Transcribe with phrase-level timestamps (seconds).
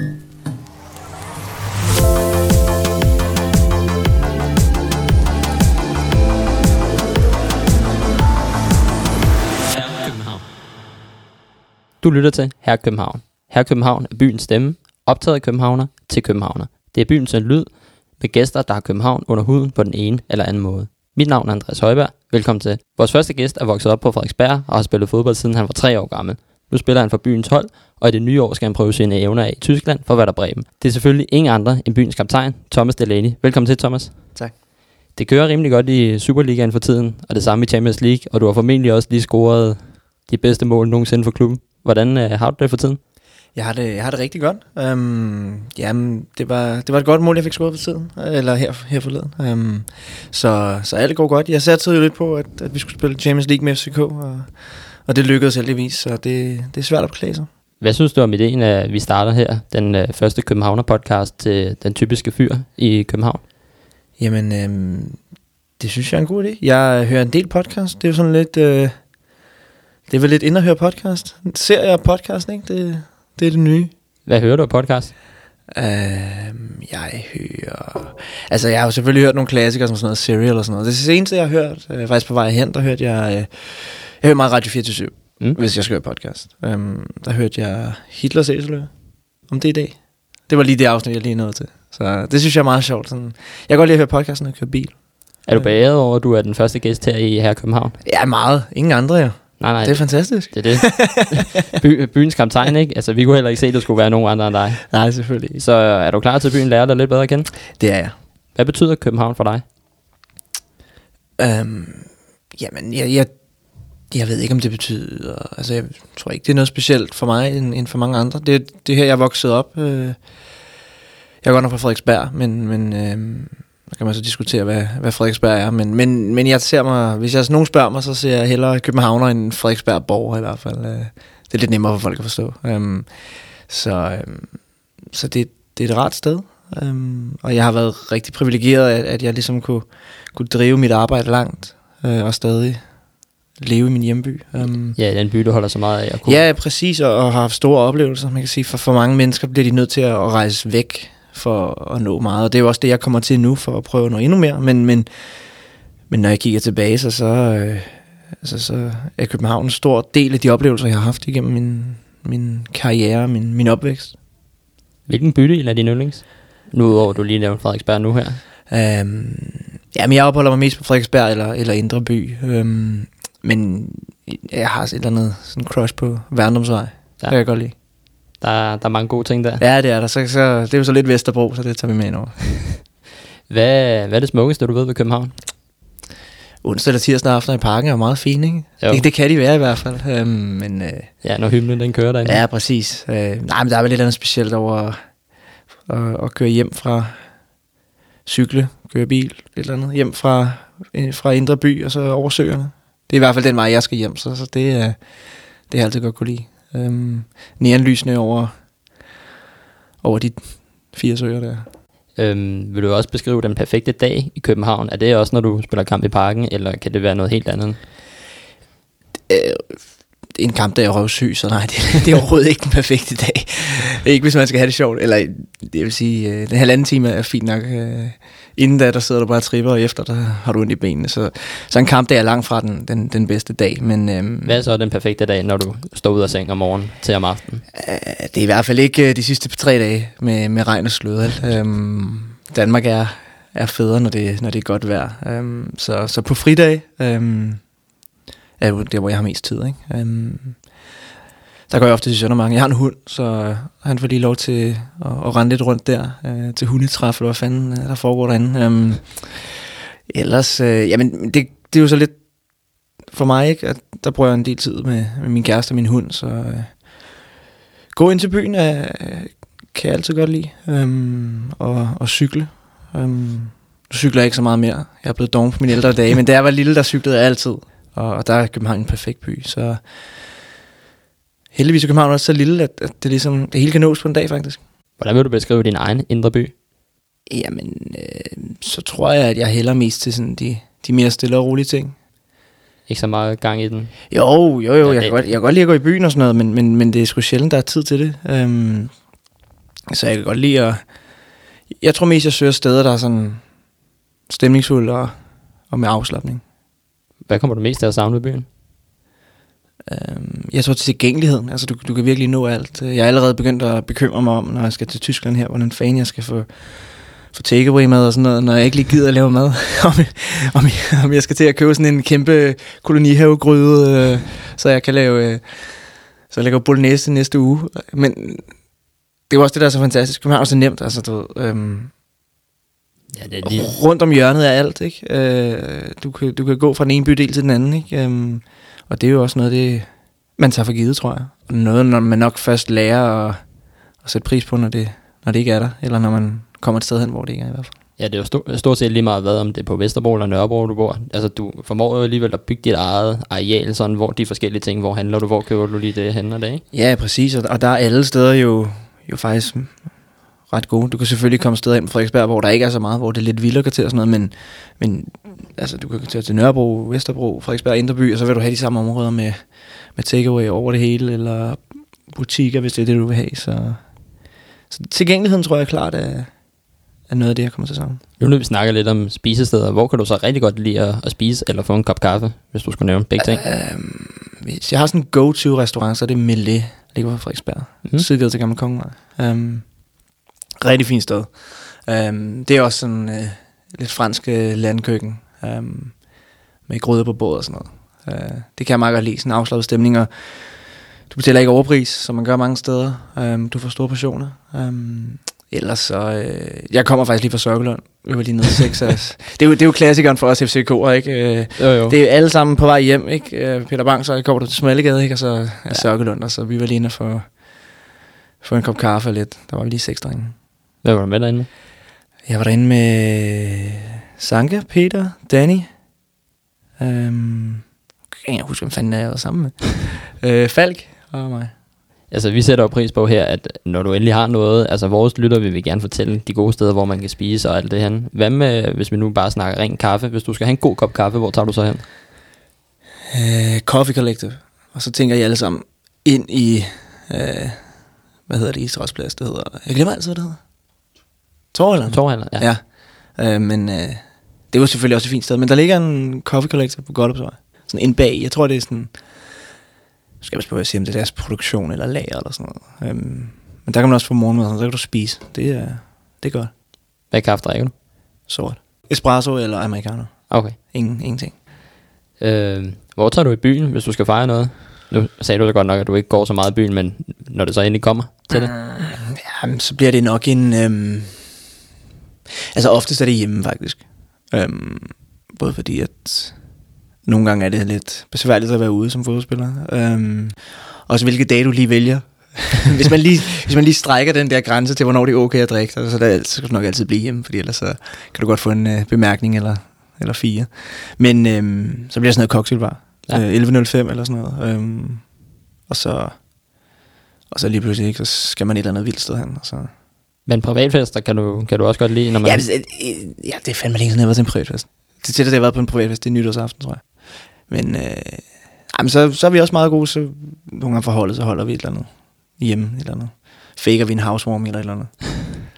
[0.00, 0.06] Du
[12.10, 13.22] lytter til Her København.
[13.50, 14.74] Her København er byens stemme,
[15.06, 16.66] optaget af københavner til københavner.
[16.94, 17.64] Det er byens lyd
[18.20, 20.86] med gæster, der har København under huden på den ene eller anden måde.
[21.16, 22.10] Mit navn er Andreas Højberg.
[22.32, 22.78] Velkommen til.
[22.98, 25.74] Vores første gæst er vokset op på Frederiksberg og har spillet fodbold siden han var
[25.74, 26.36] tre år gammel.
[26.70, 27.68] Nu spiller han for byens hold,
[28.00, 30.32] og i det nye år skal han prøve sine evner af i Tyskland for Werder
[30.32, 30.64] Bremen.
[30.82, 33.30] Det er selvfølgelig ingen andre end byens kaptajn, Thomas Delaney.
[33.42, 34.12] Velkommen til, Thomas.
[34.34, 34.54] Tak.
[35.18, 38.40] Det kører rimelig godt i Superligaen for tiden, og det samme i Champions League, og
[38.40, 39.76] du har formentlig også lige scoret
[40.30, 41.58] de bedste mål nogensinde for klubben.
[41.82, 42.98] Hvordan øh, har du det for tiden?
[43.56, 44.56] Jeg har det, jeg har det rigtig godt.
[44.92, 48.54] Um, jamen, det var, det var et godt mål, jeg fik scoret for tiden, eller
[48.54, 49.34] her, her forleden.
[49.38, 49.82] Um,
[50.30, 51.48] så, så alt går godt.
[51.48, 54.40] Jeg satte jo lidt på, at, at vi skulle spille Champions League med FCK, og,
[55.10, 57.44] og det lykkedes heldigvis, så det, det er svært at beklage sig.
[57.78, 61.94] Hvad synes du om ideen, at vi starter her, den øh, første Københavner-podcast til den
[61.94, 63.40] typiske fyr i København?
[64.20, 65.18] Jamen, um,
[65.82, 66.58] det synes jeg er en god idé.
[66.62, 68.02] Jeg hører en del podcast.
[68.02, 68.56] Det er jo sådan lidt...
[68.56, 71.36] Uh, det er vel lidt ind at høre podcast.
[71.54, 72.74] Ser jeg podcast, ikke?
[72.74, 73.02] Det,
[73.38, 73.88] det er det nye.
[74.24, 75.14] Hvad hører du af podcast?
[75.76, 75.82] Uh,
[76.92, 78.14] jeg hører...
[78.50, 80.86] Altså, jeg har jo selvfølgelig hørt nogle klassikere, som sådan noget Serial og sådan noget.
[80.86, 83.38] Det seneste, jeg har hørt, uh, faktisk på vej hen, der hørte jeg...
[83.38, 83.44] Uh,
[84.22, 85.08] jeg hører meget Radio 24
[85.40, 85.52] mm.
[85.52, 86.56] hvis jeg skal høre podcast.
[86.66, 88.82] Um, der hørte jeg Hitlers Æselø
[89.50, 90.00] om det i dag.
[90.50, 91.66] Det var lige det afsnit, jeg lige nåede til.
[91.90, 93.08] Så det synes jeg er meget sjovt.
[93.08, 93.32] Sådan, jeg
[93.68, 94.88] kan godt lide at høre podcasten, jeg kører bil.
[95.48, 97.92] Er du beæret over, at du er den første gæst her i her København?
[98.12, 98.64] Ja, meget.
[98.72, 99.30] Ingen andre, ja.
[99.60, 99.84] Nej, nej.
[99.84, 100.54] Det er fantastisk.
[100.54, 101.82] Det er det.
[101.82, 102.92] By, byens kaptajn, ikke?
[102.96, 104.76] Altså, vi kunne heller ikke se, at der skulle være nogen andre end dig.
[104.92, 105.62] Nej, selvfølgelig.
[105.62, 107.44] Så er du klar til, at byen lærer dig lidt bedre at kende?
[107.80, 108.10] Det er jeg.
[108.54, 109.60] Hvad betyder København for dig?
[111.60, 111.88] Um,
[112.60, 113.26] jamen, jeg, jeg,
[114.14, 115.54] jeg ved ikke, om det betyder...
[115.56, 115.84] Altså, jeg
[116.16, 118.40] tror ikke, det er noget specielt for mig end, end for mange andre.
[118.46, 119.78] Det, det her, jeg er vokset op...
[119.78, 120.06] Øh,
[121.44, 122.68] jeg er godt nok fra Frederiksberg, men...
[122.68, 123.36] men øh,
[123.90, 125.70] der kan man så diskutere, hvad, hvad Frederiksberg er.
[125.70, 128.80] Men, men, men jeg ser mig, hvis jeg nogen spørger mig, så ser jeg hellere
[128.80, 130.78] Københavner end Frederiksberg borger i hvert fald.
[130.78, 131.04] Øh.
[131.52, 132.54] Det er lidt nemmere for folk at forstå.
[132.64, 133.04] Um,
[133.68, 134.48] så um,
[135.12, 135.48] så det,
[135.78, 136.38] det er et rart sted.
[136.82, 139.82] Um, og jeg har været rigtig privilegeret, at, at jeg ligesom kunne,
[140.34, 142.80] kunne drive mit arbejde langt uh, og stadig
[143.60, 144.42] leve i min hjemby.
[144.52, 146.10] Um, ja, den by, du holder så meget af.
[146.14, 146.36] At kunne.
[146.36, 148.30] Ja, præcis, og, og har haft store oplevelser.
[148.30, 151.10] Man kan sige, for, for mange mennesker bliver de nødt til at, at rejse væk
[151.32, 152.44] for at nå meget.
[152.44, 154.18] Og det er jo også det, jeg kommer til nu, for at prøve at nå
[154.18, 154.60] endnu mere.
[154.60, 155.06] Men, men,
[156.08, 157.76] men når jeg kigger tilbage, så, så, øh,
[158.42, 161.84] så, så er København en stor del af de oplevelser, jeg har haft igennem min,
[162.22, 164.16] min karriere, min, min opvækst.
[165.06, 166.24] Hvilken bydel er din yndlings?
[166.72, 168.26] Nu udover, du lige nævnte Frederiksberg nu her.
[168.72, 169.52] Øhm,
[169.96, 172.34] jamen, jeg opholder mig mest på Frederiksberg eller, eller Indre By.
[172.44, 173.06] Øhm,
[173.42, 173.88] men
[174.52, 176.78] jeg har et eller andet sådan crush på Værndomsvej.
[176.78, 176.86] Ja.
[177.20, 177.70] Det kan jeg godt lide.
[178.42, 179.58] Der, der er mange gode ting der.
[179.60, 180.06] Ja, det er der.
[180.06, 182.26] Så, så, det er jo så lidt Vesterbro, så det tager vi med ind over.
[183.48, 185.32] hvad, hvad er det smukkeste, du ved ved København?
[186.64, 188.62] Onsdag eller tirsdag aften i parken er meget fint, ikke?
[188.80, 189.96] Det, det kan de være i hvert fald.
[190.08, 190.88] Øhm, men, øh,
[191.24, 192.32] ja, når hymnen den kører derinde.
[192.32, 193.04] Ja, præcis.
[193.08, 194.94] Øh, nej, men der er vel lidt andet specielt over at,
[195.88, 197.04] at, at køre hjem fra
[198.26, 200.50] cykle, køre bil, et eller andet, hjem fra,
[200.94, 202.70] øh, fra Indre By og så over søerne.
[203.10, 204.92] Det er i hvert fald den vej, jeg skal hjem, så, så det, er,
[205.72, 206.44] det er jeg altid godt kunne lide.
[206.74, 207.24] Øhm,
[207.58, 208.46] neonlysene over,
[210.02, 210.30] over de
[210.94, 211.56] fire søer der.
[212.18, 214.88] Øhm, vil du også beskrive den perfekte dag i København?
[214.92, 217.48] Er det også, når du spiller kamp i parken, eller kan det være noget helt
[217.48, 217.76] andet?
[219.32, 219.38] Øh,
[220.38, 223.46] en kamp, der er røvsyg, så nej, det, det er overhovedet ikke den perfekte dag.
[224.06, 225.02] ikke hvis man skal have det sjovt.
[225.02, 225.26] Eller
[225.72, 227.62] det vil sige, øh, den halvanden time er fint nok.
[227.62, 228.04] Øh,
[228.56, 230.76] inden da, der sidder du bare og tripper, og efter, der har du ondt i
[230.76, 231.08] benene.
[231.08, 231.30] Så,
[231.68, 233.78] så en kamp, der er langt fra den, den, den bedste dag.
[233.82, 236.58] Men, øhm, Hvad er så den perfekte dag, når du står ud af seng om
[236.58, 237.62] morgenen til om aftenen?
[237.88, 237.94] Øh,
[238.34, 240.92] det er i hvert fald ikke øh, de sidste tre dage med, med regn og
[240.92, 241.30] slud.
[241.44, 242.20] Øhm,
[242.56, 243.06] Danmark er,
[243.54, 245.10] er federe, når det, når det er godt vejr.
[245.26, 247.54] Øhm, så, så på fridag øhm,
[248.60, 249.56] er jo der, hvor jeg har mest tid.
[249.66, 250.00] Ikke?
[250.00, 250.38] Øhm,
[251.72, 252.52] der går jeg ofte til Søndermarken.
[252.52, 255.62] Jeg har en hund, så øh, han får lige lov til at, at rende lidt
[255.62, 258.60] rundt der øh, til hundetræf, eller hvad fanden øh, der foregår derinde.
[258.60, 258.94] Øhm,
[260.14, 262.10] ellers, øh, jamen det, det er jo så lidt
[263.12, 263.68] for mig, ikke?
[263.68, 266.26] At der bruger jeg en del tid med, med min kæreste og min hund, så
[266.26, 266.54] øh,
[267.94, 268.86] gå ind til byen øh,
[269.74, 270.48] kan jeg altid godt lide.
[270.68, 272.48] Øhm, og, og cykle.
[272.96, 273.40] Øhm,
[273.92, 274.84] nu cykler jeg ikke så meget mere.
[275.04, 277.16] Jeg er blevet doven på mine ældre dage, men da jeg var lille, der cyklede
[277.16, 277.54] jeg altid.
[277.94, 279.76] Og, og der er København en perfekt by, så
[281.50, 284.08] heldigvis er København også så lille, at, at det, ligesom, det hele kan nås på
[284.08, 284.60] en dag faktisk.
[284.96, 286.52] Hvordan vil du beskrive din egen indre by?
[287.32, 290.56] Jamen, øh, så tror jeg, at jeg hælder mest til sådan de,
[290.86, 291.96] de mere stille og rolige ting.
[292.88, 293.88] Ikke så meget gang i den?
[294.16, 294.88] Jo, jo, jo.
[294.88, 296.36] Ja, jeg, kan godt, jeg kan godt lide at gå i byen og sådan noget,
[296.36, 298.14] men, men, men det er sgu sjældent, der er tid til det.
[298.30, 298.88] Øhm,
[299.94, 300.74] Så jeg kan godt lide at...
[301.82, 303.34] Jeg tror mest, jeg søger steder, der er sådan
[304.30, 305.08] stemningsfulde og,
[305.70, 306.42] og med afslappning.
[307.18, 308.46] Hvad kommer du mest til at savne ved byen?
[309.92, 311.48] Øhm, jeg tror til tilgængeligheden.
[311.48, 312.82] Altså, du, du kan virkelig nå alt.
[312.82, 315.72] Jeg er allerede begyndt at bekymre mig om, når jeg skal til Tyskland her, hvordan
[315.72, 316.44] fanden jeg skal få,
[317.32, 319.44] få takeaway mad og sådan noget, når jeg ikke lige gider at lave mad.
[319.84, 319.92] om,
[320.54, 324.18] om, jeg, om jeg skal til at købe sådan en kæmpe kolonihavegryde, øh,
[324.56, 325.32] så jeg kan lave...
[325.32, 325.38] Øh,
[326.30, 327.60] så jeg laver bolognese næste uge.
[327.92, 330.24] Men det er jo også det, der er så fantastisk.
[330.24, 330.82] Det er så nemt.
[330.82, 331.80] Altså, du, ved, øhm,
[333.18, 333.62] Ja, det er lige...
[333.62, 335.06] rundt om hjørnet er alt, ikke?
[335.10, 338.04] Øh, du, kan, du kan gå fra den ene bydel til den anden, ikke?
[338.04, 338.42] Øhm,
[338.90, 339.82] og det er jo også noget, det,
[340.38, 341.24] man tager for givet, tror jeg.
[341.48, 343.34] Og noget, når man nok først lærer at,
[344.04, 344.88] at sætte pris på, når det,
[345.24, 345.68] når det ikke er der.
[345.82, 347.74] Eller når man kommer et sted hen, hvor det ikke er i hvert fald.
[347.98, 350.14] Ja, det er jo stort, stort set lige meget hvad, om det er på Vesterbro
[350.14, 350.98] eller Nørrebro, du bor.
[351.14, 354.80] Altså, du formår jo alligevel at bygge dit eget areal, sådan, hvor de forskellige ting,
[354.80, 356.66] hvor handler du, hvor køber du lige det og det, ikke?
[356.72, 357.34] Ja, præcis.
[357.34, 358.66] Og, og der er alle steder jo,
[359.12, 359.56] jo faktisk
[360.52, 360.90] ret gode.
[360.90, 363.12] Du kan selvfølgelig komme steder ind på Frederiksberg, hvor der ikke er så meget, hvor
[363.12, 364.32] det er lidt vildere kvarter og sådan noget, men,
[364.78, 365.08] men
[365.56, 368.56] altså, du kan tage til Nørrebro, Vesterbro, Frederiksberg, Indreby, og så vil du have de
[368.56, 369.32] samme områder med,
[369.96, 371.54] med takeaway over det hele, eller
[372.16, 373.30] butikker, hvis det er det, du vil have.
[373.34, 373.72] Så,
[374.70, 376.22] så tilgængeligheden tror jeg klart er,
[377.10, 378.00] er noget af det, jeg kommer til sammen.
[378.20, 380.94] Nu når vi snakker lidt om spisesteder, hvor kan du så rigtig godt lide at,
[381.04, 383.40] at spise eller få en kop kaffe, hvis du skulle nævne begge ting?
[383.46, 384.06] Øhm,
[384.42, 386.64] hvis jeg har sådan en go-to-restaurant, så er det Millet,
[386.96, 387.62] ligger på Frederiksberg.
[387.82, 387.98] Mm.
[387.98, 388.90] Sidegade til Gamle Kongevej.
[389.18, 389.62] Um,
[390.64, 391.24] rigtig fint sted.
[391.88, 393.24] Um, det er også sådan uh,
[393.78, 395.20] lidt fransk øh, landkøkken.
[395.42, 395.92] Um,
[396.68, 397.62] med gryder på båd og sådan
[398.06, 398.22] noget.
[398.22, 399.98] Uh, det kan jeg meget godt lide, sådan en afslappet stemning.
[399.98, 400.06] Og
[401.10, 403.10] du betaler ikke overpris, som man gør mange steder.
[403.16, 404.28] Um, du får store portioner.
[404.54, 405.18] Um,
[405.52, 405.98] ellers så...
[405.98, 407.82] Øh, jeg kommer faktisk lige fra Sørgelund.
[408.04, 409.16] Vi var lige nede i Texas.
[409.40, 411.38] det, er jo, det er jo klassikeren for os FCK'er, ikke?
[411.38, 411.90] Øh, Jo, jo.
[411.90, 413.36] det er alle sammen på vej hjem, ikke?
[413.36, 415.14] Øh, Peter Bang, så kommer du til Smallegade, ikke?
[415.14, 415.74] Og så er ja.
[415.74, 417.22] Sørgelund, og så vi var lige inde for,
[418.42, 419.36] for en kop kaffe og lidt.
[419.50, 420.26] Der var vi lige seks drenge.
[420.82, 421.46] Hvad var du med derinde med?
[422.28, 423.70] Jeg var derinde med
[424.18, 425.58] Sanke, Peter, Danny.
[426.82, 429.50] Øhm, jeg kan ikke huske, hvem fanden jeg var sammen med.
[430.30, 431.48] øh, Falk og mig.
[432.10, 435.18] Altså, vi sætter jo pris på her, at når du endelig har noget, altså vores
[435.18, 437.80] lytter vil vi gerne fortælle de gode steder, hvor man kan spise og alt det
[437.80, 438.00] her.
[438.12, 440.08] Hvad med, hvis vi nu bare snakker ren kaffe?
[440.08, 441.80] Hvis du skal have en god kop kaffe, hvor tager du så hen?
[443.14, 444.32] Øh, Coffee Collective.
[444.72, 445.62] Og så tænker I alle sammen
[446.04, 446.64] ind i...
[447.14, 447.48] Øh,
[448.26, 448.60] hvad hedder det?
[448.60, 449.42] Israelsplads, det hedder...
[449.66, 450.36] Jeg glemmer altid, hvad det hedder.
[451.54, 451.92] Torvalderen.
[451.92, 452.28] Torhandler?
[452.32, 452.56] Ja.
[453.18, 453.34] Ja.
[453.34, 453.88] Øh, men øh,
[454.52, 455.36] det var selvfølgelig også et fint sted.
[455.36, 457.34] Men der ligger en Coffee Collective på Goldupsvej.
[457.66, 458.18] Sådan en bag.
[458.22, 458.78] Jeg tror, det er sådan...
[458.78, 462.90] Nu skal jeg jeg siger, om det er deres produktion eller lager eller sådan noget.
[462.90, 463.28] Øhm,
[463.64, 465.20] men der kan man også få morgenmad, så kan du spise.
[465.36, 465.66] Det er,
[466.22, 466.48] det er godt.
[467.10, 467.70] Hvad kaffe drikker du?
[468.26, 468.60] Sort.
[468.90, 470.02] Espresso eller americano.
[470.30, 470.50] Okay.
[470.74, 471.34] Ingen, ingenting.
[472.20, 474.50] Øh, hvor tager du i byen, hvis du skal fejre noget?
[474.90, 476.96] Nu sagde du da godt nok, at du ikke går så meget i byen, men
[477.18, 478.50] når det så endelig kommer til det?
[479.42, 480.52] Jamen, så bliver det nok en...
[480.52, 481.02] Øhm,
[482.56, 483.78] altså oftest er det hjemme faktisk.
[484.34, 484.78] Øhm,
[485.38, 486.34] både fordi, at
[487.06, 489.52] nogle gange er det lidt besværligt at være ude som fodboldspiller.
[489.72, 490.30] Øhm,
[490.88, 492.00] også hvilke dage du lige vælger.
[492.76, 495.38] hvis, man lige, hvis man lige strækker den der grænse til, hvornår det er okay
[495.38, 497.66] at drikke, så, der, så skal du nok altid blive hjemme, fordi ellers så
[498.14, 499.56] kan du godt få en øh, bemærkning eller,
[500.00, 500.46] eller fire.
[500.98, 502.80] Men øhm, så bliver det sådan noget cocktailbar.
[503.08, 503.20] Ja.
[503.20, 504.54] Øh, 11.05 eller sådan noget.
[504.54, 504.98] Øhm,
[505.68, 506.08] og så...
[507.30, 509.28] Og så lige pludselig, ikke, så skal man et eller andet vildt sted hen.
[509.40, 509.56] Og så.
[510.30, 512.30] Men privatfester kan du, kan du også godt lide, når man...
[512.30, 514.26] Ja, hvis, øh, øh, ja, det er fandme længe siden, jeg har været til en
[514.26, 514.66] privatfest.
[515.06, 516.80] Det tætteste, jeg har været på en privatfest, det er nytårsaften, tror jeg.
[517.48, 517.96] Men, øh,
[518.78, 519.98] jamen, så, så er vi også meget gode, så
[520.46, 521.86] nogle gange forholdet, så holder vi et eller andet
[522.40, 523.08] hjemme, et eller andet.
[523.58, 524.86] Faker vi en housewarming eller et eller andet.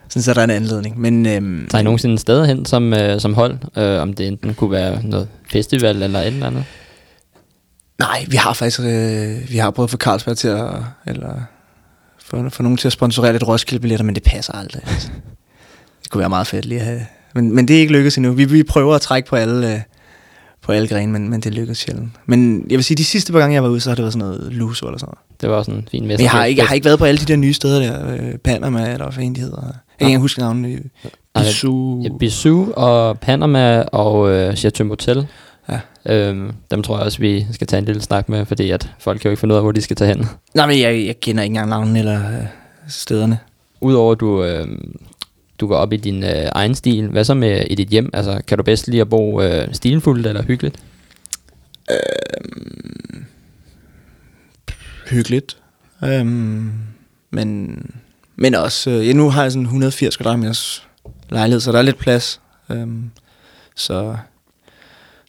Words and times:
Sådan 0.09 0.23
så 0.23 0.31
er 0.31 0.35
der 0.35 0.45
en 0.45 0.51
anledning. 0.51 1.01
Men, 1.01 1.27
øhm, 1.27 1.67
Tager 1.71 1.81
I 1.81 1.85
nogensinde 1.85 2.19
steder 2.19 2.45
hen 2.45 2.65
som, 2.65 2.95
øh, 2.95 3.21
som 3.21 3.35
hold? 3.35 3.59
Øh, 3.77 4.03
om 4.03 4.13
det 4.13 4.29
enten 4.29 4.55
kunne 4.55 4.71
være 4.71 5.03
noget 5.05 5.29
festival 5.53 6.03
eller 6.03 6.21
et 6.21 6.27
eller 6.27 6.47
andet? 6.47 6.65
Nej, 7.99 8.27
vi 8.29 8.37
har 8.37 8.53
faktisk 8.53 8.81
øh, 8.81 9.51
vi 9.51 9.59
har 9.59 9.71
prøvet 9.71 9.87
at 9.87 9.91
få 9.91 9.97
Carlsberg 9.97 10.37
til 10.37 10.49
at, 10.49 10.71
eller 11.07 11.41
få, 12.33 12.49
få 12.49 12.63
nogen 12.63 12.77
til 12.79 12.89
at 12.89 12.93
sponsorere 12.93 13.33
lidt 13.33 13.49
Roskilde-billetter, 13.49 14.05
men 14.05 14.15
det 14.15 14.23
passer 14.23 14.53
aldrig. 14.53 14.83
Altså. 14.87 15.09
Det 16.03 16.11
kunne 16.11 16.19
være 16.21 16.29
meget 16.29 16.47
fedt 16.47 16.65
lige 16.65 16.81
at 16.81 16.87
have. 16.87 17.01
Men, 17.35 17.55
men 17.55 17.69
det 17.69 17.77
er 17.77 17.81
ikke 17.81 17.93
lykkedes 17.93 18.17
endnu. 18.17 18.33
Vi, 18.33 18.45
vi 18.45 18.63
prøver 18.63 18.95
at 18.95 19.01
trække 19.01 19.29
på 19.29 19.37
alle, 19.37 19.75
øh, 19.75 19.81
på 20.63 20.73
alle 20.73 20.89
grene, 20.89 21.13
men, 21.13 21.29
men 21.29 21.41
det 21.41 21.55
lykkes 21.55 21.79
sjældent. 21.79 22.11
Men 22.27 22.67
jeg 22.71 22.77
vil 22.77 22.85
sige, 22.85 22.97
de 22.97 23.05
sidste 23.05 23.33
par 23.33 23.39
gange, 23.39 23.55
jeg 23.55 23.63
var 23.63 23.69
ude, 23.69 23.81
så 23.81 23.91
har 23.91 23.95
det 23.95 24.03
været 24.03 24.13
sådan 24.13 24.29
noget 24.29 24.53
Luso 24.53 24.87
eller 24.87 24.99
sådan 24.99 25.07
noget. 25.07 25.41
Det 25.41 25.51
var 25.51 25.57
også 25.57 25.71
en 25.71 25.89
fin 25.91 26.07
mester. 26.07 26.25
jeg 26.25 26.31
har, 26.31 26.45
ikke, 26.45 26.61
jeg 26.61 26.69
har 26.69 26.75
ikke 26.75 26.85
været 26.85 26.99
på 26.99 27.05
alle 27.05 27.19
de 27.19 27.25
der 27.25 27.37
nye 27.37 27.53
steder 27.53 27.81
der. 27.81 28.13
Øh, 28.13 28.39
Panama, 28.39 28.93
eller 28.93 29.05
hvad 29.05 29.13
fanden 29.13 29.35
de 29.35 29.41
hedder. 29.41 29.63
Jeg 29.63 29.73
kan 29.99 30.09
ikke 30.09 30.21
huske 30.21 30.41
navnene. 30.41 30.69
Nej, 31.35 31.45
Bisou. 31.45 32.03
Ja, 32.03 32.09
Bisou 32.19 32.73
og 32.73 33.21
Panama 33.21 33.83
og 33.83 34.31
øh, 34.31 34.57
Chateau 34.57 34.87
Motel. 34.87 35.27
Ja. 35.69 35.81
Øhm, 36.07 36.53
dem 36.71 36.83
tror 36.83 36.97
jeg 36.97 37.05
også, 37.05 37.19
vi 37.19 37.47
skal 37.53 37.67
tage 37.67 37.79
en 37.79 37.85
lille 37.85 38.03
snak 38.03 38.29
med, 38.29 38.47
fordi 38.47 38.71
at 38.71 38.91
folk 38.99 39.21
kan 39.21 39.29
jo 39.29 39.33
ikke 39.33 39.41
finde 39.41 39.53
ud 39.53 39.57
af, 39.57 39.63
hvor 39.65 39.73
de 39.73 39.83
skal 39.83 39.97
tage 39.97 40.09
hen. 40.09 40.27
Nej, 40.55 40.67
men 40.67 40.81
jeg, 40.81 41.07
jeg 41.07 41.21
kender 41.21 41.43
ikke 41.43 41.51
engang 41.51 41.71
navnene 41.71 41.99
eller 41.99 42.29
øh, 42.29 42.47
stederne. 42.89 43.39
Udover 43.81 44.15
du, 44.15 44.45
øh, 44.45 44.69
du 45.59 45.67
går 45.67 45.77
op 45.77 45.93
i 45.93 45.97
din 45.97 46.25
øh, 46.25 46.49
egen 46.53 46.75
stil, 46.75 47.09
hvad 47.09 47.25
så 47.25 47.35
med 47.35 47.67
i 47.71 47.75
dit 47.75 47.89
hjem? 47.89 48.11
Altså, 48.13 48.43
kan 48.47 48.59
du 48.59 48.65
bedst 48.65 48.89
lide 48.89 49.01
at 49.01 49.09
bo 49.09 49.43
øh, 49.43 49.69
stilfuldt 49.75 50.27
eller 50.27 50.43
hyggeligt? 50.43 50.77
Øhm, 51.91 53.25
hyggeligt. 55.11 55.57
Øhm, 56.05 56.73
men, 57.31 57.77
men 58.37 58.55
også, 58.55 58.91
øh, 58.91 59.09
ja, 59.09 59.13
nu 59.13 59.31
har 59.31 59.43
jeg 59.43 59.53
sådan 59.53 59.63
180 59.63 60.17
kvadratmeters 60.17 60.89
lejlighed, 61.31 61.61
så 61.61 61.73
der 61.73 61.79
er 61.79 61.83
lidt 61.83 61.99
plads. 61.99 62.41
Øhm, 62.71 63.11
så 63.77 64.17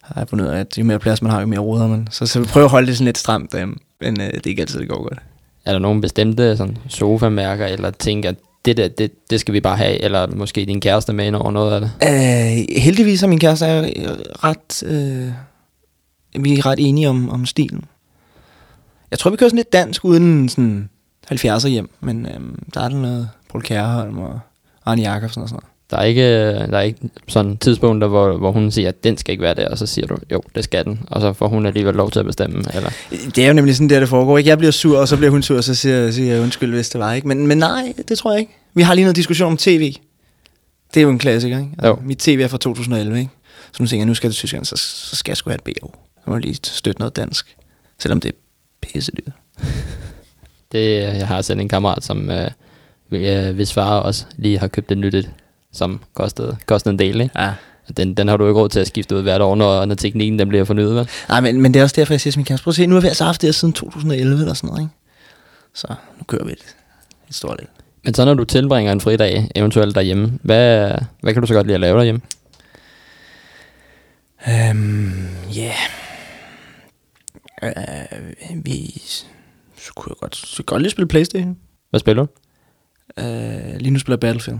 har 0.04 0.20
jeg 0.20 0.28
fundet 0.28 0.44
ud 0.44 0.50
af, 0.50 0.60
at 0.60 0.78
jo 0.78 0.84
mere 0.84 0.98
plads 0.98 1.22
man 1.22 1.30
har, 1.30 1.40
jo 1.40 1.46
mere 1.46 1.60
råder 1.60 1.88
man. 1.88 2.08
Så, 2.10 2.26
så 2.26 2.40
vi 2.40 2.46
prøver 2.46 2.64
at 2.64 2.70
holde 2.70 2.86
det 2.86 2.96
sådan 2.96 3.04
lidt 3.04 3.18
stramt, 3.18 3.54
øhm, 3.54 3.78
men 4.00 4.20
øh, 4.20 4.26
det 4.26 4.46
er 4.46 4.50
ikke 4.50 4.62
altid, 4.62 4.80
det 4.80 4.88
går 4.88 5.02
godt. 5.02 5.18
Er 5.64 5.72
der 5.72 5.78
nogle 5.78 6.00
bestemte 6.00 6.56
sådan, 6.56 6.78
sofamærker, 6.88 7.66
eller 7.66 7.90
ting, 7.90 8.26
at 8.26 8.36
det, 8.64 8.76
der, 8.76 8.88
det, 8.88 9.30
det 9.30 9.40
skal 9.40 9.54
vi 9.54 9.60
bare 9.60 9.76
have, 9.76 10.02
eller 10.02 10.26
måske 10.26 10.64
din 10.64 10.80
kæreste 10.80 11.12
med 11.12 11.26
ind 11.26 11.36
over 11.36 11.50
noget 11.50 11.72
af 11.74 11.80
det? 11.80 11.90
Øh, 12.02 12.82
heldigvis 12.82 13.22
er 13.22 13.26
min 13.26 13.38
kæreste 13.38 13.66
er 13.66 13.82
øh, 13.82 14.16
ret... 14.44 14.82
Øh, 14.82 15.32
vi 16.42 16.58
er 16.58 16.66
ret 16.66 16.78
enige 16.88 17.08
om, 17.08 17.30
om 17.30 17.46
stilen. 17.46 17.84
Jeg 19.10 19.18
tror, 19.18 19.30
vi 19.30 19.36
kører 19.36 19.48
sådan 19.48 19.56
lidt 19.56 19.72
dansk 19.72 20.04
uden 20.04 20.48
sådan 20.48 20.88
70'er 21.32 21.68
hjem, 21.68 21.90
men 22.00 22.26
øh, 22.26 22.40
der 22.74 22.80
er 22.80 22.88
der 22.88 22.96
noget 22.96 23.28
Paul 23.50 23.62
Kærholm 23.62 24.18
og 24.18 24.40
Arne 24.86 25.02
Jacobsen 25.02 25.42
og 25.42 25.48
sådan 25.48 25.60
noget. 25.62 25.73
Der 25.90 25.96
er 25.96 26.02
ikke, 26.04 26.52
der 26.52 26.78
er 26.78 26.80
ikke 26.80 26.98
sådan 27.28 27.56
tidspunkter, 27.56 28.08
hvor, 28.08 28.38
hvor 28.38 28.52
hun 28.52 28.70
siger, 28.70 28.88
at 28.88 29.04
den 29.04 29.16
skal 29.18 29.32
ikke 29.32 29.42
være 29.42 29.54
der, 29.54 29.68
og 29.68 29.78
så 29.78 29.86
siger 29.86 30.06
du, 30.06 30.16
jo, 30.32 30.42
det 30.54 30.64
skal 30.64 30.84
den, 30.84 31.00
og 31.06 31.20
så 31.20 31.32
får 31.32 31.48
hun 31.48 31.66
alligevel 31.66 31.94
lov 31.94 32.10
til 32.10 32.18
at 32.18 32.24
bestemme, 32.26 32.64
eller? 32.74 32.90
Det 33.10 33.38
er 33.44 33.48
jo 33.48 33.52
nemlig 33.52 33.76
sådan, 33.76 33.90
der 33.90 34.00
det 34.00 34.08
foregår. 34.08 34.38
Ikke? 34.38 34.50
Jeg 34.50 34.58
bliver 34.58 34.70
sur, 34.70 34.98
og 34.98 35.08
så 35.08 35.16
bliver 35.16 35.30
hun 35.30 35.42
sur, 35.42 35.56
og 35.56 35.64
så 35.64 35.74
siger, 35.74 36.10
siger 36.10 36.32
jeg 36.32 36.42
undskyld, 36.42 36.74
hvis 36.74 36.88
det 36.88 37.00
var. 37.00 37.12
ikke. 37.12 37.28
Men, 37.28 37.46
men 37.46 37.58
nej, 37.58 37.92
det 38.08 38.18
tror 38.18 38.32
jeg 38.32 38.40
ikke. 38.40 38.52
Vi 38.74 38.82
har 38.82 38.94
lige 38.94 39.04
noget 39.04 39.16
diskussion 39.16 39.52
om 39.52 39.56
tv. 39.56 39.94
Det 40.94 41.00
er 41.00 41.04
jo 41.04 41.10
en 41.10 41.18
klassiker, 41.18 41.58
ikke? 41.58 41.70
Altså, 41.78 41.88
Jo. 41.88 41.96
Mit 42.02 42.18
tv 42.18 42.40
er 42.42 42.48
fra 42.48 42.58
2011, 42.58 43.18
ikke? 43.18 43.30
Så 43.72 43.82
nu 43.82 43.86
tænker 43.86 44.00
jeg, 44.00 44.06
nu 44.06 44.14
skal 44.14 44.28
jeg 44.28 44.34
til 44.34 44.38
Tyskland, 44.38 44.64
så, 44.64 44.76
så 44.76 45.16
skal 45.16 45.30
jeg 45.30 45.36
sgu 45.36 45.50
have 45.50 45.58
et 45.66 45.74
BO. 45.80 45.94
Så 46.14 46.22
må 46.26 46.34
jeg 46.34 46.42
lige 46.42 46.58
støtte 46.62 47.00
noget 47.00 47.16
dansk. 47.16 47.56
Selvom 47.98 48.20
det 48.20 48.28
er 48.28 48.32
pisse 48.82 49.12
dyrt. 49.12 49.34
Det, 50.72 51.02
jeg 51.02 51.26
har 51.28 51.42
selv 51.42 51.60
en 51.60 51.68
kammerat, 51.68 52.04
som, 52.04 52.30
øh, 52.30 52.50
øh, 53.10 53.54
hvis 53.54 53.72
far 53.72 53.98
også 53.98 54.24
lige 54.36 54.58
har 54.58 54.68
købt 54.68 54.92
et 54.92 54.98
nyt 54.98 55.14
et, 55.14 55.30
som 55.74 56.00
kostede, 56.14 56.56
kostede 56.66 56.92
en 56.92 56.98
del, 56.98 57.20
ikke? 57.20 57.40
Ja. 57.40 57.52
Den, 57.96 58.14
den 58.14 58.28
har 58.28 58.36
du 58.36 58.48
ikke 58.48 58.60
råd 58.60 58.68
til 58.68 58.80
at 58.80 58.86
skifte 58.86 59.16
ud 59.16 59.22
hvert 59.22 59.40
år, 59.40 59.54
når, 59.54 59.84
når 59.84 59.94
teknikken 59.94 60.38
den 60.38 60.48
bliver 60.48 60.64
fornyet, 60.64 60.94
vel? 60.94 61.08
Nej, 61.28 61.40
men, 61.40 61.62
men 61.62 61.74
det 61.74 61.80
er 61.80 61.84
også 61.84 61.94
derfor, 61.96 62.14
jeg 62.14 62.20
siger 62.20 62.32
til 62.32 62.38
min 62.38 62.44
kæreste, 62.44 62.64
prøv 62.64 62.70
at 62.70 62.74
se, 62.74 62.86
nu 62.86 62.94
har 62.94 63.02
vi 63.02 63.08
altså 63.08 63.24
haft 63.24 63.40
det 63.40 63.46
her 63.46 63.52
siden 63.52 63.74
2011 63.74 64.40
eller 64.40 64.54
sådan 64.54 64.68
noget, 64.68 64.82
ikke? 64.82 64.94
Så 65.74 65.94
nu 66.18 66.24
kører 66.26 66.44
vi 66.44 66.52
et, 66.52 66.76
et 67.28 67.34
stort 67.34 67.60
el. 67.60 67.66
Men 68.04 68.14
så 68.14 68.24
når 68.24 68.34
du 68.34 68.44
tilbringer 68.44 68.92
en 68.92 69.00
fridag, 69.00 69.50
eventuelt 69.54 69.94
derhjemme, 69.94 70.38
hvad, 70.42 70.92
hvad 71.20 71.32
kan 71.32 71.42
du 71.42 71.46
så 71.46 71.54
godt 71.54 71.66
lide 71.66 71.74
at 71.74 71.80
lave 71.80 71.98
derhjemme? 71.98 72.20
Øhm, 74.48 75.28
ja. 75.54 75.72
Øh, 77.62 78.64
vi 78.64 79.02
så 79.76 79.92
kunne 79.96 80.10
jeg 80.10 80.16
godt, 80.20 80.36
så 80.36 80.62
godt 80.62 80.82
lige 80.82 80.90
spille 80.90 81.08
Playstation. 81.08 81.56
Hvad 81.90 82.00
spiller 82.00 82.22
du? 82.22 82.28
Øh, 83.22 83.76
lige 83.76 83.90
nu 83.90 83.98
spiller 83.98 84.14
jeg 84.14 84.20
Battlefield. 84.20 84.58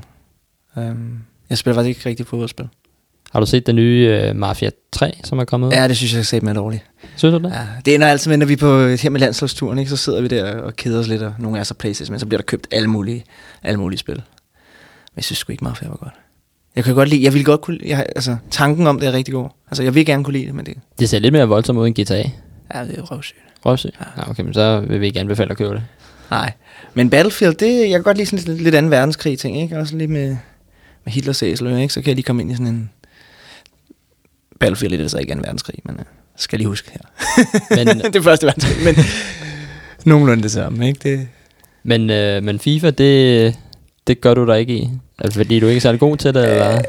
Øhm, 0.79 1.19
jeg 1.51 1.59
spiller 1.59 1.75
faktisk 1.75 1.99
ikke 1.99 2.09
rigtig 2.09 2.27
fodboldspil. 2.27 2.69
Har 3.33 3.41
du 3.41 3.47
set 3.47 3.67
den 3.67 3.77
nye 3.77 4.29
uh, 4.31 4.37
Mafia 4.37 4.71
3, 4.93 5.13
som 5.25 5.39
er 5.39 5.45
kommet 5.45 5.69
ud? 5.69 5.73
Ja, 5.73 5.89
det 5.89 5.97
synes 5.97 6.15
jeg 6.15 6.27
sagde 6.27 6.45
med 6.45 6.55
dårligt. 6.55 6.83
Synes 7.17 7.33
du 7.33 7.39
det? 7.49 7.53
Ja, 7.55 7.67
det 7.85 7.95
ender 7.95 8.07
altid 8.07 8.31
med, 8.31 8.37
når 8.39 8.47
vi 8.47 8.53
er 8.53 8.57
på 8.57 8.87
her 8.89 9.11
med 9.11 9.21
landsholdsturen, 9.21 9.79
ikke? 9.79 9.91
så 9.91 9.97
sidder 9.97 10.21
vi 10.21 10.29
der 10.29 10.57
og 10.61 10.77
keder 10.77 11.01
os 11.01 11.09
lidt, 11.09 11.23
og 11.23 11.35
nogle 11.39 11.57
af 11.57 11.61
os 11.61 11.69
har 11.69 11.75
Playstation, 11.75 12.13
men 12.13 12.21
så 12.21 12.27
bliver 12.27 12.39
der 12.39 12.45
købt 12.45 12.67
alle 12.71 12.89
mulige, 12.89 13.25
alle 13.63 13.81
mulige 13.81 13.99
spil. 13.99 14.15
Men 14.15 14.23
jeg 15.17 15.25
synes 15.25 15.39
sgu 15.39 15.53
ikke, 15.53 15.65
Mafia 15.65 15.89
var 15.89 15.97
godt. 15.97 16.15
Jeg 16.77 16.85
kan 16.85 16.95
godt 16.95 17.09
lide, 17.09 17.25
jeg 17.25 17.35
vil 17.35 17.45
godt 17.45 17.61
kunne, 17.61 17.79
jeg, 17.85 18.07
altså 18.17 18.37
tanken 18.51 18.87
om 18.87 19.01
det 19.01 19.09
er 19.09 19.13
rigtig 19.13 19.35
god. 19.35 19.49
Altså 19.71 19.83
jeg 19.83 19.95
vil 19.95 20.07
gerne 20.07 20.25
kunne 20.25 20.33
lide 20.33 20.47
det, 20.47 20.55
men 20.55 20.67
det, 20.67 20.77
Det 20.99 21.09
ser 21.09 21.19
lidt 21.19 21.33
mere 21.33 21.49
voldsomt 21.49 21.79
ud 21.79 21.87
end 21.87 21.95
GTA. 21.95 22.15
ja, 22.75 22.85
det 22.85 22.99
er 22.99 23.03
røvsygt. 23.03 23.39
Røvsyg? 23.67 23.91
Ja. 24.17 24.31
okay, 24.31 24.43
men 24.43 24.55
så 24.55 24.81
vil 24.81 25.01
vi 25.01 25.07
ikke 25.07 25.21
anbefale 25.21 25.51
at 25.51 25.57
købe 25.57 25.75
det. 25.75 25.83
Nej, 26.31 26.53
men 26.95 27.11
Battlefield, 27.11 27.55
det, 27.55 27.81
jeg 27.81 27.91
kan 27.91 28.03
godt 28.03 28.17
lide 28.17 28.27
sådan 28.29 28.45
lidt, 28.45 28.63
lidt 28.63 28.75
anden 28.75 28.91
verdenskrig 28.91 29.39
ting, 29.39 29.63
ikke? 29.63 29.79
Også 29.79 29.97
lige 29.97 30.09
med, 30.09 30.37
med 31.05 31.13
Hitlers 31.13 31.43
æsel, 31.43 31.79
ikke? 31.79 31.95
Så 31.95 32.01
kan 32.01 32.09
jeg 32.09 32.15
lige 32.15 32.25
komme 32.25 32.43
ind 32.43 32.53
i 32.53 32.55
sådan 32.55 32.67
en... 32.67 32.91
Battlefield 34.61 34.95
er 34.95 34.99
det 34.99 35.11
så 35.11 35.19
ikke 35.19 35.33
anden 35.33 35.45
verdenskrig, 35.45 35.79
men 35.85 35.95
uh, 35.95 36.03
skal 36.37 36.59
lige 36.59 36.69
huske 36.69 36.91
her. 36.91 37.01
Men, 37.85 38.01
det 38.13 38.25
første 38.25 38.47
verdenskrig, 38.47 38.85
men 38.85 39.05
nogenlunde 40.11 40.43
det 40.43 40.51
samme, 40.51 40.89
ikke? 40.89 41.11
Det, 41.11 41.29
men, 41.83 42.11
øh, 42.11 42.43
men 42.43 42.59
FIFA, 42.59 42.91
det, 42.91 43.59
det 44.07 44.21
gør 44.21 44.35
du 44.35 44.47
der 44.47 44.55
ikke 44.55 44.77
i? 44.77 44.91
Altså, 45.19 45.39
fordi 45.39 45.61
du 45.61 45.67
ikke 45.67 45.77
er 45.77 45.81
særlig 45.81 46.01
god 46.01 46.17
til 46.17 46.35
det, 46.35 46.53
eller? 46.53 46.83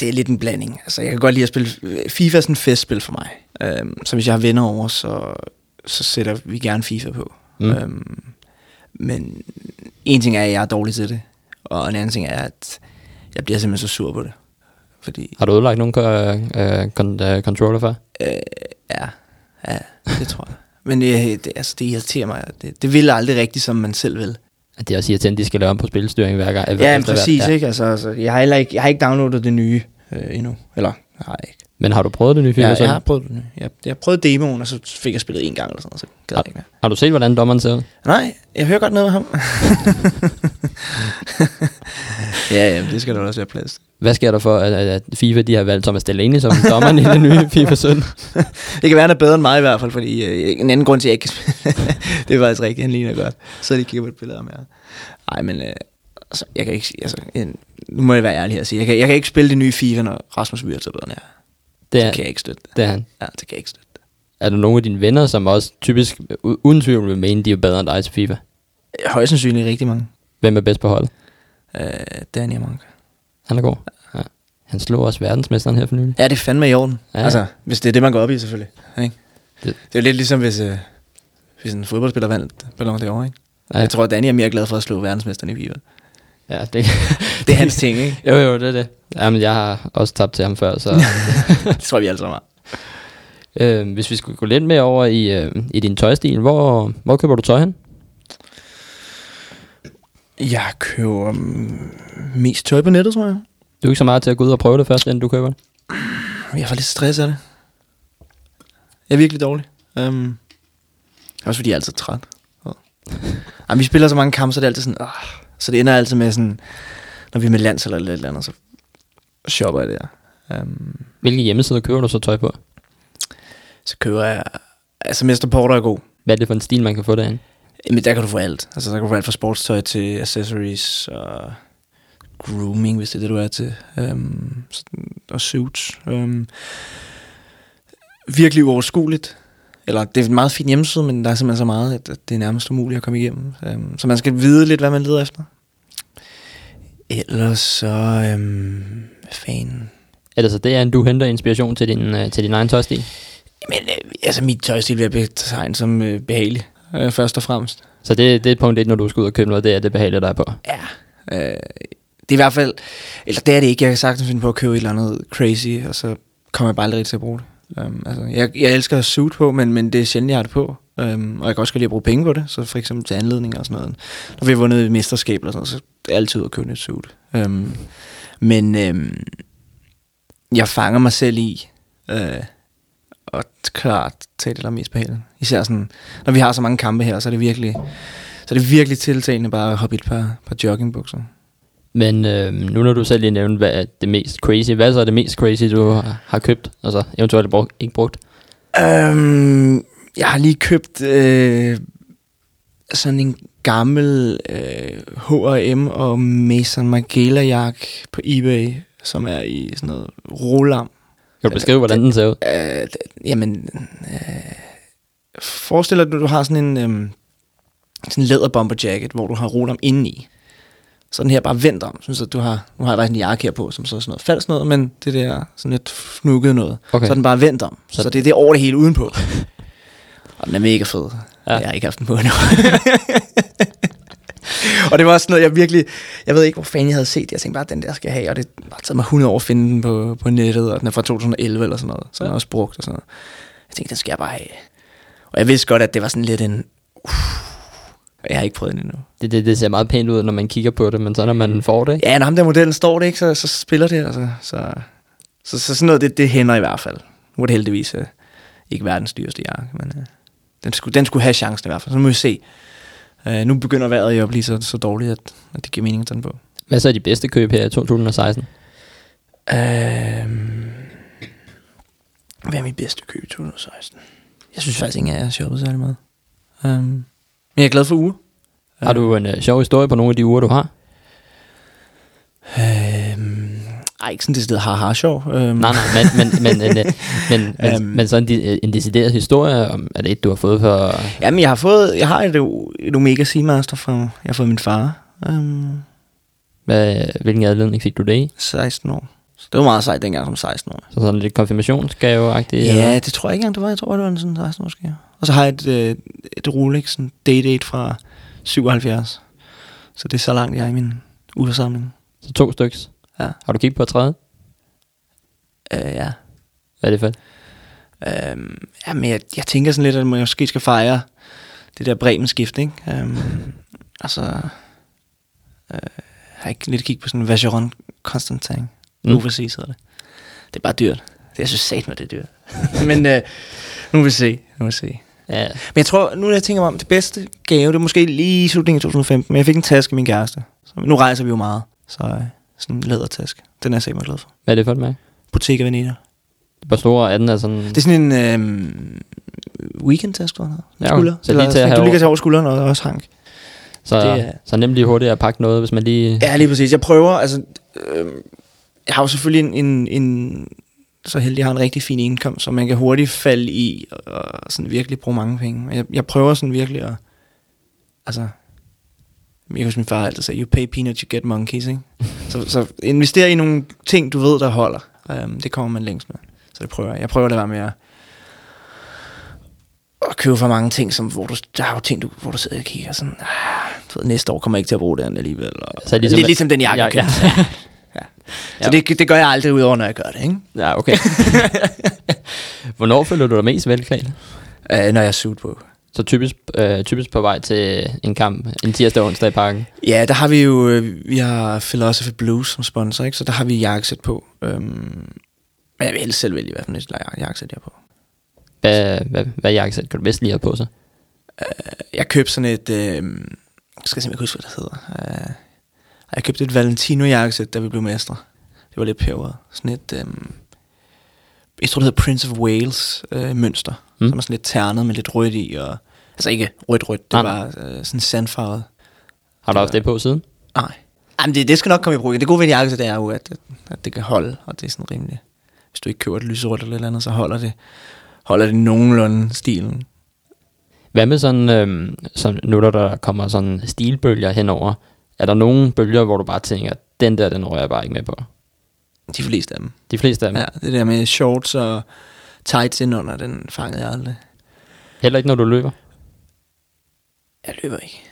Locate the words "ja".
18.90-19.06, 19.68-19.78, 26.80-26.98, 27.48-27.52, 32.68-32.74, 42.50-42.76, 42.76-42.84, 63.20-63.26, 74.14-74.20, 76.18-76.24, 77.14-77.18, 83.74-83.78, 86.52-86.64, 112.66-112.70, 160.66-160.78, 231.46-231.52, 231.52-231.58, 252.02-252.18, 302.64-302.70, 313.20-313.30, 315.80-316.12, 335.32-335.48, 350.80-350.86, 356.22-356.36, 386.98-387.06, 387.22-387.30, 387.36-387.44, 388.60-388.64, 390.56-390.78, 399.86-400.04, 450.40-450.66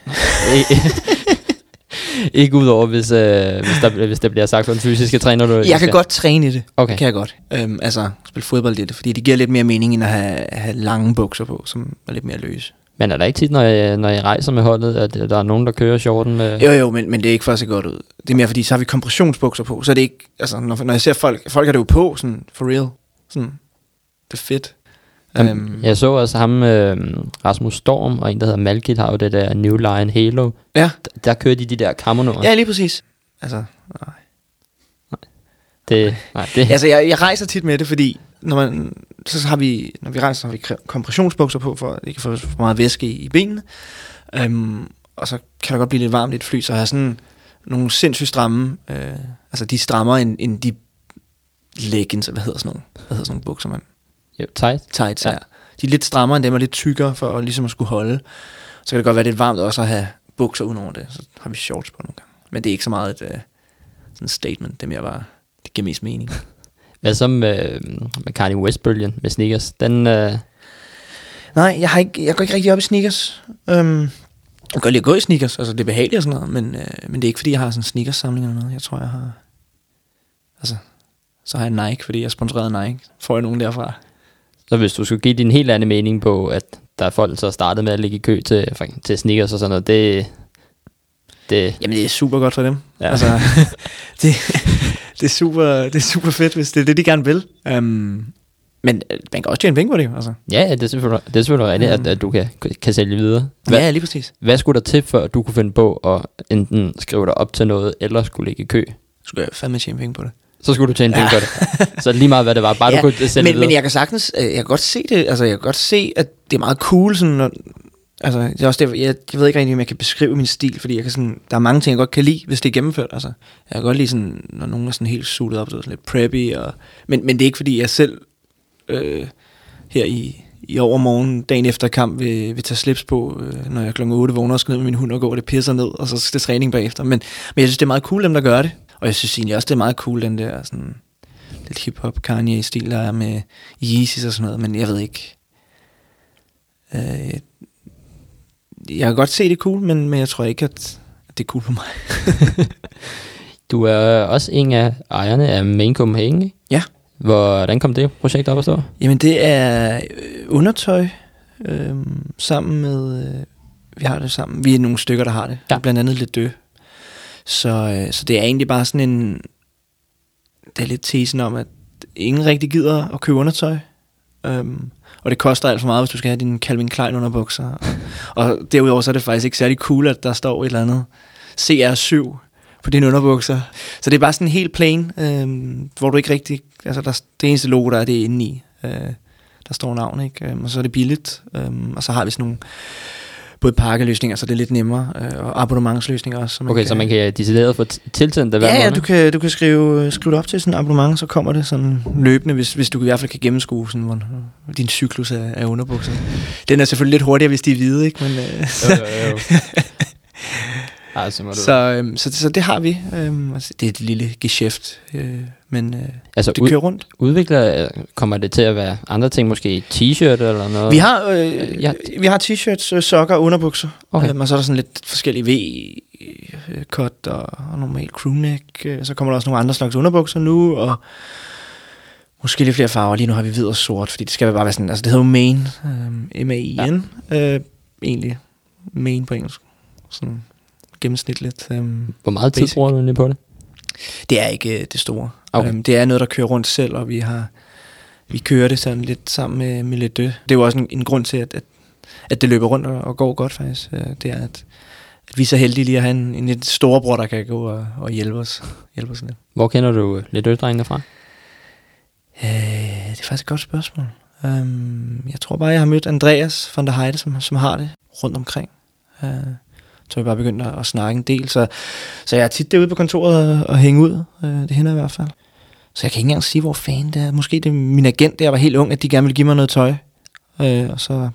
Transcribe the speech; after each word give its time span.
ikke 2.43 2.55
udover, 2.55 2.85
hvis, 2.85 3.11
øh, 3.11 3.55
hvis, 3.55 3.77
der, 3.81 3.89
hvis 3.89 4.19
der 4.19 4.29
bliver 4.29 4.45
sagt 4.45 4.65
for 4.65 4.73
en 4.73 4.79
fysiske 4.79 5.19
træner, 5.19 5.45
du 5.45 5.53
Jeg 5.53 5.79
kan 5.79 5.89
godt 5.89 6.09
træne 6.09 6.47
i 6.47 6.51
det. 6.51 6.63
Okay. 6.77 6.97
Kan 6.97 7.05
jeg 7.05 7.13
godt. 7.13 7.35
Øhm, 7.53 7.79
altså, 7.81 8.09
spille 8.27 8.45
fodbold 8.45 8.79
i 8.79 8.85
det, 8.85 8.95
fordi 8.95 9.13
det 9.13 9.23
giver 9.23 9.37
lidt 9.37 9.49
mere 9.49 9.63
mening, 9.63 9.93
end 9.93 10.03
at 10.03 10.09
have, 10.09 10.45
have 10.51 10.75
lange 10.75 11.15
bukser 11.15 11.45
på, 11.45 11.63
som 11.65 11.97
er 12.07 12.13
lidt 12.13 12.25
mere 12.25 12.37
løse. 12.37 12.73
Men 13.01 13.11
er 13.11 13.17
der 13.17 13.25
ikke 13.25 13.37
tit, 13.37 13.51
når 13.51 13.63
I, 13.63 13.97
når 13.97 14.09
I 14.09 14.21
rejser 14.21 14.51
med 14.51 14.63
holdet, 14.63 14.95
at 14.95 15.13
der 15.29 15.37
er 15.37 15.43
nogen, 15.43 15.65
der 15.65 15.71
kører 15.71 15.97
shorten 15.97 16.37
med... 16.37 16.59
Jo, 16.59 16.71
jo, 16.71 16.91
men, 16.91 17.11
men 17.11 17.23
det 17.23 17.29
er 17.29 17.33
ikke 17.33 17.45
for 17.45 17.51
at 17.51 17.59
se 17.59 17.65
godt 17.65 17.85
ud. 17.85 17.99
Det 18.21 18.29
er 18.29 18.35
mere 18.35 18.47
fordi, 18.47 18.63
så 18.63 18.73
har 18.73 18.79
vi 18.79 18.85
kompressionsbukser 18.85 19.63
på, 19.63 19.81
så 19.81 19.91
er 19.91 19.93
det 19.93 20.01
ikke, 20.01 20.17
altså 20.39 20.59
når, 20.59 20.83
når 20.83 20.93
jeg 20.93 21.01
ser 21.01 21.13
folk, 21.13 21.49
folk 21.51 21.67
har 21.67 21.71
det 21.71 21.79
jo 21.79 21.83
på, 21.83 22.15
sådan 22.15 22.43
for 22.53 22.65
real, 22.69 22.87
sådan, 23.29 23.51
det 24.31 24.37
er 24.37 24.41
fedt. 24.41 24.75
Jamen, 25.37 25.57
Øhm, 25.57 25.83
Jeg 25.83 25.97
så 25.97 26.07
også 26.11 26.37
ham, 26.37 26.63
øh, 26.63 26.97
Rasmus 27.45 27.75
Storm, 27.75 28.19
og 28.19 28.31
en, 28.31 28.39
der 28.39 28.45
hedder 28.45 28.59
Malkit, 28.59 28.97
har 28.97 29.11
jo 29.11 29.17
det 29.17 29.31
der 29.31 29.53
New 29.53 29.77
Line 29.77 30.11
Halo. 30.11 30.51
Ja. 30.75 30.81
Der, 31.05 31.11
der 31.23 31.33
kører 31.33 31.55
de 31.55 31.65
de 31.65 31.75
der 31.75 31.93
kammernummere. 31.93 32.45
ja, 32.45 32.53
lige 32.55 32.65
præcis. 32.65 33.03
Altså, 33.41 33.63
nej. 34.05 34.13
Det, 35.89 36.15
nej, 36.35 36.49
det, 36.55 36.71
altså 36.71 36.87
jeg, 36.87 37.07
jeg 37.09 37.21
rejser 37.21 37.45
tit 37.45 37.63
med 37.63 37.77
det, 37.77 37.87
fordi 37.87 38.19
når, 38.41 38.55
man, 38.55 38.93
så 39.25 39.47
har 39.47 39.55
vi, 39.55 39.93
når 40.01 40.11
vi 40.11 40.19
rejser, 40.19 40.41
så 40.41 40.47
har 40.47 40.51
vi 40.51 40.61
kompressionsbukser 40.87 41.59
på, 41.59 41.75
for 41.75 41.93
at 41.93 41.99
ikke 42.03 42.21
få 42.21 42.35
for 42.35 42.55
meget 42.59 42.77
væske 42.77 43.07
i, 43.07 43.11
i 43.11 43.29
benene. 43.29 43.63
Øhm, 44.33 44.91
og 45.15 45.27
så 45.27 45.37
kan 45.63 45.73
der 45.73 45.77
godt 45.77 45.89
blive 45.89 45.99
lidt 45.99 46.11
varmt 46.11 46.33
i 46.33 46.35
et 46.35 46.43
fly, 46.43 46.61
så 46.61 46.73
jeg 46.73 46.79
har 46.79 46.85
sådan 46.85 47.19
nogle 47.65 47.91
sindssygt 47.91 48.27
stramme, 48.27 48.77
øh, 48.89 49.15
altså 49.51 49.65
de 49.65 49.77
strammer 49.77 50.17
end, 50.17 50.35
end 50.39 50.61
de 50.61 50.73
leggings, 51.77 52.27
hvad 52.27 52.43
hedder 52.43 52.59
sådan 52.59 52.69
nogle, 52.69 52.81
hvad 52.93 53.03
hedder 53.09 53.23
sådan 53.23 53.33
nogle 53.35 53.43
bukser, 53.43 53.69
man 53.69 53.81
jo, 54.39 54.47
tight. 54.55 54.83
tights 54.93 55.25
Ja. 55.25 55.31
ja. 55.31 55.37
De 55.81 55.87
er 55.87 55.91
lidt 55.91 56.05
strammere 56.05 56.35
end 56.35 56.43
dem, 56.43 56.53
og 56.53 56.59
lidt 56.59 56.71
tykkere 56.71 57.15
for 57.15 57.37
at, 57.37 57.43
ligesom 57.43 57.65
at 57.65 57.71
skulle 57.71 57.89
holde. 57.89 58.19
Så 58.85 58.89
kan 58.89 58.97
det 58.97 59.05
godt 59.05 59.15
være 59.15 59.23
lidt 59.23 59.39
varmt 59.39 59.59
også 59.59 59.81
at 59.81 59.87
have 59.87 60.07
bukser 60.37 60.65
udenover 60.65 60.91
det. 60.91 61.07
Så 61.09 61.23
har 61.39 61.49
vi 61.49 61.55
shorts 61.55 61.91
på 61.91 61.97
nogle 62.03 62.13
gange. 62.15 62.31
Men 62.51 62.63
det 62.63 62.69
er 62.69 62.71
ikke 62.71 62.83
så 62.83 62.89
meget 62.89 63.21
et 63.21 63.31
uh, 63.31 63.39
sådan 64.13 64.27
statement. 64.27 64.81
Det 64.81 64.83
er 64.83 64.87
mere 64.87 65.01
bare, 65.01 65.23
det 65.63 65.73
giver 65.73 65.83
mest 65.83 66.03
mening. 66.03 66.29
Hvad 67.01 67.13
så 67.13 67.27
med, 67.27 67.79
med 68.25 68.33
Kanye 68.33 68.57
West-bølgen 68.57 69.13
med 69.21 69.29
sneakers? 69.29 69.71
Den, 69.71 70.07
øh, 70.07 70.33
Nej, 71.55 71.77
jeg, 71.79 71.89
har 71.89 71.99
ikke, 71.99 72.25
jeg 72.25 72.35
går 72.35 72.41
ikke 72.41 72.53
rigtig 72.53 72.71
op 72.71 72.77
i 72.77 72.81
sneakers. 72.81 73.43
Um, 73.67 74.01
jeg 74.01 74.09
kan 74.73 74.81
godt 74.81 74.91
lide 74.91 74.99
at 74.99 75.03
gå 75.03 75.13
i 75.13 75.19
sneakers, 75.19 75.59
altså 75.59 75.73
det 75.73 75.79
er 75.79 75.85
behageligt 75.85 76.17
og 76.17 76.23
sådan 76.23 76.39
noget, 76.39 76.53
men, 76.53 76.65
uh, 76.65 77.11
men 77.11 77.21
det 77.21 77.27
er 77.27 77.29
ikke 77.29 77.39
fordi, 77.39 77.51
jeg 77.51 77.59
har 77.59 77.69
sådan 77.69 77.79
en 77.79 77.83
sneakers 77.83 78.15
samling 78.15 78.45
eller 78.45 78.59
noget. 78.61 78.73
Jeg 78.73 78.81
tror, 78.81 78.97
jeg 78.97 79.07
har... 79.07 79.31
Altså, 80.59 80.75
så 81.45 81.57
har 81.57 81.65
jeg 81.65 81.89
Nike, 81.89 82.05
fordi 82.05 82.19
jeg 82.19 82.25
er 82.25 82.29
sponsoreret 82.29 82.75
af 82.75 82.87
Nike. 82.87 82.99
Får 83.19 83.35
jeg 83.37 83.41
nogen 83.41 83.59
derfra? 83.59 83.93
så 84.71 84.77
hvis 84.77 84.93
du 84.93 85.05
skulle 85.05 85.21
give 85.21 85.33
din 85.33 85.51
helt 85.51 85.71
anden 85.71 85.89
mening 85.89 86.21
på, 86.21 86.47
at 86.47 86.63
der 86.99 87.05
er 87.05 87.09
folk, 87.09 87.41
der 87.41 87.51
startede 87.51 87.83
med 87.83 87.93
at 87.93 87.99
ligge 87.99 88.17
i 88.17 88.19
kø 88.19 88.41
til, 88.45 88.67
til 89.03 89.17
sneakers 89.17 89.53
og 89.53 89.59
sådan 89.59 89.69
noget, 89.69 89.87
det, 89.87 90.25
det, 91.49 91.75
Jamen, 91.81 91.97
det 91.97 92.05
er 92.05 92.09
super 92.09 92.39
godt 92.39 92.53
for 92.53 92.63
dem. 92.63 92.77
Ja. 93.01 93.09
Altså, 93.09 93.39
det, 94.21 94.35
det, 95.21 95.27
er 95.27 95.29
super, 95.29 95.63
det 95.65 95.95
er 95.95 95.99
super 95.99 96.31
fedt, 96.31 96.53
hvis 96.53 96.71
det 96.71 96.81
er 96.81 96.85
det, 96.85 96.97
de 96.97 97.03
gerne 97.03 97.25
vil. 97.25 97.45
Um, 97.77 98.25
men 98.83 99.01
øh, 99.11 99.19
man 99.33 99.41
kan 99.41 99.49
også 99.49 99.61
tjene 99.61 99.75
penge 99.75 99.91
på 99.91 99.97
det, 99.97 100.09
altså. 100.15 100.33
ja, 100.51 100.61
ja, 100.61 100.71
det 100.71 100.83
er 100.83 100.87
selvfølgelig, 100.87 101.21
det 101.27 101.35
er 101.35 101.41
selvfølgelig 101.43 101.71
rigtigt, 101.73 101.91
at, 101.91 102.07
at 102.07 102.21
du 102.21 102.31
kan, 102.31 102.47
kan 102.81 102.93
sælge 102.93 103.15
videre. 103.15 103.49
Hvad, 103.67 103.79
Ja, 103.79 103.89
lige 103.91 104.01
præcis. 104.01 104.33
hvad 104.39 104.57
skulle 104.57 104.73
der 104.79 104.83
til, 104.83 105.01
før 105.03 105.27
du 105.27 105.43
kunne 105.43 105.53
finde 105.53 105.71
på 105.71 105.93
at 105.93 106.21
enten 106.49 106.93
skrive 106.99 107.25
dig 107.25 107.37
op 107.37 107.53
til 107.53 107.67
noget, 107.67 107.93
eller 108.01 108.23
skulle 108.23 108.47
ligge 108.49 108.63
i 108.63 108.65
kø? 108.65 108.83
Skulle 109.25 109.41
jeg 109.41 109.49
fandme 109.53 109.79
tjene 109.79 109.97
penge 109.99 110.13
på 110.13 110.23
det. 110.23 110.31
Så 110.63 110.73
skulle 110.73 110.87
du 110.87 110.93
tjene 110.97 111.13
penge 111.13 111.29
Ja. 111.33 111.39
på 111.39 111.45
det. 111.85 112.03
Så 112.03 112.11
lige 112.11 112.27
meget, 112.27 112.45
hvad 112.45 112.55
det 112.55 112.63
var, 112.63 112.73
bare 112.73 112.89
ja, 112.91 112.97
du 112.97 113.01
kunne 113.01 113.13
sælge 113.29 113.43
men, 113.43 113.53
videre. 113.53 113.67
men 113.67 113.73
jeg 113.73 113.81
kan 113.81 113.91
sagtens, 113.91 114.31
øh, 114.37 114.43
jeg 114.45 114.53
kan 114.53 114.63
godt 114.63 114.79
se 114.79 115.03
det, 115.09 115.15
altså 115.29 115.43
jeg 115.45 115.51
kan 115.51 115.59
godt 115.59 115.75
se, 115.75 116.13
at 116.15 116.27
det 116.51 116.55
er 116.57 116.59
meget 116.59 116.77
cool, 116.77 117.15
sådan, 117.15 117.33
når, 117.33 117.51
altså 118.23 118.39
det 118.41 118.61
er 118.61 118.67
også 118.67 118.85
det, 118.85 118.99
jeg, 118.99 119.15
jeg 119.33 119.39
ved 119.39 119.47
ikke 119.47 119.59
rigtig, 119.59 119.73
om 119.73 119.79
jeg 119.79 119.87
kan 119.87 119.97
beskrive 119.97 120.35
min 120.35 120.45
stil, 120.45 120.79
fordi 120.79 120.95
jeg 120.95 121.03
kan 121.03 121.11
sådan, 121.11 121.41
der 121.51 121.55
er 121.55 121.61
mange 121.61 121.81
ting, 121.81 121.91
jeg 121.91 121.97
godt 121.97 122.11
kan 122.11 122.23
lide, 122.23 122.43
hvis 122.47 122.61
det 122.61 122.69
er 122.69 122.73
gennemført, 122.73 123.09
altså. 123.11 123.27
Jeg 123.69 123.75
kan 123.75 123.81
godt 123.81 123.97
lide 123.97 124.07
sådan, 124.07 124.45
når 124.49 124.65
nogen 124.65 124.87
er 124.87 124.91
sådan 124.91 125.07
helt 125.07 125.25
suited 125.25 125.57
op, 125.57 125.69
så 125.69 125.77
sådan 125.77 125.89
lidt 125.89 126.05
preppy, 126.05 126.55
og, 126.55 126.73
men, 127.07 127.25
men 127.25 127.39
det 127.39 127.45
er 127.45 127.47
ikke 127.47 127.57
fordi, 127.57 127.79
jeg 127.79 127.89
selv 127.89 128.21
øh, 128.87 129.27
her 129.89 130.05
i, 130.05 130.45
i 130.63 130.79
overmorgen, 130.79 131.41
dagen 131.41 131.65
efter 131.65 131.87
kamp, 131.87 132.19
vil, 132.19 132.55
vil 132.55 132.63
tage 132.63 132.77
slips 132.77 133.03
på, 133.03 133.41
øh, 133.43 133.73
når 133.73 133.81
jeg 133.81 133.93
klokken 133.93 134.15
8 134.15 134.33
vågner 134.33 134.53
og 134.53 134.59
skal 134.59 134.71
ned 134.71 134.77
med 134.77 134.85
min 134.85 134.93
hund 134.93 135.11
og 135.11 135.21
går, 135.21 135.29
og 135.29 135.37
det 135.37 135.45
pisser 135.45 135.73
ned, 135.73 135.99
og 135.99 136.07
så 136.07 136.17
skal 136.17 136.39
det 136.39 136.41
træning 136.41 136.71
bagefter. 136.71 137.03
Men, 137.03 137.21
men 137.55 137.61
jeg 137.61 137.67
synes, 137.67 137.77
det 137.77 137.85
er 137.85 137.87
meget 137.87 138.03
cool, 138.03 138.23
dem 138.23 138.33
der 138.33 138.41
gør 138.41 138.61
det. 138.61 138.71
Og 138.99 139.07
jeg 139.07 139.15
synes 139.15 139.37
egentlig 139.37 139.55
også, 139.55 139.65
det 139.65 139.71
er 139.71 139.77
meget 139.77 139.95
cool, 139.95 140.21
den 140.21 140.37
der 140.37 140.63
sådan, 140.63 140.95
lidt 141.67 141.79
hip-hop 141.79 142.21
Kanye-stil, 142.21 142.91
der 142.91 142.97
er 142.97 143.11
med 143.11 143.41
Yeezys 143.83 144.25
og 144.25 144.33
sådan 144.33 144.45
noget, 144.45 144.59
men 144.59 144.75
jeg 144.75 144.87
ved 144.87 144.99
ikke. 144.99 145.37
Øh, 146.95 147.33
jeg 148.89 149.07
kan 149.07 149.15
godt 149.15 149.29
se, 149.29 149.43
det 149.43 149.51
er 149.51 149.55
cool, 149.55 149.81
men, 149.81 150.09
men 150.09 150.19
jeg 150.19 150.29
tror 150.29 150.43
ikke, 150.43 150.65
at, 150.65 150.99
at 151.29 151.37
det 151.37 151.43
er 151.43 151.47
cool 151.47 151.61
for 151.61 151.71
mig. 151.71 151.85
Du 153.71 153.83
er 153.83 154.23
også 154.23 154.51
en 154.51 154.71
af 154.71 154.93
ejerne 155.11 155.47
af 155.47 155.65
Main 155.65 155.95
Copenhagen, 155.95 156.41
ikke? 156.41 156.55
Ja. 156.71 156.81
Hvordan 157.17 157.79
kom 157.79 157.93
det 157.93 158.11
projekt 158.11 158.47
op 158.47 158.57
at 158.57 158.63
stå? 158.63 158.81
Jamen, 159.01 159.17
det 159.17 159.45
er 159.45 159.95
øh, 159.97 160.45
undertøj 160.47 161.07
øh, 161.65 161.95
sammen 162.37 162.81
med... 162.81 163.25
Øh, 163.25 163.43
vi 163.97 164.05
har 164.05 164.19
det 164.19 164.31
sammen. 164.31 164.65
Vi 164.65 164.75
er 164.75 164.79
nogle 164.79 164.97
stykker, 164.97 165.23
der 165.23 165.31
har 165.31 165.47
det. 165.47 165.57
Ja. 165.71 165.79
Blandt 165.79 165.99
andet 165.99 166.15
lidt 166.15 166.35
dø. 166.35 166.47
Så, 167.45 167.69
øh, 167.69 168.13
så 168.13 168.25
det 168.25 168.39
er 168.39 168.43
egentlig 168.43 168.67
bare 168.67 168.85
sådan 168.85 169.09
en... 169.09 169.41
Det 170.75 170.83
er 170.83 170.87
lidt 170.87 171.01
tesen 171.01 171.39
om, 171.39 171.55
at 171.55 171.67
ingen 172.15 172.45
rigtig 172.45 172.71
gider 172.71 173.07
at 173.13 173.21
købe 173.21 173.37
undertøj. 173.37 173.77
Um, 174.47 174.91
og 175.23 175.31
det 175.31 175.37
koster 175.37 175.69
alt 175.69 175.79
for 175.79 175.87
meget, 175.87 176.03
hvis 176.03 176.09
du 176.09 176.17
skal 176.17 176.29
have 176.29 176.37
dine 176.37 176.57
Calvin 176.57 176.89
Klein 176.89 177.15
underbukser. 177.15 177.97
Og, 178.35 178.57
derudover 178.71 179.01
så 179.01 179.11
er 179.11 179.13
det 179.13 179.21
faktisk 179.21 179.45
ikke 179.45 179.57
særlig 179.57 179.77
cool, 179.77 180.07
at 180.07 180.23
der 180.23 180.33
står 180.33 180.63
et 180.63 180.65
eller 180.65 180.81
andet 180.81 181.05
CR7 181.61 182.37
på 182.83 182.89
dine 182.89 183.07
underbukser. 183.07 183.61
Så 184.01 184.09
det 184.09 184.15
er 184.15 184.19
bare 184.19 184.33
sådan 184.33 184.47
helt 184.47 184.73
plain, 184.73 185.11
øh, 185.17 185.47
hvor 185.99 186.09
du 186.09 186.17
ikke 186.17 186.29
rigtig... 186.29 186.61
Altså, 186.85 187.01
der, 187.01 187.21
det 187.41 187.49
eneste 187.49 187.67
logo, 187.67 187.89
der 187.89 187.97
er, 187.97 188.05
det 188.05 188.19
er 188.19 188.23
inde 188.23 188.45
i. 188.45 188.63
Øh, 188.83 189.13
der 189.67 189.73
står 189.73 189.95
navn, 189.95 190.21
ikke? 190.21 190.45
Øhm, 190.45 190.63
og 190.63 190.69
så 190.69 190.79
er 190.79 190.81
det 190.81 190.91
billigt. 190.91 191.43
øh, 191.55 191.71
og 191.95 192.03
så 192.03 192.11
har 192.11 192.25
vi 192.25 192.31
sådan 192.31 192.43
nogle 192.43 192.57
både 193.61 193.73
pakkeløsninger, 193.73 194.35
så 194.35 194.45
det 194.45 194.51
er 194.51 194.57
lidt 194.57 194.71
nemmere, 194.71 195.13
øh, 195.21 195.45
og 195.45 195.61
abonnementsløsninger 195.61 196.39
også. 196.39 196.55
Så 196.55 196.63
Okay, 196.69 196.85
så 196.85 196.95
man 196.95 197.07
kan 197.09 197.33
decideret 197.33 197.75
få 197.75 197.85
tilsendt 198.13 198.53
det 198.53 198.61
hver 198.61 198.67
Ja, 198.69 198.75
ja, 198.75 198.83
måned? 198.83 198.95
du 198.95 199.01
kan, 199.01 199.31
du 199.33 199.39
kan 199.39 199.49
skrive, 199.49 200.11
skrive 200.11 200.31
det 200.31 200.39
op 200.39 200.47
til 200.47 200.61
sådan 200.61 200.73
en 200.73 200.79
abonnement, 200.79 201.19
så 201.19 201.25
kommer 201.25 201.53
det 201.53 201.65
sådan 201.67 202.03
løbende, 202.17 202.53
hvis, 202.53 202.73
hvis 202.73 202.89
du 202.89 202.99
i 203.01 203.03
hvert 203.03 203.19
fald 203.19 203.29
kan 203.31 203.39
gennemskue 203.43 203.87
sådan, 203.91 204.01
hvor, 204.01 204.19
din 204.77 204.87
cyklus 204.87 205.31
af, 205.31 205.53
af 205.57 205.65
underbukser. 205.65 206.11
Den 206.69 206.79
er 206.79 206.85
selvfølgelig 206.85 207.11
lidt 207.13 207.21
hurtigere, 207.23 207.47
hvis 207.47 207.61
de 207.61 207.71
er 207.71 207.75
hvide, 207.75 208.05
ikke? 208.05 208.23
Men, 208.23 208.31
øh, 208.31 208.67
Jo, 208.89 208.95
jo, 208.95 209.29
jo. 209.31 209.37
Ej, 211.15 211.29
så 211.29 211.43
må 211.43 211.51
du... 211.51 211.57
så, 211.57 211.71
øhm, 211.73 212.17
så, 212.17 212.31
så 212.31 212.49
det 212.49 212.63
har 212.63 212.79
vi. 212.79 212.97
Øhm, 213.15 213.53
altså, 213.53 213.73
det 213.79 213.85
er 213.85 213.89
et 213.89 214.01
lille 214.01 214.29
geschæft, 214.39 214.99
øh, 215.13 215.39
men 215.73 215.93
øh, 215.93 216.01
altså, 216.35 216.51
det 216.51 216.69
kører 216.69 216.79
rundt. 216.79 217.07
udvikler, 217.19 217.87
kommer 218.15 218.37
det 218.37 218.51
til 218.51 218.61
at 218.61 218.75
være 218.75 218.97
andre 219.07 219.29
ting, 219.29 219.47
måske 219.49 219.83
t-shirt 219.89 220.23
eller 220.25 220.67
noget? 220.69 220.91
Vi 220.91 220.97
har, 220.97 221.29
øh, 221.29 221.81
Ja. 221.81 221.93
vi 222.19 222.27
har 222.27 222.39
t-shirts, 222.43 222.95
øh, 222.95 223.01
sokker 223.03 223.35
og 223.35 223.41
underbukser. 223.43 223.89
Okay. 224.11 224.29
Øhm, 224.29 224.41
og 224.41 224.47
så 224.47 224.55
er 224.55 224.57
der 224.57 224.63
sådan 224.63 224.75
lidt 224.75 225.01
forskellige 225.05 225.45
V-cut 225.45 227.27
og, 227.27 227.49
og 227.71 227.79
normal 227.79 228.07
crewneck. 228.07 228.63
Øh, 228.85 229.05
Så 229.05 229.13
kommer 229.13 229.31
der 229.31 229.35
også 229.35 229.49
nogle 229.49 229.59
andre 229.59 229.73
slags 229.73 229.95
underbukser 229.95 230.39
nu, 230.39 230.75
og 230.77 230.95
måske 232.43 232.63
lidt 232.63 232.75
flere 232.75 232.89
farver. 232.89 233.15
Lige 233.15 233.27
nu 233.27 233.33
har 233.33 233.41
vi 233.41 233.49
hvid 233.49 233.65
og 233.65 233.75
sort, 233.75 234.09
fordi 234.11 234.23
det 234.23 234.33
skal 234.33 234.53
bare 234.53 234.65
være 234.65 234.73
sådan, 234.73 234.89
altså 234.89 235.01
det 235.01 235.11
hedder 235.11 235.25
jo 235.25 235.29
main, 235.31 235.67
øh, 235.85 236.45
M-A-I-N, 236.47 237.05
ja. 237.31 237.53
øh, 237.55 237.59
egentlig. 238.03 238.37
Main 238.93 239.25
på 239.25 239.33
engelsk. 239.33 239.61
Sådan 240.09 240.43
gennemsnitligt. 241.01 241.67
Øh. 241.71 241.83
Hvor 242.23 242.31
meget 242.31 242.53
tid 242.53 242.61
Basic. 242.61 242.73
bruger 242.73 242.89
du 242.89 242.95
egentlig 242.95 243.15
på 243.15 243.27
det? 243.27 243.37
Det 244.29 244.41
er 244.41 244.47
ikke 244.47 244.79
øh, 244.79 244.85
det 244.91 244.99
store. 244.99 245.29
Okay. 245.53 245.69
Øhm, 245.69 245.83
det 245.83 245.97
er 245.97 246.05
noget, 246.05 246.19
der 246.19 246.25
kører 246.25 246.47
rundt 246.47 246.67
selv, 246.67 246.95
og 246.95 247.09
vi 247.09 247.19
har 247.19 247.47
vi 248.27 248.37
kører 248.37 248.67
det 248.67 248.79
sådan 248.79 249.01
lidt 249.01 249.29
sammen 249.29 249.59
med, 249.59 249.83
med 249.83 249.97
lidt 249.97 250.17
dø. 250.17 250.23
Det 250.23 250.51
er 250.51 250.55
jo 250.55 250.61
også 250.61 250.77
en, 250.77 250.87
en 250.89 251.03
grund 251.03 251.25
til, 251.25 251.37
at, 251.37 251.53
at, 251.53 251.63
at 252.29 252.41
det 252.41 252.49
løber 252.49 252.67
rundt 252.67 252.87
og, 252.87 253.01
og 253.01 253.17
går 253.17 253.33
godt 253.33 253.53
faktisk. 253.53 253.89
Øh, 253.93 254.05
Det 254.21 254.31
er, 254.31 254.35
at, 254.35 254.65
at 255.29 255.37
vi 255.37 255.41
er 255.41 255.47
så 255.47 255.57
heldige 255.57 255.85
lige 255.85 255.97
at 255.97 256.03
have 256.03 256.11
en, 256.11 256.35
en 256.35 256.47
lidt 256.47 256.65
storebror, 256.65 257.17
der 257.17 257.27
kan 257.27 257.45
gå 257.45 257.67
og, 257.67 257.87
og 257.97 258.09
hjælpe 258.09 258.39
os. 258.39 258.63
Hjælpe 258.95 259.11
os 259.11 259.21
lidt. 259.21 259.33
Hvor 259.53 259.67
kender 259.67 259.91
du 259.91 260.21
lidt 260.31 260.47
ødrengene 260.47 260.85
fra? 260.85 261.01
Øh, 262.43 262.49
det 263.11 263.19
er 263.19 263.23
faktisk 263.23 263.43
et 263.43 263.47
godt 263.47 263.61
spørgsmål. 263.61 264.05
Um, 264.43 265.23
jeg 265.29 265.39
tror 265.41 265.57
bare, 265.57 265.69
jeg 265.69 265.79
har 265.79 265.85
mødt 265.85 266.07
Andreas 266.07 266.71
von 266.75 266.87
der 266.87 266.93
Heide, 266.93 267.17
som, 267.17 267.41
som 267.41 267.57
har 267.57 267.77
det 267.77 267.89
rundt 268.23 268.37
omkring. 268.37 268.69
Uh, 269.23 269.29
så 270.09 270.19
vi 270.19 270.23
bare 270.23 270.35
begyndt 270.35 270.61
at, 270.61 270.79
at 270.79 270.85
snakke 270.85 271.17
en 271.17 271.23
del. 271.23 271.49
Så, 271.49 271.67
så 272.25 272.35
jeg 272.35 272.43
er 272.43 272.47
tit 272.47 272.71
derude 272.71 272.87
på 272.87 272.95
kontoret 272.95 273.59
og, 273.59 273.69
og 273.69 273.77
hænge 273.77 274.01
ud. 274.01 274.23
Uh, 274.43 274.49
det 274.49 274.71
hænder 274.71 274.91
i 274.91 274.95
hvert 274.95 275.11
fald. 275.11 275.27
Så 275.93 276.01
jeg 276.03 276.11
kan 276.11 276.19
ikke 276.19 276.27
engang 276.27 276.43
sige, 276.43 276.61
hvor 276.61 276.73
fanden 276.73 277.13
det 277.13 277.21
er. 277.21 277.31
Måske 277.31 277.59
det 277.59 277.69
er 277.69 277.73
min 277.73 278.05
agent, 278.05 278.39
der 278.39 278.49
var 278.49 278.57
helt 278.57 278.75
ung, 278.75 278.91
at 278.91 279.01
de 279.01 279.09
gerne 279.09 279.25
ville 279.25 279.35
give 279.35 279.45
mig 279.45 279.55
noget 279.55 279.69
tøj. 279.69 279.93
Uh, 280.59 280.89
og 280.89 280.99
så 280.99 281.29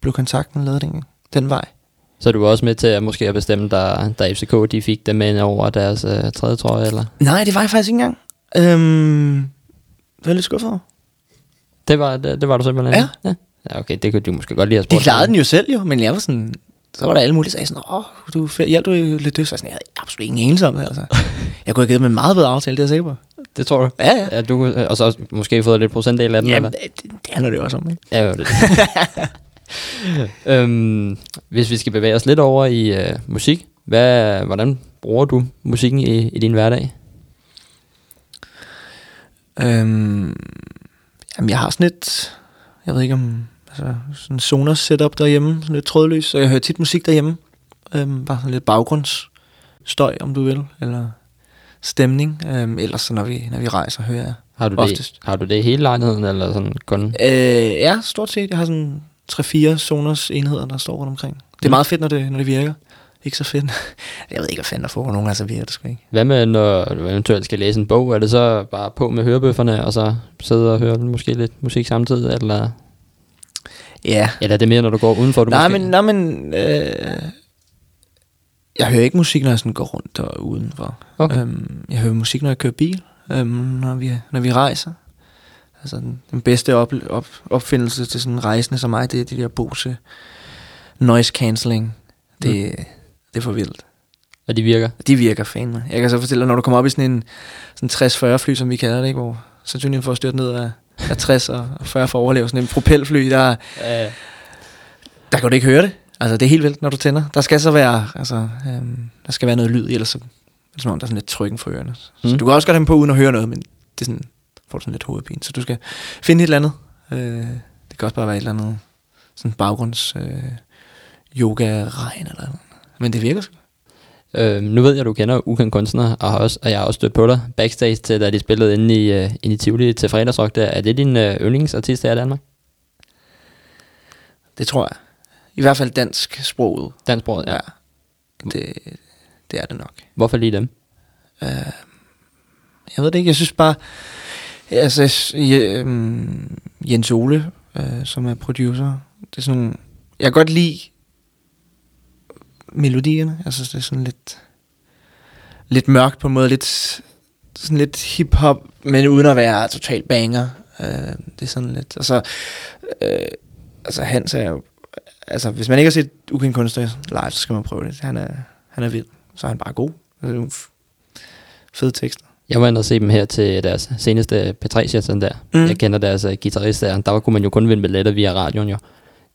blev 0.00 0.12
kontakten 0.12 0.64
lavet 0.64 0.82
den, 0.82 1.02
den 1.34 1.50
vej. 1.50 1.64
Så 2.20 2.32
du 2.32 2.40
var 2.40 2.48
også 2.48 2.64
med 2.64 2.74
til 2.74 2.86
at 2.86 3.02
måske 3.02 3.28
at 3.28 3.34
bestemme, 3.34 3.68
da, 3.68 4.08
da 4.18 4.32
FCK 4.32 4.72
de 4.72 4.82
fik 4.82 5.06
dem 5.06 5.16
med 5.16 5.40
over 5.40 5.70
deres 5.70 6.04
øh, 6.04 6.32
tredje 6.32 6.56
trøje, 6.56 6.86
eller? 6.86 7.04
Nej, 7.20 7.44
det 7.44 7.54
var 7.54 7.60
jeg 7.60 7.70
faktisk 7.70 7.88
ikke 7.88 8.04
engang. 8.04 8.18
Um, 8.74 9.50
det 10.18 10.26
var 10.26 10.32
lidt 10.32 10.44
skuffet 10.44 10.68
over. 10.68 10.78
Det 11.88 11.98
var, 11.98 12.16
det, 12.16 12.40
det 12.40 12.48
var 12.48 12.56
du 12.56 12.64
simpelthen? 12.64 12.94
Ja. 12.94 13.08
ja. 13.24 13.34
Ja, 13.70 13.78
okay, 13.78 13.98
det 14.02 14.12
kunne 14.12 14.20
du 14.20 14.32
måske 14.32 14.54
godt 14.54 14.68
lide 14.68 14.78
at 14.78 14.84
De 14.84 14.94
spurgt 14.94 15.02
klarede 15.02 15.22
om. 15.22 15.26
den 15.26 15.34
jo 15.36 15.44
selv 15.44 15.72
jo, 15.72 15.84
men 15.84 16.00
jeg 16.00 16.12
var 16.12 16.18
sådan, 16.18 16.54
så 16.94 17.06
var 17.06 17.14
der 17.14 17.20
alle 17.20 17.34
mulige, 17.34 17.50
der 17.50 17.50
sagde 17.50 17.66
sådan, 17.66 17.82
åh, 17.90 18.02
du 18.34 18.48
hjælp 18.66 18.86
du 18.86 18.92
lidt 18.92 19.36
det, 19.36 19.48
så 19.48 19.54
jeg 19.54 19.58
sådan, 19.58 19.70
jeg 19.70 19.72
havde 19.72 20.02
absolut 20.02 20.26
ingen 20.26 20.48
anelse 20.48 20.66
om 20.66 20.74
det, 20.74 20.82
altså. 20.82 21.04
Jeg 21.66 21.74
kunne 21.74 21.82
have 21.82 21.88
givet 21.88 22.00
dem 22.00 22.06
en 22.06 22.14
meget 22.14 22.36
bedre 22.36 22.48
aftale, 22.48 22.76
det 22.76 22.80
er 22.80 22.84
jeg 22.84 22.88
sikker 22.88 23.02
på. 23.02 23.14
Det 23.56 23.66
tror 23.66 23.84
du? 23.84 23.90
Ja, 23.98 24.16
ja. 24.16 24.28
Ja, 24.32 24.42
du, 24.42 24.66
øh, 24.66 24.86
og 24.90 24.96
så 24.96 25.16
måske 25.30 25.62
fået 25.62 25.80
lidt 25.80 25.92
procentdel 25.92 26.34
af 26.34 26.42
den, 26.42 26.50
Jamen, 26.50 26.74
eller? 26.74 26.88
det, 26.96 27.02
det 27.12 27.30
handler 27.30 27.50
det 27.50 27.56
jo 27.56 27.64
også 27.64 27.76
om, 27.76 27.90
ikke? 27.90 28.02
Ja, 28.12 28.24
jo, 28.24 28.32
det. 28.32 28.46
øhm, 30.52 31.18
hvis 31.48 31.70
vi 31.70 31.76
skal 31.76 31.92
bevæge 31.92 32.14
os 32.14 32.26
lidt 32.26 32.38
over 32.38 32.66
i 32.66 32.88
øh, 32.88 33.18
musik, 33.26 33.66
hvad, 33.84 34.40
hvordan 34.44 34.78
bruger 35.00 35.24
du 35.24 35.44
musikken 35.62 35.98
i, 35.98 36.28
i 36.28 36.38
din 36.38 36.52
hverdag? 36.52 36.94
Øhm, 39.60 40.36
jamen, 41.38 41.50
jeg 41.50 41.58
har 41.58 41.70
sådan 41.70 41.86
et, 41.86 42.36
jeg 42.86 42.94
ved 42.94 43.02
ikke 43.02 43.14
om, 43.14 43.48
altså 43.78 43.94
sådan 44.14 44.36
en 44.36 44.40
Sonos 44.40 44.78
setup 44.78 45.18
derhjemme, 45.18 45.58
sådan 45.62 45.74
lidt 45.74 45.84
trådløs, 45.86 46.24
så 46.24 46.38
jeg 46.38 46.48
hører 46.48 46.60
tit 46.60 46.78
musik 46.78 47.06
derhjemme. 47.06 47.36
Øhm, 47.94 48.24
bare 48.24 48.38
sådan 48.38 48.50
lidt 48.50 48.64
baggrundsstøj, 48.64 50.16
om 50.20 50.34
du 50.34 50.42
vil, 50.44 50.60
eller 50.80 51.08
stemning. 51.82 52.42
Øhm, 52.46 52.78
ellers 52.78 53.00
så 53.00 53.14
når 53.14 53.24
vi, 53.24 53.48
når 53.52 53.58
vi 53.58 53.68
rejser, 53.68 54.02
hører 54.02 54.22
jeg 54.24 54.32
Har 54.56 54.68
du, 54.68 54.76
oftest. 54.76 55.14
det, 55.14 55.20
har 55.24 55.36
du 55.36 55.44
det 55.44 55.54
i 55.56 55.60
hele 55.62 55.82
lejligheden, 55.82 56.24
eller 56.24 56.52
sådan 56.52 56.72
kun? 56.86 57.14
Øh, 57.20 57.30
ja, 57.72 57.98
stort 58.02 58.30
set. 58.30 58.50
Jeg 58.50 58.58
har 58.58 58.64
sådan 58.64 59.02
3-4 59.32 59.76
Sonos 59.76 60.30
enheder, 60.30 60.66
der 60.66 60.76
står 60.78 60.96
rundt 60.96 61.10
omkring. 61.10 61.34
Det 61.34 61.64
er 61.64 61.68
Mm. 61.68 61.70
meget 61.70 61.86
fedt, 61.86 62.00
når 62.00 62.08
det, 62.08 62.30
når 62.30 62.38
det 62.38 62.46
virker. 62.46 62.72
Ikke 63.24 63.36
så 63.36 63.44
fedt. 63.44 63.64
Jeg 64.30 64.40
ved 64.40 64.46
ikke, 64.48 64.56
hvad 64.58 64.64
fanden 64.64 64.82
der 64.82 64.88
får 64.88 65.12
nogen, 65.12 65.28
altså 65.28 65.44
virker 65.44 65.64
det 65.64 65.72
sgu 65.72 65.88
ikke. 65.88 66.06
Hvad 66.10 66.24
med, 66.24 66.46
når 66.46 66.84
du 66.84 67.08
eventuelt 67.08 67.44
skal 67.44 67.58
læse 67.58 67.80
en 67.80 67.86
bog? 67.86 68.14
Er 68.14 68.18
det 68.18 68.30
så 68.30 68.64
bare 68.70 68.90
på 68.96 69.10
med 69.10 69.24
hørebøfferne, 69.24 69.84
og 69.84 69.92
så 69.92 70.14
sidde 70.40 70.72
og 70.72 70.78
høre 70.78 70.98
måske 70.98 71.32
lidt 71.34 71.62
musik 71.62 71.86
samtidig? 71.86 72.34
Eller, 72.34 72.70
Ja. 74.04 74.30
eller 74.40 74.54
er 74.54 74.58
det 74.58 74.68
mere, 74.68 74.82
når 74.82 74.90
du 74.90 74.98
går 74.98 75.14
udenfor? 75.14 75.44
Du 75.44 75.50
Nej, 75.50 75.68
måske? 75.68 75.78
men, 75.78 75.90
nej, 75.90 76.00
men 76.00 76.54
øh, 76.54 77.22
jeg 78.78 78.86
hører 78.86 79.02
ikke 79.02 79.16
musik, 79.16 79.42
når 79.42 79.50
jeg 79.50 79.58
sådan 79.58 79.72
går 79.72 79.84
rundt 79.84 80.18
og 80.18 80.46
udenfor. 80.46 80.98
Okay. 81.18 81.40
Øhm, 81.40 81.84
jeg 81.88 81.98
hører 81.98 82.14
musik, 82.14 82.42
når 82.42 82.50
jeg 82.50 82.58
kører 82.58 82.72
bil, 82.72 83.02
øhm, 83.32 83.46
når, 83.46 83.94
vi, 83.94 84.12
når 84.32 84.40
vi 84.40 84.52
rejser. 84.52 84.92
Altså 85.82 85.96
den, 85.96 86.22
den 86.30 86.40
bedste 86.40 86.76
op, 86.76 86.92
op, 87.10 87.26
opfindelse 87.50 88.06
til 88.06 88.20
sådan 88.20 88.32
en 88.32 88.44
rejsende 88.44 88.78
som 88.78 88.90
mig, 88.90 89.12
det 89.12 89.20
er 89.20 89.24
de 89.24 89.36
der 89.36 89.48
Bose 89.48 89.96
noise 90.98 91.32
cancelling. 91.32 91.96
Det, 92.42 92.74
mm. 92.78 92.84
det 93.34 93.36
er 93.36 93.40
for 93.40 93.52
vildt. 93.52 93.84
Og 94.48 94.56
de 94.56 94.62
virker? 94.62 94.88
De 95.06 95.16
virker 95.16 95.44
fandme. 95.44 95.84
Jeg 95.90 96.00
kan 96.00 96.10
så 96.10 96.20
fortælle 96.20 96.40
dig, 96.40 96.48
når 96.48 96.54
du 96.54 96.62
kommer 96.62 96.78
op 96.78 96.86
i 96.86 96.90
sådan 96.90 97.10
en 97.10 97.24
sådan 97.90 98.34
60-40 98.34 98.36
fly, 98.36 98.54
som 98.54 98.70
vi 98.70 98.76
kalder 98.76 99.00
det, 99.00 99.08
ikke, 99.08 99.20
hvor 99.20 99.44
sandsynligheden 99.64 100.02
for 100.02 100.10
at 100.10 100.16
styrte 100.16 100.36
ned 100.36 100.50
af, 100.50 100.70
af 101.10 101.16
60 101.16 101.48
og 101.48 101.68
40 101.82 102.08
for 102.08 102.18
at 102.18 102.22
overleve 102.22 102.48
sådan 102.48 102.60
en 102.62 102.66
propelfly, 102.68 103.30
der, 103.30 103.56
Uh, 103.76 104.12
der 105.32 105.38
kan 105.38 105.48
du 105.50 105.54
ikke 105.54 105.66
høre 105.66 105.82
det. 105.82 105.90
Altså, 106.20 106.36
det 106.36 106.46
er 106.46 106.50
helt 106.50 106.62
vildt, 106.62 106.82
når 106.82 106.90
du 106.90 106.96
tænder. 106.96 107.22
Der 107.34 107.40
skal 107.40 107.60
så 107.60 107.70
være, 107.70 108.08
altså, 108.14 108.48
øhm, 108.68 109.10
der 109.26 109.32
skal 109.32 109.46
være 109.46 109.56
noget 109.56 109.70
lyd, 109.70 109.88
ellers 109.90 110.08
så, 110.08 110.18
er 110.18 110.80
som 110.82 110.92
om, 110.92 110.98
der 110.98 111.04
er 111.04 111.08
sådan 111.08 111.16
lidt 111.16 111.26
trykken 111.26 111.58
for 111.58 111.70
ørerne. 111.70 111.94
Så 111.94 112.28
Mm. 112.28 112.38
du 112.38 112.44
kan 112.44 112.54
også 112.54 112.68
godt 112.68 112.74
have 112.74 112.78
dem 112.78 112.86
på, 112.86 112.94
uden 112.94 113.10
at 113.10 113.16
høre 113.16 113.32
noget, 113.32 113.48
men 113.48 113.58
det 113.58 114.00
er 114.00 114.04
sådan, 114.04 114.22
får 114.70 114.78
du 114.78 114.82
sådan 114.82 114.92
lidt 114.92 115.04
hovedpine. 115.04 115.42
Så 115.42 115.52
du 115.52 115.62
skal 115.62 115.78
finde 116.22 116.44
et 116.44 116.46
eller 116.46 116.56
andet. 116.56 116.72
Øh, 117.10 117.46
det 117.90 117.98
kan 117.98 118.06
også 118.06 118.14
bare 118.14 118.26
være 118.26 118.36
et 118.36 118.40
eller 118.40 118.50
andet 118.52 118.78
sådan 119.36 119.52
baggrunds 119.52 120.14
øh, 120.16 120.22
yoga-regn 121.36 122.26
eller 122.26 122.40
noget. 122.42 122.58
Men 122.98 123.12
det 123.12 123.22
virker 123.22 123.40
sgu. 123.40 123.54
Øh, 124.34 124.62
nu 124.62 124.82
ved 124.82 124.90
jeg, 124.92 125.00
at 125.00 125.06
du 125.06 125.12
kender 125.12 125.48
ukendt 125.48 125.72
kunstnere, 125.72 126.16
og, 126.20 126.30
har 126.30 126.38
også, 126.38 126.58
og 126.62 126.70
jeg 126.70 126.78
har 126.78 126.86
også 126.86 126.98
stødt 126.98 127.12
på 127.12 127.26
dig 127.26 127.40
backstage 127.56 127.96
til, 127.96 128.20
da 128.20 128.30
de 128.30 128.38
spillede 128.38 128.74
inde 128.74 128.94
i, 128.94 129.24
uh, 129.24 129.30
inde 129.42 129.54
i 129.54 129.56
Tivoli 129.56 129.92
til 129.92 130.08
fredagsrock. 130.08 130.54
Der. 130.54 130.64
Er 130.66 130.80
det 130.80 130.96
din 130.96 131.16
uh, 131.16 131.22
yndlingsartist 131.22 132.02
her 132.02 132.12
i 132.12 132.16
Danmark? 132.16 132.40
Det 134.58 134.66
tror 134.66 134.82
jeg. 134.90 134.96
I 135.56 135.60
hvert 135.60 135.76
fald 135.76 135.90
dansk 135.90 136.40
sproget. 136.44 136.92
Dansksproget, 137.06 137.46
ja. 137.46 137.52
Ja. 137.52 137.58
Det, 138.44 138.72
det 139.50 139.60
er 139.60 139.64
det 139.66 139.78
nok. 139.78 139.92
Hvorfor 140.14 140.36
lige 140.36 140.52
dem? 140.52 140.68
Øh, 141.42 141.48
jeg 142.96 143.04
ved 143.04 143.10
det 143.10 143.14
ikke, 143.18 143.28
jeg 143.28 143.36
synes 143.36 143.52
bare, 143.52 143.74
altså, 144.70 145.08
s- 145.08 145.34
je, 145.34 145.58
øhm, 145.58 146.58
Jens 146.90 147.10
Ole, 147.10 147.50
øh, 147.76 148.04
som 148.04 148.26
er 148.26 148.34
producer, 148.34 148.98
det 149.30 149.38
er 149.38 149.42
sådan 149.42 149.60
nogle, 149.60 149.74
jeg 150.18 150.24
kan 150.24 150.32
godt 150.32 150.50
lide 150.50 150.78
melodierne, 152.72 153.38
altså 153.44 153.62
det 153.62 153.74
er 153.74 153.80
sådan 153.80 154.04
lidt, 154.04 154.38
lidt 155.68 155.88
mørkt 155.88 156.18
på 156.18 156.26
en 156.26 156.34
måde, 156.34 156.48
lidt, 156.48 156.64
sådan 157.56 157.78
lidt 157.78 158.02
hip-hop, 158.02 158.56
men 158.82 159.08
uden 159.08 159.26
at 159.26 159.36
være 159.36 159.68
totalt 159.68 160.08
banger. 160.08 160.48
Øh, 160.80 160.86
det 160.86 161.42
er 161.42 161.46
sådan 161.46 161.70
lidt, 161.70 161.96
altså, 161.96 162.22
øh, 163.02 163.18
altså 163.84 164.02
Hans 164.02 164.34
er 164.34 164.48
jo, 164.48 164.62
altså 165.26 165.50
hvis 165.50 165.68
man 165.68 165.78
ikke 165.78 165.86
har 165.86 165.92
set 165.92 166.10
ukendt 166.32 166.54
kunstner 166.54 166.88
live, 167.08 167.30
så 167.30 167.38
skal 167.38 167.52
man 167.52 167.62
prøve 167.62 167.84
det. 167.84 168.00
Han 168.00 168.16
er, 168.16 168.28
han 168.68 168.84
er 168.84 168.88
vild, 168.88 169.06
så 169.34 169.46
er 169.46 169.48
han 169.48 169.58
bare 169.58 169.72
god. 169.72 169.90
Altså, 170.22 170.68
fede 171.74 171.90
tekster. 171.90 172.24
Jeg 172.48 172.60
var 172.60 172.68
inde 172.68 172.78
og 172.78 172.84
se 172.84 173.00
dem 173.00 173.08
her 173.08 173.24
til 173.24 173.62
deres 173.62 173.90
seneste 173.98 174.54
P3-session 174.64 175.20
der. 175.20 175.32
Mm. 175.54 175.60
Mm. 175.60 175.66
Jeg 175.66 175.78
kender 175.78 175.98
deres 175.98 176.24
uh, 176.24 176.32
guitarist 176.42 176.80
der. 176.80 177.00
Der 177.00 177.20
kunne 177.20 177.32
man 177.32 177.42
jo 177.42 177.50
kun 177.50 177.68
vinde 177.68 177.82
billetter 177.82 178.12
via 178.12 178.32
radioen 178.32 178.68
jo. 178.68 178.76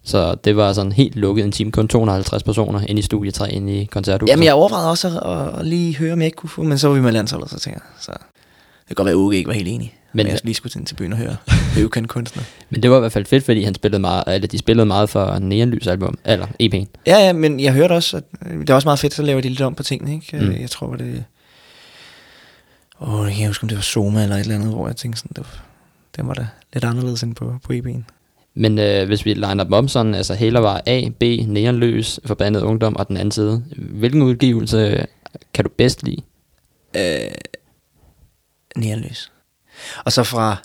Så 0.03 0.35
det 0.35 0.55
var 0.55 0.73
sådan 0.73 0.91
helt 0.91 1.15
lukket 1.15 1.45
en 1.45 1.51
time, 1.51 1.71
kun 1.71 1.87
250 1.87 2.43
personer 2.43 2.81
ind 2.87 2.99
i 2.99 3.01
studie 3.01 3.31
3, 3.31 3.51
ind 3.51 3.69
i 3.69 3.85
koncerthuset. 3.85 4.31
Jamen, 4.31 4.45
jeg 4.45 4.53
overvejede 4.53 4.89
også 4.89 5.07
at, 5.19 5.59
at, 5.59 5.65
lige 5.65 5.97
høre, 5.97 6.13
om 6.13 6.19
jeg 6.19 6.25
ikke 6.25 6.35
kunne 6.35 6.49
få, 6.49 6.63
men 6.63 6.77
så 6.77 6.87
var 6.87 6.95
vi 6.95 7.01
med 7.01 7.11
landsholdet, 7.11 7.49
så 7.49 7.59
tænker 7.59 7.79
jeg, 7.83 8.01
så 8.01 8.11
det 8.11 8.87
kan 8.87 8.95
godt 8.95 9.05
være, 9.05 9.13
at 9.13 9.17
Uge 9.17 9.35
ikke 9.35 9.47
var 9.47 9.53
helt 9.53 9.67
enig. 9.67 9.95
Men 10.13 10.25
Men- 10.25 10.31
jeg 10.31 10.39
lige 10.43 10.55
skulle 10.55 10.85
til 10.85 10.95
byen 10.95 11.13
og 11.13 11.19
høre 11.19 11.37
ukendt 11.85 12.09
kunstner. 12.09 12.43
Men 12.69 12.83
det 12.83 12.91
var 12.91 12.97
i 12.97 12.99
hvert 12.99 13.11
fald 13.11 13.25
fedt, 13.25 13.43
fordi 13.45 13.63
han 13.63 13.75
spillede 13.75 13.99
meget, 13.99 14.23
eller 14.27 14.47
de 14.47 14.57
spillede 14.57 14.85
meget 14.85 15.09
for 15.09 15.39
Neonlys 15.39 15.87
album, 15.87 16.17
eller 16.25 16.47
EP'en. 16.47 16.85
Ja, 17.05 17.17
ja, 17.17 17.33
men 17.33 17.59
jeg 17.59 17.73
hørte 17.73 17.93
også, 17.93 18.17
at 18.17 18.23
øh, 18.45 18.59
det 18.61 18.69
er 18.69 18.73
også 18.73 18.87
meget 18.87 18.99
fedt, 18.99 19.13
så 19.13 19.23
laver 19.23 19.41
de 19.41 19.49
lidt 19.49 19.61
om 19.61 19.75
på 19.75 19.83
tingene, 19.83 20.13
ikke? 20.13 20.45
Mm. 20.45 20.51
Jeg 20.61 20.69
tror, 20.69 20.95
det... 20.95 21.23
Åh, 23.01 23.09
jeg 23.13 23.25
kan 23.25 23.29
ikke 23.37 23.47
huske, 23.47 23.63
om 23.63 23.67
det 23.69 23.75
var 23.75 23.81
Soma 23.81 24.23
eller 24.23 24.35
et 24.35 24.41
eller 24.41 24.55
andet, 24.55 24.69
hvor 24.69 24.87
jeg 24.87 24.95
tænkte 24.95 25.19
sådan, 25.19 25.31
det 25.35 25.43
var, 25.43 25.63
det 26.15 26.27
var 26.27 26.33
da 26.33 26.47
lidt 26.73 26.83
anderledes 26.83 27.23
end 27.23 27.35
på, 27.35 27.55
på 27.63 27.73
EB'en. 27.73 28.03
Men 28.55 28.79
øh, 28.79 29.07
hvis 29.07 29.25
vi 29.25 29.33
liner 29.33 29.63
dem 29.63 29.73
om 29.73 29.87
sådan, 29.87 30.15
altså 30.15 30.33
Heller 30.33 30.59
var 30.59 30.81
A, 30.85 31.09
B, 31.19 31.23
Neonløs, 31.47 32.19
Forbandet 32.25 32.61
Ungdom 32.61 32.95
og 32.95 33.07
den 33.07 33.17
anden 33.17 33.31
side. 33.31 33.63
Hvilken 33.77 34.21
udgivelse 34.21 35.05
kan 35.53 35.65
du 35.65 35.69
bedst 35.77 36.03
lide? 36.03 36.21
Øh, 36.97 37.31
Nærløs. 38.75 39.31
Og 40.05 40.11
så 40.11 40.23
fra, 40.23 40.57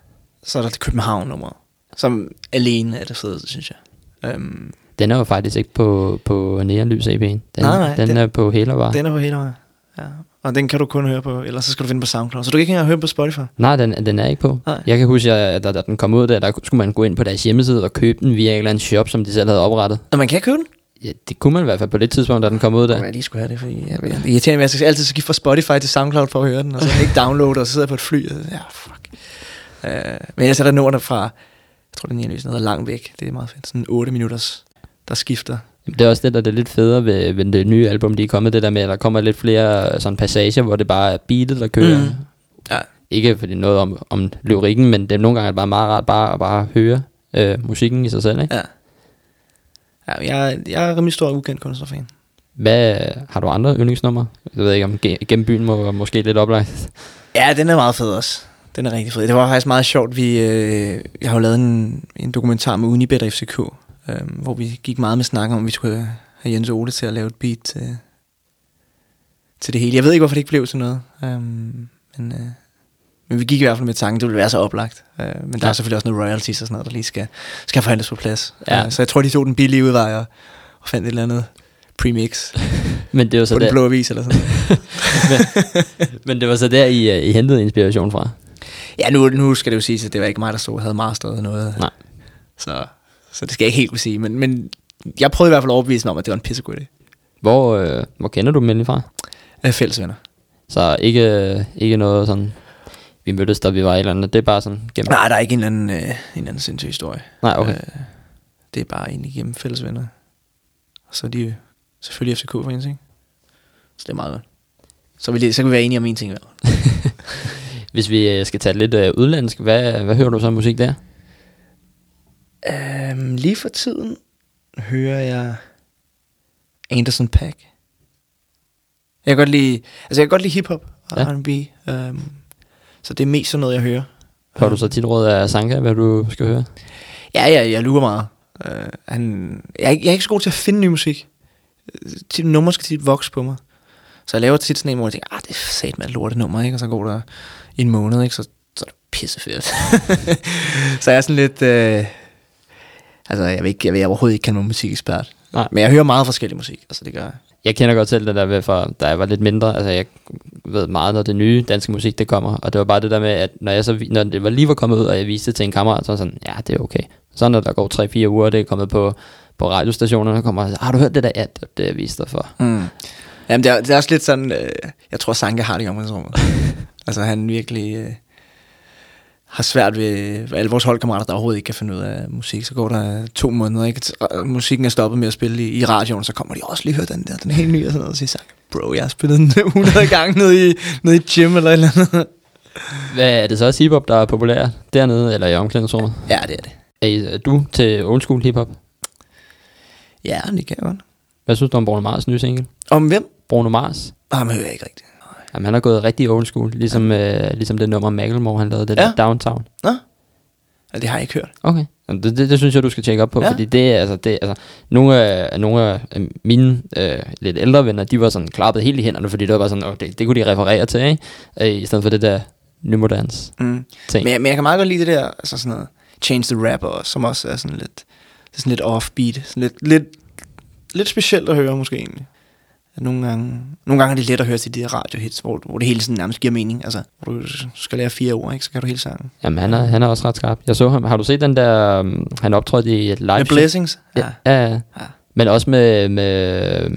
så 0.42 0.58
er 0.58 0.62
der 0.62 0.70
København 0.80 1.28
nummer, 1.28 1.56
som 1.96 2.30
alene 2.52 2.98
er 2.98 3.04
det 3.04 3.16
fedeste, 3.16 3.48
synes 3.48 3.70
jeg. 3.70 3.78
Øhm, 4.34 4.72
Den 4.98 5.10
er 5.10 5.16
jo 5.16 5.24
faktisk 5.24 5.56
ikke 5.56 5.74
på, 5.74 6.20
på 6.24 6.62
Neonlys 6.64 7.06
EP'en. 7.06 7.16
Den, 7.18 7.40
Nej, 7.56 7.78
nej, 7.78 7.96
den, 7.96 8.08
den- 8.08 8.16
er 8.16 8.26
på 8.26 8.50
Heller 8.50 8.74
var. 8.74 8.92
Den 8.92 9.06
er 9.06 9.10
på 9.10 9.18
hele 9.18 9.36
vejen. 9.36 9.52
Ja. 9.98 10.04
Og 10.42 10.54
den 10.54 10.68
kan 10.68 10.78
du 10.78 10.86
kun 10.86 11.06
høre 11.06 11.22
på, 11.22 11.42
eller 11.42 11.60
så 11.60 11.72
skal 11.72 11.84
du 11.84 11.88
finde 11.88 12.00
på 12.00 12.06
SoundCloud. 12.06 12.44
Så 12.44 12.50
du 12.50 12.56
kan 12.56 12.60
ikke 12.60 12.70
engang 12.70 12.86
høre 12.86 12.98
på 12.98 13.06
Spotify. 13.06 13.40
Nej, 13.56 13.76
den, 13.76 14.06
den 14.06 14.18
er 14.18 14.26
ikke 14.26 14.40
på. 14.40 14.58
Nej. 14.66 14.82
Jeg 14.86 14.98
kan 14.98 15.06
huske, 15.06 15.32
at 15.32 15.64
da, 15.64 15.72
da 15.72 15.82
den 15.86 15.96
kom 15.96 16.14
ud 16.14 16.26
der, 16.26 16.38
der 16.38 16.52
skulle 16.64 16.78
man 16.78 16.92
gå 16.92 17.04
ind 17.04 17.16
på 17.16 17.24
deres 17.24 17.42
hjemmeside 17.42 17.84
og 17.84 17.92
købe 17.92 18.18
den 18.20 18.36
via 18.36 18.52
en 18.52 18.58
eller 18.58 18.70
anden 18.70 18.80
shop, 18.80 19.08
som 19.08 19.24
de 19.24 19.32
selv 19.32 19.48
havde 19.48 19.60
oprettet. 19.60 19.98
Og 20.10 20.18
man 20.18 20.28
kan 20.28 20.40
købe 20.40 20.56
den. 20.56 20.66
Ja, 21.04 21.12
det 21.28 21.38
kunne 21.38 21.52
man 21.52 21.62
i 21.62 21.64
hvert 21.64 21.78
fald 21.78 21.90
på 21.90 21.98
det 21.98 22.10
tidspunkt, 22.10 22.42
da 22.42 22.48
den 22.48 22.58
kom 22.58 22.74
ud 22.74 22.88
der. 22.88 23.04
Jeg 23.04 23.12
lige 23.12 23.22
skulle 23.22 23.40
have 23.40 23.52
det, 23.52 23.60
fordi 23.60 23.84
jeg, 23.88 23.98
jeg, 24.02 24.26
irriterer 24.26 24.56
mig, 24.56 24.60
at 24.60 24.62
jeg 24.62 24.70
skal 24.70 24.86
altid 24.86 25.04
skifte 25.04 25.26
fra 25.26 25.32
Spotify 25.32 25.72
til 25.80 25.88
SoundCloud 25.88 26.26
for 26.26 26.42
at 26.42 26.50
høre 26.50 26.62
den, 26.62 26.74
og 26.74 26.82
så 26.82 26.88
ikke 27.00 27.20
downloade, 27.20 27.60
og 27.60 27.66
så 27.66 27.72
sidder 27.72 27.84
jeg 27.84 27.88
på 27.88 27.94
et 27.94 28.00
fly. 28.00 28.30
Og, 28.30 28.36
ja, 28.50 28.58
fuck. 28.70 29.08
Uh, 29.84 29.90
men 30.36 30.46
jeg 30.46 30.56
sætter 30.56 30.72
nummerne 30.72 31.00
fra, 31.00 31.20
jeg 31.20 31.96
tror, 31.96 32.06
den 32.06 32.20
er 32.20 32.40
noget 32.44 32.62
langt 32.62 32.86
væk. 32.86 33.12
Det 33.20 33.28
er 33.28 33.32
meget 33.32 33.50
fedt. 33.50 33.66
Sådan 33.66 33.84
8 33.88 34.12
minutters, 34.12 34.64
der 35.08 35.14
skifter. 35.14 35.58
Jamen, 35.88 35.98
Det 35.98 36.04
er 36.04 36.08
også 36.08 36.30
det, 36.30 36.34
der 36.44 36.50
er 36.50 36.54
lidt 36.54 36.68
federe 36.68 37.04
ved, 37.04 37.32
ved 37.32 37.44
det 37.44 37.66
nye 37.66 37.88
album, 37.88 38.14
de 38.14 38.22
er 38.24 38.28
kommet, 38.28 38.52
det 38.52 38.62
der 38.62 38.70
med, 38.70 38.82
at 38.82 38.88
der 38.88 38.96
kommer 38.96 39.20
lidt 39.20 39.36
flere 39.36 39.94
øh, 39.94 40.00
sådan 40.00 40.16
passager, 40.16 40.62
hvor 40.62 40.76
det 40.76 40.86
bare 40.86 41.12
er 41.12 41.16
beatet, 41.28 41.60
der 41.60 41.68
kører. 41.68 41.98
Mm. 41.98 42.10
Ja. 42.70 42.78
Ikke 43.10 43.38
fordi 43.38 43.54
noget 43.54 43.78
om, 43.78 44.02
om 44.10 44.32
lyrikken, 44.42 44.86
men 44.90 45.06
det 45.06 45.20
nogle 45.20 45.34
gange 45.36 45.46
er 45.46 45.50
det 45.50 45.56
bare 45.56 45.66
meget 45.66 45.88
rart 45.88 46.06
bare 46.06 46.32
at 46.32 46.38
bare 46.38 46.66
høre 46.74 47.02
øh, 47.34 47.66
musikken 47.68 48.04
i 48.04 48.08
sig 48.08 48.22
selv. 48.22 48.40
Ikke? 48.40 48.54
Ja. 48.54 48.60
Ja, 50.08 50.36
jeg, 50.36 50.58
jeg 50.68 50.90
er 50.90 50.96
rimelig 50.96 51.12
stor 51.12 51.30
ukendt 51.30 51.60
kunstnerfan. 51.60 52.06
Hvad, 52.54 52.96
har 53.28 53.40
du 53.40 53.48
andre 53.48 53.74
yndlingsnumre? 53.76 54.26
Jeg 54.56 54.64
ved 54.64 54.72
ikke, 54.72 54.84
om 54.84 54.98
Ge- 55.06 55.16
Gennem 55.28 55.44
byen 55.44 55.64
må 55.64 55.92
måske 55.92 56.22
lidt 56.22 56.36
oplagt. 56.38 56.88
Ja, 57.34 57.54
den 57.56 57.68
er 57.68 57.76
meget 57.76 57.94
fed 57.94 58.10
også. 58.10 58.42
Den 58.76 58.86
er 58.86 58.92
rigtig 58.92 59.12
fed. 59.12 59.22
Det 59.26 59.34
var 59.34 59.48
faktisk 59.48 59.66
meget 59.66 59.86
sjovt. 59.86 60.16
Vi, 60.16 60.40
øh, 60.40 61.00
jeg 61.22 61.30
har 61.30 61.36
jo 61.36 61.40
lavet 61.40 61.54
en, 61.54 62.04
en 62.16 62.30
dokumentar 62.32 62.76
med 62.76 62.88
Unibet 62.88 63.22
og 63.22 63.32
FCK, 63.32 63.60
øh, 64.08 64.16
hvor 64.42 64.54
vi 64.54 64.80
gik 64.82 64.98
meget 64.98 65.18
med 65.18 65.24
snak 65.24 65.50
om, 65.50 65.58
at 65.58 65.66
vi 65.66 65.70
skulle 65.70 66.08
have 66.40 66.52
Jens 66.52 66.68
Ole 66.70 66.90
til 66.92 67.06
at 67.06 67.12
lave 67.12 67.26
et 67.26 67.34
beat 67.34 67.58
til, 67.64 67.96
til 69.60 69.72
det 69.72 69.80
hele. 69.80 69.96
Jeg 69.96 70.04
ved 70.04 70.12
ikke, 70.12 70.20
hvorfor 70.20 70.34
det 70.34 70.40
ikke 70.40 70.48
blev 70.48 70.66
til 70.66 70.78
noget. 70.78 71.00
Øh, 71.24 71.30
men, 71.40 72.32
øh, 72.32 72.40
men 73.28 73.38
vi 73.38 73.44
gik 73.44 73.60
i 73.60 73.64
hvert 73.64 73.76
fald 73.76 73.86
med 73.86 73.94
tanken, 73.94 74.20
det 74.20 74.26
ville 74.28 74.36
være 74.38 74.50
så 74.50 74.58
oplagt. 74.58 75.04
Øh, 75.20 75.26
men 75.26 75.52
der 75.52 75.58
Ja. 75.66 75.68
er 75.68 75.72
selvfølgelig 75.72 75.96
også 75.96 76.08
noget 76.08 76.24
royalties 76.24 76.62
og 76.62 76.66
sådan 76.66 76.72
noget, 76.74 76.86
der 76.86 76.92
lige 76.92 77.02
skal, 77.02 77.26
skal 77.66 77.82
forhandles 77.82 78.08
på 78.08 78.14
plads. 78.14 78.54
Ja. 78.68 78.84
Øh, 78.86 78.92
så 78.92 79.02
jeg 79.02 79.08
tror, 79.08 79.22
de 79.22 79.30
tog 79.30 79.46
den 79.46 79.54
billige 79.54 79.84
udvej 79.84 80.14
og, 80.14 80.24
og 80.80 80.88
fandt 80.88 81.06
et 81.06 81.10
eller 81.10 81.22
andet 81.22 81.44
premix 81.98 82.54
Men 83.12 83.30
det 83.32 83.40
var 83.40 83.46
så 83.46 83.54
på 83.54 83.58
den 83.58 83.66
der, 83.66 83.72
blå 83.72 83.84
avis 83.84 84.10
eller 84.10 84.22
sådan 84.22 84.40
noget. 84.40 84.80
men 86.26 86.40
det 86.40 86.48
var 86.48 86.56
så 86.56 86.68
der 86.68 86.84
I, 86.84 87.18
øh, 87.18 87.24
I 87.28 87.32
hentede 87.32 87.62
inspiration 87.62 88.10
fra. 88.12 88.28
Ja, 88.98 89.10
nu, 89.10 89.28
nu 89.28 89.54
skal 89.54 89.72
det 89.72 89.76
jo 89.76 89.80
siges, 89.80 90.04
at 90.04 90.12
det 90.12 90.20
var 90.20 90.26
ikke 90.26 90.40
mig, 90.40 90.52
der 90.52 90.58
stod 90.58 90.80
havde 90.80 90.94
masteret 90.94 91.42
noget. 91.42 91.74
Nej. 91.78 91.90
Så, 92.58 92.86
så 93.32 93.46
det 93.46 93.52
skal 93.52 93.64
jeg 93.64 93.68
ikke 93.68 93.76
helt 93.76 93.90
kunne 93.90 93.98
sige. 93.98 94.18
Men, 94.18 94.38
men 94.38 94.70
jeg 95.20 95.30
prøvede 95.30 95.50
i 95.50 95.52
hvert 95.52 95.62
fald 95.62 95.70
at 95.70 95.74
overbevise 95.74 96.06
mig 96.06 96.10
om, 96.10 96.18
at 96.18 96.26
det 96.26 96.30
var 96.32 96.36
en 96.36 96.40
pissegod 96.40 96.74
idé. 96.74 96.84
Hvor, 97.40 97.76
øh, 97.76 98.04
hvor 98.18 98.28
kender 98.28 98.52
du 98.52 98.60
dem 98.60 98.68
egentlig 98.68 98.86
fra? 98.86 99.00
Af 99.62 99.74
fælles 99.74 100.00
venner. 100.00 100.14
Så 100.68 100.96
ikke, 101.00 101.66
ikke 101.76 101.96
noget 101.96 102.26
sådan, 102.26 102.52
vi 103.24 103.32
mødtes, 103.32 103.60
da 103.60 103.70
vi 103.70 103.84
var 103.84 103.94
i 103.94 103.98
eller 103.98 104.10
andet. 104.10 104.32
Det 104.32 104.38
er 104.38 104.42
bare 104.42 104.60
sådan 104.60 104.90
gennem... 104.94 105.10
Nej, 105.10 105.28
der 105.28 105.34
er 105.34 105.38
ikke 105.38 105.52
en 105.52 105.58
eller 105.58 105.66
anden, 105.66 105.90
øh, 105.90 105.96
en 105.96 106.08
eller 106.36 106.48
anden 106.48 106.58
sindssyg 106.58 106.88
historie. 106.88 107.22
Nej 107.42 107.54
okay. 107.58 107.74
Øh, 107.74 107.80
det 108.74 108.80
er 108.80 108.84
bare 108.84 109.08
egentlig 109.08 109.30
igennem 109.30 109.54
fælles 109.54 109.84
venner. 109.84 110.06
Og 111.08 111.14
så 111.14 111.26
er 111.26 111.30
de 111.30 111.54
selvfølgelig 112.00 112.38
FCK 112.38 112.52
for 112.52 112.70
en 112.70 112.80
ting. 112.80 113.00
Så 113.96 114.04
det 114.06 114.08
er 114.08 114.16
meget 114.16 114.32
godt. 114.32 114.44
Så, 115.18 115.32
det, 115.32 115.54
så 115.54 115.62
kan 115.62 115.66
vi 115.66 115.72
være 115.72 115.82
enige 115.82 115.98
om 115.98 116.06
en 116.06 116.16
ting 116.16 116.32
fald. 116.32 116.72
Hvis 117.92 118.10
vi 118.10 118.28
øh, 118.28 118.46
skal 118.46 118.60
tage 118.60 118.78
lidt 118.78 118.94
øh, 118.94 119.12
udlandsk, 119.16 119.60
hvad, 119.60 119.92
hvad 120.04 120.14
hører 120.14 120.30
du 120.30 120.40
så 120.40 120.50
musik 120.50 120.78
der? 120.78 120.94
Øhm, 122.70 123.36
lige 123.36 123.56
for 123.56 123.68
tiden 123.68 124.16
hører 124.78 125.20
jeg 125.20 125.54
Anderson 126.90 127.28
Paak. 127.28 127.54
Jeg 129.26 129.30
kan 129.30 129.36
godt 129.36 129.48
lide, 129.48 129.74
altså 130.04 130.20
jeg 130.20 130.24
kan 130.24 130.28
godt 130.28 130.42
lide 130.42 130.54
hiphop 130.54 130.84
og 131.10 131.18
Ja. 131.18 131.24
R&B. 131.24 131.48
Um, 131.90 132.22
så 133.02 133.14
det 133.14 133.24
er 133.24 133.28
mest 133.28 133.50
sådan 133.50 133.60
noget, 133.60 133.74
jeg 133.74 133.82
hører. 133.82 134.02
Får 134.56 134.68
du 134.68 134.76
så 134.76 134.88
tit 134.88 135.04
råd 135.04 135.26
af 135.26 135.50
Sanka, 135.50 135.80
hvad 135.80 135.94
du 135.94 136.26
skal 136.30 136.46
høre? 136.46 136.64
Ja, 137.34 137.46
ja, 137.46 137.70
jeg 137.70 137.82
lurer 137.82 138.00
meget. 138.00 138.26
Uh, 138.64 138.88
han, 139.08 139.52
jeg, 139.78 139.84
er 139.86 139.90
ikke- 139.90 140.04
jeg 140.04 140.08
er 140.08 140.12
ikke 140.12 140.24
så 140.24 140.28
god 140.28 140.40
til 140.40 140.50
at 140.50 140.54
finde 140.54 140.80
ny 140.80 140.86
musik. 140.86 141.28
Øh, 141.94 142.12
Tit 142.30 142.46
nummer 142.46 142.70
skal 142.70 142.84
tit 142.84 143.06
vokse 143.06 143.30
på 143.32 143.42
mig. 143.42 143.56
Så 144.26 144.36
jeg 144.36 144.40
laver 144.40 144.56
tit 144.56 144.78
sådan 144.78 144.90
en, 144.90 144.98
hvor 144.98 145.06
jeg 145.06 145.12
tænker, 145.12 145.34
ah, 145.34 145.40
det 145.42 145.50
er 145.50 145.54
sat 145.54 145.98
med 145.98 146.06
et 146.06 146.12
lortet 146.12 146.38
nummer, 146.38 146.62
ikke? 146.62 146.74
Og 146.76 146.80
så 146.80 146.86
går 146.86 147.04
der 147.04 147.20
en 147.76 147.90
måned, 147.90 148.22
ikke? 148.22 148.34
Så, 148.34 148.42
så 148.76 148.84
er 148.86 148.90
det 148.90 148.94
pissefedt. 149.10 149.64
så 151.04 151.10
jeg 151.10 151.16
er 151.16 151.20
sådan 151.20 151.36
lidt... 151.36 151.62
Øh, 151.62 152.04
altså, 153.28 153.44
jeg 153.44 153.62
vil, 153.62 153.68
ikke, 153.68 153.86
jeg 153.86 153.92
vil 153.92 154.06
overhovedet 154.06 154.34
ikke 154.34 154.42
kalde 154.42 154.58
mig 154.58 154.66
musikekspert. 154.66 155.32
Nej. 155.52 155.68
Men 155.72 155.82
jeg 155.82 155.90
hører 155.90 156.02
meget 156.02 156.26
forskellig 156.26 156.56
musik, 156.56 156.80
altså 156.90 157.04
det 157.04 157.12
gør 157.12 157.22
jeg. 157.22 157.32
Jeg 157.64 157.76
kender 157.76 157.94
godt 157.94 158.08
selv 158.08 158.26
det 158.26 158.34
der 158.34 158.44
ved, 158.44 158.62
fra 158.62 158.90
da 159.00 159.06
jeg 159.06 159.18
var 159.18 159.26
lidt 159.26 159.40
mindre. 159.40 159.76
Altså, 159.76 159.90
jeg 159.90 160.06
ved 160.64 160.86
meget, 160.86 161.14
når 161.14 161.22
det 161.22 161.36
nye 161.36 161.64
danske 161.68 161.92
musik, 161.92 162.18
det 162.18 162.26
kommer. 162.26 162.56
Og 162.56 162.72
det 162.72 162.78
var 162.78 162.84
bare 162.84 163.00
det 163.00 163.10
der 163.10 163.20
med, 163.20 163.30
at 163.30 163.50
når, 163.60 163.72
jeg 163.72 163.84
så, 163.84 164.06
når 164.10 164.24
det 164.24 164.42
var 164.42 164.50
lige 164.50 164.68
var 164.68 164.74
kommet 164.74 164.96
ud, 164.96 165.04
og 165.04 165.18
jeg 165.18 165.26
viste 165.26 165.50
det 165.50 165.56
til 165.56 165.64
en 165.64 165.72
kammerat, 165.72 166.06
så 166.06 166.12
var 166.12 166.16
sådan, 166.16 166.38
ja, 166.46 166.52
det 166.66 166.74
er 166.74 166.78
okay. 166.80 167.02
Så 167.34 167.48
når 167.48 167.60
der 167.60 167.72
går 167.72 168.24
3-4 168.24 168.28
uger, 168.28 168.50
det 168.50 168.60
er 168.60 168.64
kommet 168.64 168.88
på, 168.88 169.14
på 169.58 169.70
radiostationerne, 169.70 170.42
kommer 170.42 170.62
og 170.62 170.68
siger, 170.68 170.84
har 170.84 170.92
du 170.92 170.98
hørt 170.98 171.14
det 171.14 171.22
der? 171.22 171.30
Ja, 171.36 171.42
det, 171.42 171.62
er 171.62 171.66
det 171.76 171.86
jeg 171.86 171.96
viste 171.96 172.22
dig 172.22 172.30
for. 172.30 172.48
Mm. 172.58 172.82
Jamen, 173.48 173.64
det 173.64 173.72
er, 173.72 173.80
det 173.80 173.90
er 173.90 173.96
også 173.96 174.10
lidt 174.10 174.22
sådan, 174.22 174.52
øh, 174.52 174.68
jeg 175.12 175.20
tror, 175.20 175.32
Sanka 175.32 175.62
har 175.62 175.78
det 175.78 175.84
i 175.84 175.88
omklædningsrummet. 175.88 176.40
altså, 177.06 177.22
han 177.22 177.48
virkelig 177.48 177.96
øh, 177.96 178.12
har 179.48 179.62
svært 179.62 179.96
ved, 179.96 180.52
alle 180.52 180.70
vores 180.70 180.84
holdkammerater, 180.84 181.24
der 181.24 181.32
overhovedet 181.32 181.58
ikke 181.58 181.66
kan 181.66 181.74
finde 181.74 181.94
ud 181.94 181.98
af 181.98 182.24
musik. 182.28 182.64
Så 182.64 182.74
går 182.74 182.88
der 182.88 183.26
to 183.34 183.50
måneder, 183.50 183.84
ikke? 183.84 184.00
Musikken 184.44 184.84
er 184.84 184.88
stoppet 184.88 185.18
med 185.18 185.26
at 185.26 185.32
spille 185.32 185.62
i, 185.62 185.78
i 185.78 185.84
radioen, 185.84 186.24
så 186.24 186.32
kommer 186.32 186.54
de 186.54 186.60
også 186.62 186.82
lige 186.84 186.94
høre 186.94 187.06
den 187.06 187.22
der, 187.22 187.36
den 187.36 187.50
er 187.50 187.54
helt 187.54 187.72
ny 187.72 187.86
og 187.86 187.92
sådan 187.92 187.98
noget, 187.98 188.10
og 188.10 188.16
siger, 188.16 188.42
bro, 188.72 188.92
jeg 188.92 189.02
har 189.02 189.08
spillet 189.08 189.38
den 189.38 189.46
100 189.66 190.06
gange 190.06 190.38
nede 190.38 190.70
i, 190.70 190.74
nede 191.02 191.16
i 191.16 191.18
gym 191.18 191.56
eller 191.56 191.70
eller 191.70 191.88
andet. 191.96 192.26
Hvad 193.14 193.42
er 193.42 193.46
det 193.46 193.58
så 193.58 193.66
også 193.66 193.82
hiphop, 193.84 194.08
der 194.08 194.16
er 194.16 194.24
populær 194.26 194.68
dernede, 194.92 195.34
eller 195.34 195.46
i 195.46 195.56
omklædningsrummet? 195.56 196.12
ja, 196.28 196.38
det 196.46 196.52
er 196.58 196.62
det. 196.62 196.70
Er, 197.02 197.06
I, 197.06 197.34
er 197.34 197.38
du 197.38 197.64
til 197.72 198.04
old 198.04 198.20
school 198.20 198.42
hiphop? 198.42 198.68
Ja, 200.24 200.40
det 200.50 200.66
kan 200.66 200.76
jeg 200.78 200.84
godt. 200.86 200.96
Hvad 201.44 201.56
synes 201.56 201.70
du 201.70 201.76
om 201.76 201.84
Bruno 201.84 202.00
Mars 202.00 202.28
nye 202.28 202.38
single? 202.38 202.66
Om 202.90 203.06
hvem? 203.06 203.28
Bruno 203.48 203.68
Mars? 203.68 204.14
Ah, 204.30 204.46
men 204.46 204.54
hører 204.54 204.64
jeg 204.64 204.72
ikke 204.72 204.84
rigtigt. 204.84 205.07
Jamen, 205.54 205.64
han 205.64 205.74
har 205.74 205.80
gået 205.80 206.04
rigtig 206.04 206.30
old 206.30 206.46
school, 206.46 206.70
ligesom, 206.70 207.12
øh, 207.12 207.50
ligesom 207.54 207.78
det 207.78 207.88
nummer 207.88 208.10
Macklemore, 208.10 208.58
han 208.58 208.68
lavede, 208.68 208.86
det 208.86 208.96
Ja. 208.96 209.02
der 209.02 209.12
Downtown. 209.24 209.66
Ja, 210.94 210.98
det 210.98 211.08
har 211.08 211.16
jeg 211.16 211.22
ikke 211.22 211.34
hørt. 211.34 211.50
Okay. 211.62 211.84
Jamen, 212.08 212.22
det, 212.22 212.36
det, 212.36 212.50
det, 212.50 212.58
synes 212.58 212.74
jeg, 212.74 212.82
du 212.82 212.90
skal 212.90 213.04
tjekke 213.04 213.22
op 213.22 213.30
på, 213.30 213.40
ja. 213.40 213.46
Ja. 213.46 213.52
fordi 213.52 213.64
det 213.64 213.92
er, 213.92 214.00
altså, 214.00 214.16
det, 214.16 214.38
altså, 214.42 214.62
nogle 214.90 215.16
af, 215.16 215.60
nogle 215.60 215.82
af 215.82 216.00
øh, 216.16 216.28
mine 216.44 216.82
øh, 216.96 217.18
lidt 217.40 217.58
ældre 217.58 217.86
venner, 217.86 218.04
de 218.04 218.20
var 218.20 218.28
sådan 218.28 218.48
klappet 218.48 218.82
helt 218.82 218.98
i 219.00 219.02
hænderne, 219.02 219.28
fordi 219.28 219.46
det 219.46 219.52
var 219.52 219.58
bare 219.58 219.68
sådan, 219.68 219.84
oh, 219.84 219.94
det, 220.00 220.18
det 220.18 220.26
kunne 220.26 220.40
de 220.40 220.50
referere 220.52 220.86
til, 220.86 221.00
ikke? 221.00 221.22
Øh, 221.60 221.82
I 221.82 221.86
stedet 221.86 222.02
for 222.02 222.10
det 222.10 222.22
der 222.22 222.40
nymoderns 222.82 223.52
Mm. 223.60 223.84
ting. 224.08 224.24
Men, 224.24 224.42
men 224.42 224.46
jeg 224.46 224.54
kan 224.56 224.62
meget 224.62 224.78
godt 224.78 224.88
lide 224.88 224.98
det 224.98 225.06
der, 225.06 225.24
altså 225.26 225.58
sådan 225.58 225.70
noget, 225.72 225.86
Change 226.22 226.54
the 226.54 226.72
Rapper, 226.72 227.00
som 227.04 227.24
også 227.24 227.48
er 227.48 227.56
sådan 227.56 227.76
lidt, 227.76 227.96
det 228.50 228.56
er 228.56 228.60
sådan 228.60 228.70
lidt 228.70 228.80
offbeat, 228.80 229.40
sådan 229.44 229.60
lidt, 229.62 229.88
lidt, 229.88 230.04
lidt 230.94 231.08
specielt 231.08 231.48
at 231.48 231.56
høre 231.56 231.76
måske 231.76 231.96
egentlig. 231.96 232.26
At 232.98 233.04
Nogle 233.04 233.26
gange, 233.26 233.60
nogle 233.86 234.02
gange 234.02 234.12
er 234.12 234.16
det 234.16 234.28
let 234.28 234.40
at 234.40 234.46
høre 234.46 234.58
til 234.58 234.74
de 234.74 234.80
her 234.80 234.94
radiohits, 234.94 235.40
hvor, 235.40 235.60
hvor 235.66 235.78
det 235.78 235.88
hele 235.88 236.00
sådan 236.00 236.16
nærmest 236.16 236.40
giver 236.40 236.52
mening. 236.52 236.84
Altså, 236.84 237.02
hvor 237.22 237.32
du 237.32 237.42
skal 237.74 237.98
lære 237.98 238.10
fire 238.10 238.32
ord, 238.32 238.52
ikke? 238.52 238.64
så 238.64 238.70
kan 238.70 238.80
du 238.80 238.86
hele 238.86 238.98
sangen. 238.98 239.30
Jamen, 239.44 239.58
han 239.58 239.74
er, 239.74 239.84
han 239.84 240.02
er 240.02 240.06
også 240.06 240.28
ret 240.28 240.36
skarp. 240.36 240.58
Jeg 240.66 240.76
så 240.76 240.88
ham. 240.88 241.04
Har 241.04 241.16
du 241.16 241.24
set 241.24 241.40
den 241.40 241.56
der, 241.56 242.00
um, 242.00 242.26
han 242.42 242.54
optrådte 242.54 242.90
i 242.90 243.10
et 243.12 243.20
live 243.20 243.38
Med 243.38 243.44
Blessings? 243.44 243.98
Ja, 244.16 244.26
ja, 244.46 244.62
ja. 244.66 244.72
Ja. 244.72 244.80
Men 245.34 245.48
også 245.48 245.70
med, 245.70 246.08
med, 246.08 246.90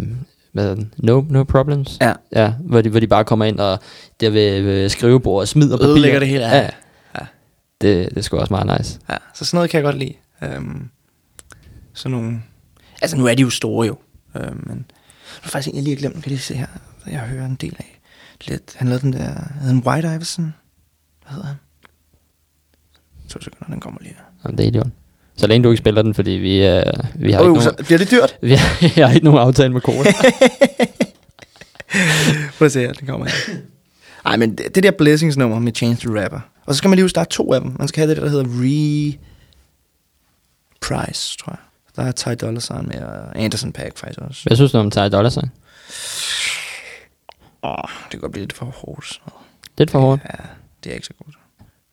med 0.53 0.77
no, 0.97 1.23
no 1.29 1.43
Problems. 1.43 1.97
Ja. 2.01 2.13
Ja, 2.35 2.53
hvor 2.59 2.81
de, 2.81 2.89
hvor 2.89 2.99
de 2.99 3.07
bare 3.07 3.23
kommer 3.23 3.45
ind 3.45 3.59
og 3.59 3.79
der 4.21 4.29
ved, 4.29 4.61
ved 4.61 4.89
skrivebordet 4.89 5.49
smider 5.49 5.77
papir. 5.77 5.89
Ødelægger 5.89 6.19
det 6.19 6.27
hele, 6.27 6.47
ja. 6.47 6.57
Ja. 6.57 6.69
Ja. 7.19 7.25
Det, 7.81 8.09
det 8.09 8.17
er 8.17 8.21
sgu 8.21 8.37
også 8.37 8.53
meget 8.53 8.79
nice. 8.79 8.99
ja. 9.09 9.15
Så 9.33 9.45
sådan 9.45 9.57
noget 9.57 9.69
kan 9.69 9.77
jeg 9.77 9.85
godt 9.85 9.97
lide. 9.97 10.13
Um, 10.57 10.89
sådan 11.93 12.17
nogle... 12.17 12.41
Altså, 13.01 13.17
nu 13.17 13.25
er 13.25 13.35
de 13.35 13.41
jo 13.41 13.49
store 13.49 13.87
jo. 13.87 13.95
Um, 14.35 14.63
men 14.67 14.85
det 15.39 15.45
er 15.45 15.49
faktisk 15.49 15.67
en, 15.67 15.75
jeg 15.75 15.83
lige 15.83 15.95
har 15.95 15.99
glemt. 15.99 16.23
Kan 16.23 16.29
lige 16.29 16.39
se 16.39 16.55
her. 16.55 16.67
Jeg 17.07 17.19
hører 17.19 17.45
en 17.45 17.55
del 17.55 17.75
af. 17.79 17.99
Lidt. 18.47 18.75
Han 18.77 18.87
lavede 18.87 19.01
den 19.01 19.13
der... 19.13 19.33
Hed 19.61 19.67
han 19.67 19.83
White 19.85 20.07
Iverson? 20.07 20.53
Hvad 21.23 21.33
hedder 21.33 21.47
han? 21.47 21.55
To 23.29 23.41
sekunder, 23.41 23.73
den 23.73 23.79
kommer 23.79 23.99
lige 24.01 24.13
her. 24.13 24.23
Jamen, 24.43 24.57
det 24.57 24.63
er 24.63 24.67
idiot. 24.67 24.87
Så 25.37 25.47
længe 25.47 25.63
du 25.63 25.69
ikke 25.71 25.77
spiller 25.77 26.01
den, 26.01 26.13
fordi 26.13 26.31
vi, 26.31 26.57
uh, 26.59 26.83
vi, 27.15 27.31
har 27.31 27.39
Oh, 27.39 27.47
ikke 27.47 27.63
nogen, 27.63 27.85
bliver 27.85 27.97
det 27.97 28.11
dyrt? 28.11 28.37
vi, 28.41 28.53
har, 28.53 28.91
jeg 28.95 29.07
har 29.07 29.13
ikke 29.13 29.25
nogen 29.25 29.39
aftale 29.39 29.73
med 29.73 29.81
Kora. 29.81 30.03
Prøv 32.57 32.65
at 32.65 32.71
se 32.71 32.79
her, 32.79 32.93
den 32.93 33.07
kommer 33.07 33.25
her. 33.25 33.55
Ej, 34.25 34.37
men 34.37 34.57
det, 34.57 34.75
det 34.75 34.83
der 34.83 34.91
Blessings 34.91 35.37
nummer 35.37 35.59
med 35.59 35.71
Change 35.75 35.95
the 35.95 36.23
Rapper. 36.23 36.39
Og 36.65 36.73
så 36.73 36.77
skal 36.77 36.89
man 36.89 36.95
lige 36.95 37.03
huske, 37.03 37.15
der 37.15 37.21
er 37.21 37.25
to 37.25 37.53
af 37.53 37.61
dem. 37.61 37.75
Man 37.79 37.87
skal 37.87 38.01
have 38.01 38.09
det 38.09 38.17
der, 38.17 38.23
der 38.23 38.29
hedder 38.29 38.45
Re... 38.47 39.17
Price, 40.81 41.37
tror 41.37 41.51
jeg. 41.51 41.59
Der 41.95 42.03
er 42.03 42.11
Ty 42.11 42.27
Dolla 42.41 42.59
Sign 42.59 42.87
med, 42.87 43.01
og 43.01 43.39
Anderson 43.39 43.73
Paak 43.73 43.97
faktisk 43.97 44.19
også. 44.19 44.43
Hvad 44.49 44.57
synes 44.57 44.71
du 44.71 44.77
om 44.77 44.91
Ty 44.91 44.97
Dolla 44.97 45.29
Sign? 45.29 45.51
Åh, 47.63 47.83
det 48.03 48.11
kan 48.11 48.19
godt 48.19 48.31
blive 48.31 48.43
lidt 48.43 48.53
for 48.53 48.65
hårdt. 48.65 49.21
Lidt 49.77 49.91
for 49.91 49.99
hårdt. 49.99 50.21
Ja, 50.23 50.43
det 50.83 50.89
er 50.89 50.93
ikke 50.93 51.07
så 51.07 51.13
godt. 51.25 51.35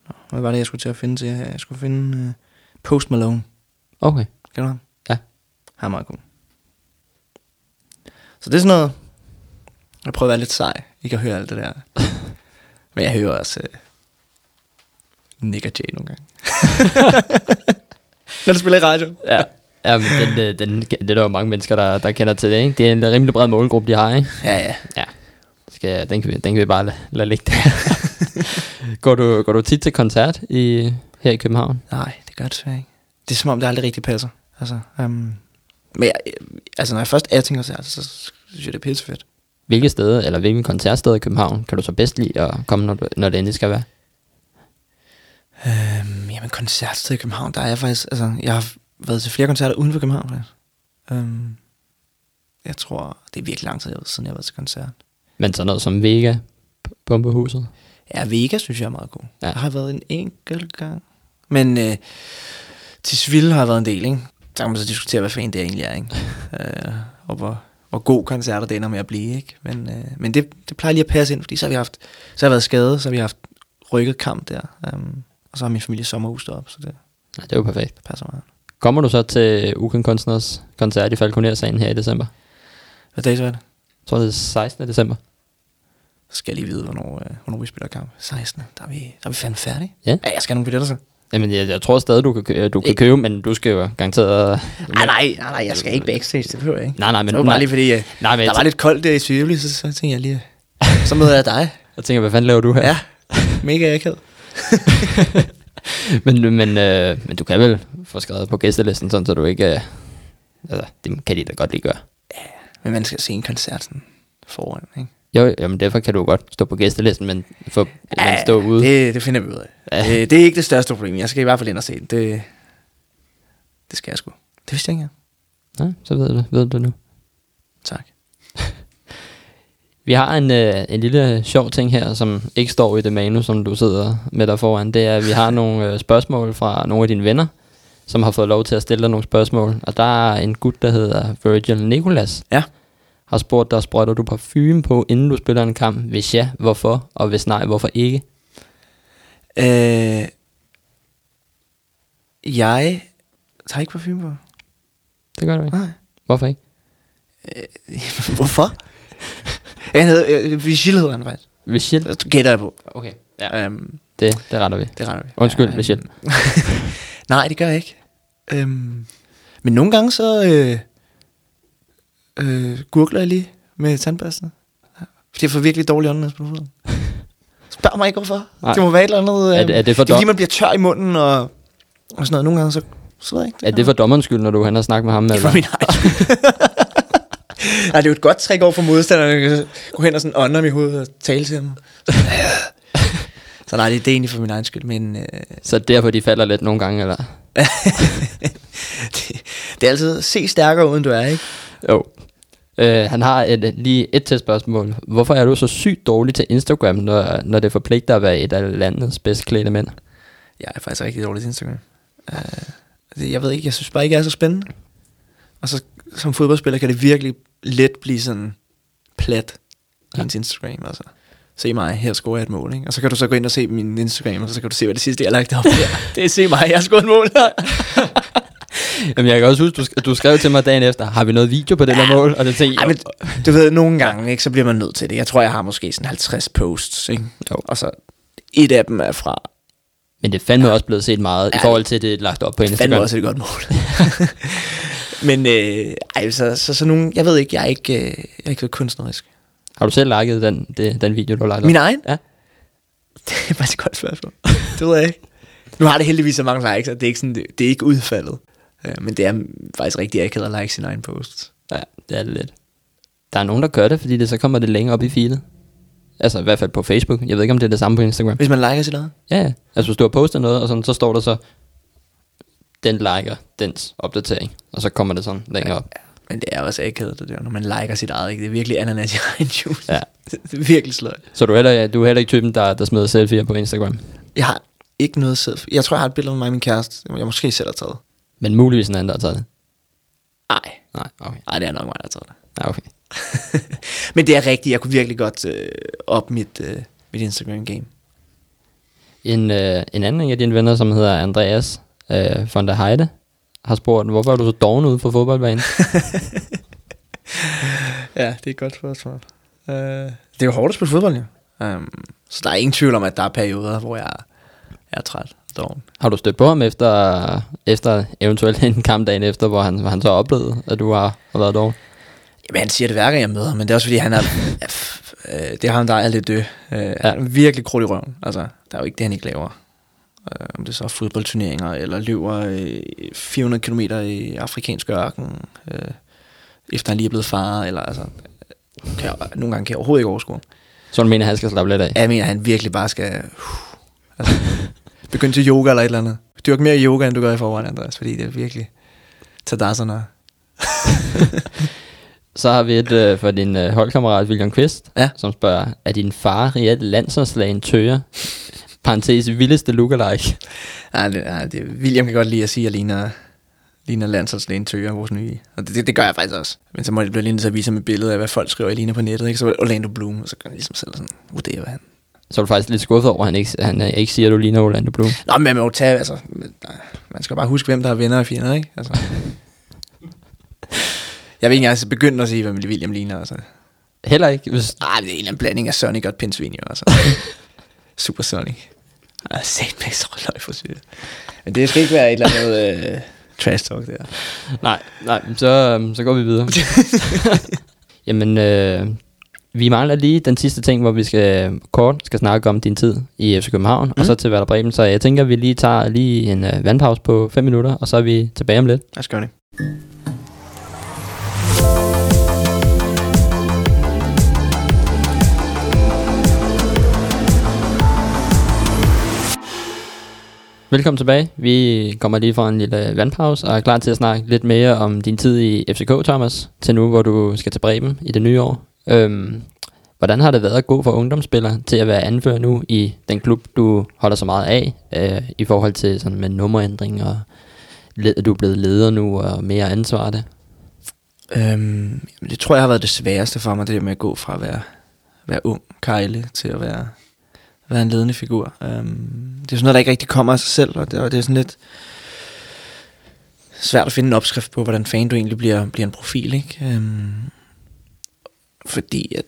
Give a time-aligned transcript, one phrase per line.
[0.09, 1.29] Nå, hvad var det, jeg skulle til at finde til?
[1.29, 2.33] Jeg skulle finde uh,
[2.83, 3.43] Post Malone.
[4.01, 4.25] Okay.
[4.55, 4.81] Kan du ham?
[5.09, 5.17] Ja.
[5.77, 6.17] Han er meget god.
[8.41, 8.93] Så det er sådan noget...
[10.05, 10.83] Jeg prøver at være lidt sej.
[11.03, 11.73] Ikke at høre alt det der.
[12.95, 16.23] Men jeg hører også uh, Nick og Jay nogle gange.
[18.47, 19.15] Når du spiller i radio.
[19.27, 19.43] Ja.
[19.89, 22.51] Ja, men den, øh, den, det er der jo mange mennesker, der, der kender til
[22.51, 22.79] det, ikke?
[22.79, 24.29] Det er en rimelig bred målgruppe, de har, ikke?
[24.45, 24.75] Ja, ja.
[24.97, 25.05] Ja.
[25.69, 27.71] Skal, den, kan vi, den kan vi bare lade, lade ligge der.
[29.03, 31.83] går, du, går du tit til koncert i, her i København?
[31.93, 32.85] Nej, det gør det ikke.
[33.29, 34.29] Det er som om, det aldrig rigtig passer.
[34.61, 35.35] Altså, um,
[35.95, 36.13] men jeg,
[36.79, 39.27] altså, når jeg først er til koncert, så synes jeg, det er pissefedt.
[39.67, 42.95] Hvilke steder, eller hvilken koncertsted i København, kan du så bedst lide at komme, når,
[42.95, 43.83] du, når det endelig skal være?
[45.67, 48.07] Øhm, jamen, koncertsted i København, der er jeg faktisk...
[48.11, 50.55] Altså, jeg har været til flere koncerter uden for København, faktisk.
[51.13, 51.57] Øhm,
[52.65, 54.91] jeg tror, det er virkelig lang tid siden, jeg har været til koncert.
[55.39, 56.35] Men sådan noget som Vega,
[57.05, 57.69] Bombehuset.
[58.15, 59.23] Ja, Vega synes jeg er meget god.
[59.43, 59.47] Ja.
[59.47, 61.03] Jeg har været en enkelt gang.
[61.49, 61.97] Men øh,
[63.03, 64.19] til Sville har jeg været en del, ikke?
[64.57, 66.09] Så kan man så diskutere, hvad fanden det egentlig er, ikke?
[66.61, 66.93] øh,
[67.27, 69.57] og hvor, hvor god koncerter det ender med at blive, ikke?
[69.63, 71.99] Men, øh, men det, det plejer lige at passe ind, fordi så har vi haft,
[72.37, 73.37] så har jeg været skadet, så har vi haft
[73.93, 74.61] rykket kamp der.
[74.93, 75.23] Um,
[75.53, 76.95] og så har min familie sommerhus deroppe, så det
[77.39, 78.05] Ja, det er jo perfekt.
[78.05, 78.43] passer meget.
[78.81, 82.27] Kommer du så til Uken Kunstners koncert i Falconer-sagen her i december?
[83.15, 83.59] Hvad dato er det?
[84.03, 84.89] Jeg tror, det er 16.
[84.89, 85.15] december.
[86.31, 88.09] Så skal jeg lige vide, hvornår, øh, hvornår vi spiller kamp.
[88.19, 88.63] 16.
[88.79, 89.95] Der er vi, der er vi fandme færdige.
[90.07, 90.11] Ja.
[90.11, 90.97] ja jeg skal have nogle billetter så.
[91.33, 93.89] Jamen, jeg, jeg tror stadig, du kan, kø- du kan købe, men du skal jo
[93.97, 94.61] garanteret...
[94.89, 97.01] Nej, nej, nej, nej, jeg skal ikke backstage, det behøver jeg ikke.
[97.01, 97.29] Nej, nej, men...
[97.29, 99.19] Det var bare nej, lige fordi, øh, nej, men der var lidt koldt der i
[99.19, 100.43] Tivoli, så, så tænkte jeg lige,
[100.83, 101.71] øh, så møder jeg dig.
[101.97, 102.83] jeg tænker, hvad fanden laver du her?
[102.83, 102.97] Ja,
[103.63, 104.19] mega akavet.
[106.25, 109.75] men, men, øh, men du kan vel få skrevet på gæstelisten, sådan så du ikke...
[109.75, 109.81] Øh,
[110.71, 111.97] altså, det kan de da godt lige gøre.
[112.83, 114.03] Men man skal se en koncert sådan
[114.47, 115.11] foran, ikke?
[115.35, 117.87] Jo, jamen derfor kan du godt stå på gæstelisten, men, få,
[118.19, 118.83] ja, men stå ude.
[118.83, 119.69] Det, det finder vi ud af.
[119.93, 120.05] Ja.
[120.05, 120.21] Ja.
[120.21, 121.17] Det, det er ikke det største problem.
[121.17, 122.11] Jeg skal i hvert fald ind og se det.
[122.11, 122.43] Det,
[123.91, 124.33] det skal jeg sgu.
[124.65, 125.09] Det vidste jeg ikke.
[125.81, 126.93] Ja, så ved du, ved du nu.
[127.85, 128.07] Tak.
[130.09, 133.47] Vi har en, øh, en lille sjov ting her, som ikke står i det manus,
[133.47, 134.93] som du sidder med der foran.
[134.93, 137.47] Det er, at vi har nogle øh, spørgsmål fra nogle af dine venner,
[138.07, 139.81] som har fået lov til at stille dig nogle spørgsmål.
[139.83, 142.63] Og der er en gut, der hedder Virgil Nicholas, Ja.
[143.25, 145.99] har spurgt dig, sprøjter du parfume på, inden du spiller en kamp?
[145.99, 147.09] Hvis ja, hvorfor?
[147.15, 148.23] Og hvis nej, hvorfor ikke?
[149.59, 150.29] Øh,
[152.57, 153.03] jeg
[153.71, 154.33] tager ikke parfume på.
[155.41, 155.77] Det gør du ikke.
[155.77, 155.89] Nej.
[156.27, 156.61] Hvorfor ikke?
[158.37, 158.73] Hvorfor?
[160.01, 161.49] Han hedder, øh, Vigil hedder han faktisk.
[161.67, 162.05] Vigil?
[162.05, 162.75] Det gætter jeg på.
[162.87, 163.67] Okay, Ja.
[163.67, 163.91] Um,
[164.21, 164.85] det, det retter vi.
[164.99, 165.31] det regner vi.
[165.37, 166.03] Undskyld, Ja, Vigil.
[167.29, 167.97] Nej, det gør jeg ikke.
[168.63, 169.07] Um,
[169.63, 170.79] men nogle gange så øh,
[172.47, 174.53] øh, gurgler jeg lige med tandpasten.
[175.01, 176.69] Ja, Fordi jeg får virkelig dårlig åndenæs på foden.
[177.71, 178.47] Spørg mig ikke hvorfor.
[178.63, 178.73] Nej.
[178.75, 179.59] Det må være et eller andet...
[179.61, 181.51] Er det- er det for det er fordi man bliver tør i munden og, og
[182.27, 182.45] sådan noget.
[182.45, 182.81] Nogle gange så,
[183.21, 183.67] så ved jeg ikke.
[183.67, 185.29] Er det for dommerens skyld, når du hen og snakker med ham?
[185.29, 185.55] Det er for Eller?
[185.55, 186.78] min egen.
[187.93, 189.67] Nej, det er jo et godt trick over for modstanderne.
[189.93, 191.71] Gå hen og sådan ånder i hovedet og tale til dem.
[193.69, 195.23] Så nej, det er egentlig for min egen skyld, men øh,
[195.63, 197.17] Så derfor de falder lidt nogle gange, eller?
[199.15, 199.43] det,
[199.81, 201.43] det er altid se stærkere uden du er, ikke?
[201.89, 202.05] Jo.
[202.79, 204.95] Øh, han har et, lige et til spørgsmål.
[205.09, 208.53] Hvorfor er du så sygt dårlig til Instagram, når, når det forpligter at være et
[208.53, 209.87] af landets bedst klædte mænd?
[210.61, 211.79] Jeg er faktisk rigtig dårlig til Instagram.
[213.15, 214.67] Det, jeg ved ikke, jeg synes bare ikke, jeg er så spændende.
[215.61, 215.83] Og så
[216.17, 218.55] som fodboldspiller kan det virkelig let blive sådan
[219.19, 219.55] plat
[220.15, 220.19] Ja.
[220.21, 220.25] ja.
[220.25, 220.85] ens Instagram.
[220.87, 221.03] Altså.
[221.57, 222.75] Se mig, her scorer jeg et mål.
[222.75, 222.87] Ikke?
[222.87, 224.77] Og så kan du så gå ind og se min Instagram, og så kan du
[224.77, 225.65] se, hvad det sidste, jeg har lagt op.
[226.15, 227.29] Det er se mig, jeg har scoret et mål.
[229.17, 231.51] Jamen, jeg kan også huske, du, du skrev til mig dagen efter, har vi noget
[231.51, 232.35] video på det der mål?
[232.39, 232.99] Og det tænkte jeg, men,
[233.47, 235.17] du ved, nogle gange, ikke, så bliver man nødt til det.
[235.17, 237.23] Jeg tror, jeg har måske sådan 50 posts, ikke?
[237.51, 237.57] Jo.
[237.65, 237.91] Og så
[238.53, 239.43] et af dem er fra
[240.23, 242.43] men det er fandme også blevet set meget, i Ja, forhold til det er lagt
[242.43, 243.01] op på fandme Instagram.
[243.03, 243.63] også et godt mål.
[245.25, 248.45] Men øh, ej, så, så, så nogle, jeg ved ikke, jeg er ikke, øh, jeg
[248.45, 249.25] er ikke så kunstnerisk.
[249.77, 251.65] Har du selv liket den, det, den video, du har op?
[251.65, 252.01] Min egen?
[252.09, 252.17] Ja.
[253.29, 254.33] Det er faktisk et godt spørgsmål.
[254.79, 255.21] det ved jeg ikke.
[255.79, 257.69] Nu har det heldigvis så mange likes, og det er ikke, sådan, det, det er
[257.69, 258.39] ikke udfaldet.
[258.87, 259.35] Øh, men det er
[259.77, 261.53] faktisk rigtig akavet at like sin egen post.
[261.73, 262.55] Ja, det er det lidt.
[263.33, 265.41] Der er nogen, der gør det, fordi det så kommer det længere op i feedet.
[266.21, 267.21] Altså i hvert fald på Facebook.
[267.27, 268.37] Jeg ved ikke, om det er det samme på Instagram.
[268.37, 269.11] Hvis man liker sit eget.
[269.31, 269.53] Ja, ja.
[269.77, 271.37] Altså hvis du har postet noget, og sådan, så står der så,
[272.83, 274.53] den liker dens opdatering.
[274.73, 275.95] Og så kommer det sådan længere op.
[276.31, 278.31] Men det er også akavet, det der, når man liker sit eget.
[278.31, 278.41] Ikke?
[278.41, 279.93] Det er virkelig ananas i egen juice.
[279.93, 280.01] Ja.
[280.51, 281.21] det er virkelig sløjt.
[281.33, 283.99] Så du er heller, du er heller ikke typen, der, der smider selfie'er på Instagram.
[284.37, 284.63] Jeg har
[284.99, 285.59] ikke noget selv.
[285.73, 287.13] Jeg tror, jeg har et billede af mig og min kæreste.
[287.17, 287.97] Jeg måske selv har taget.
[288.41, 289.45] Men muligvis en anden, der har taget det.
[290.51, 290.75] Nej.
[290.95, 291.41] Nej, okay.
[291.47, 292.35] Nej, det er nok mig, der har taget det.
[292.61, 292.83] Ja, okay.
[294.15, 294.73] Men det er rigtigt.
[294.73, 295.69] Jeg kunne virkelig godt øh,
[296.07, 297.85] op mit, øh, mit Instagram-game.
[299.25, 303.09] En, øh, en anden af dine venner, som hedder Andreas øh, von der Heide,
[303.65, 305.61] har spurgt, hvorfor er du så doven ude for fodboldbanen?
[308.17, 309.21] Ja, det er et godt spørgsmål.
[309.69, 311.23] Uh, det er jo hårdt at spille fodbold, jo.
[311.67, 311.93] Um,
[312.31, 314.13] så der er ingen tvivl om, at der er perioder, hvor jeg,
[314.71, 315.83] jeg er træt doven.
[316.01, 319.91] har du stødt på ham efter, efter eventuelt en kamp dagen efter, hvor han, hvor
[319.91, 321.75] han så oplevede, at du har, har været doven?
[322.49, 324.13] Jamen, han siger det hver gang, jeg møder ham, men det er også fordi, han
[324.13, 324.21] er...
[324.61, 324.67] ja,
[325.51, 326.43] øh, det er ham, der er lidt død.
[326.73, 326.95] Uh, ja.
[327.01, 328.17] Han er virkelig krudt i røven.
[328.23, 329.59] Altså, der er jo ikke det, han ikke laver.
[330.41, 332.81] Uh, om det så er fodboldturneringer, eller løber øh,
[333.15, 335.39] 400 km i afrikansk ørken,
[335.75, 335.79] uh,
[336.73, 338.03] efter han lige er blevet far, eller altså...
[338.99, 340.41] Kan jeg, nogle gange kan jeg overhovedet ikke overskue.
[340.91, 341.93] Så du mener, han skal slappe lidt af?
[341.97, 343.25] Jeg mener, han virkelig bare skal uh,
[344.19, 344.35] altså,
[345.13, 346.19] begynde til yoga eller et eller andet.
[346.47, 348.71] Dyrk mere yoga, end du gør i forvejen, Andreas, fordi det er virkelig
[349.47, 350.03] tadasana.
[352.37, 355.11] Så har vi et øh, for din øh, holdkammerat William Quist, Ja.
[355.17, 357.61] som spørger, er din far reelt landsholdslagen
[358.89, 359.23] tøger?
[359.23, 360.37] Parenthes vildeste lookalike.
[360.95, 363.11] Ja, det, ja, det, William kan godt lide at sige, at jeg ligner,
[363.87, 365.39] ligner landsholdslægen Tøger, vores nye.
[365.57, 366.59] Og det, det, det, gør jeg faktisk også.
[366.75, 368.51] Men så må det blive lige til at vise ham et billede af, hvad folk
[368.51, 369.27] skriver, jeg ligner på nettet.
[369.27, 369.39] Ikke?
[369.39, 371.81] Så var det Orlando Bloom, og så kan jeg ligesom selv sådan vurdere, hvad han...
[372.31, 374.33] Så er du faktisk lidt skuffet over, at han ikke, han øh, ikke siger, at
[374.33, 375.11] du ligner Orlando Bloom.
[375.27, 376.17] Nå, men man må jo tage, altså...
[377.11, 378.71] Man skal bare huske, hvem der er venner og fjender, ikke?
[378.77, 378.93] Altså.
[381.43, 383.35] Jeg vil ikke engang begynde at sige, hvad William ligner, altså.
[384.05, 384.77] Heller ikke, hvis...
[384.81, 386.85] Nej, det er en eller anden blanding af Sonic og et pindsvin, jo, altså.
[387.97, 388.69] Super Sonic.
[389.31, 390.81] Jeg har set mig så løg for sygt.
[391.45, 393.01] Men det skal ikke være et eller andet øh,
[393.41, 394.05] trash talk der.
[394.63, 396.49] Nej, nej, så, øhm, så går vi videre.
[398.07, 398.87] Jamen, øh,
[399.53, 402.97] vi mangler lige den sidste ting, hvor vi skal kort skal snakke om din tid
[403.19, 403.91] i FC København, mm.
[403.93, 404.07] og Mhm.
[404.07, 404.73] så til Werder Bremen.
[404.73, 407.89] Så jeg tænker, at vi lige tager lige en uh, vandpause på 5 minutter, og
[407.89, 408.83] så er vi tilbage om lidt.
[408.97, 409.29] Lad os gøre det.
[420.71, 421.31] Velkommen tilbage.
[421.37, 424.77] Vi kommer lige fra en lille vandpause og er klar til at snakke lidt mere
[424.77, 428.23] om din tid i FCK, Thomas, til nu, hvor du skal til Bremen i det
[428.23, 428.63] nye år.
[428.89, 429.43] Øhm,
[429.99, 433.21] hvordan har det været at gå fra ungdomsspiller til at være anfører nu i den
[433.21, 437.21] klub, du holder så meget af, øh, i forhold til sådan med nummerændring og
[437.97, 440.25] led- du er blevet leder nu og mere ansvar det?
[441.37, 442.01] Øhm,
[442.31, 444.35] det tror jeg har været det sværeste for mig, det der med at gå fra
[444.35, 444.61] at være,
[445.27, 446.89] være ung kejle til at være,
[447.69, 448.53] være en ledende figur.
[448.63, 448.99] Øhm,
[449.43, 451.19] det er sådan noget, der ikke rigtig kommer af sig selv, og det, og det
[451.19, 451.57] er sådan lidt
[453.61, 456.35] svært at finde en opskrift på, hvordan fan du egentlig bliver, bliver en profil.
[456.35, 456.59] Ikke?
[456.63, 457.13] Øhm,
[458.67, 459.25] fordi at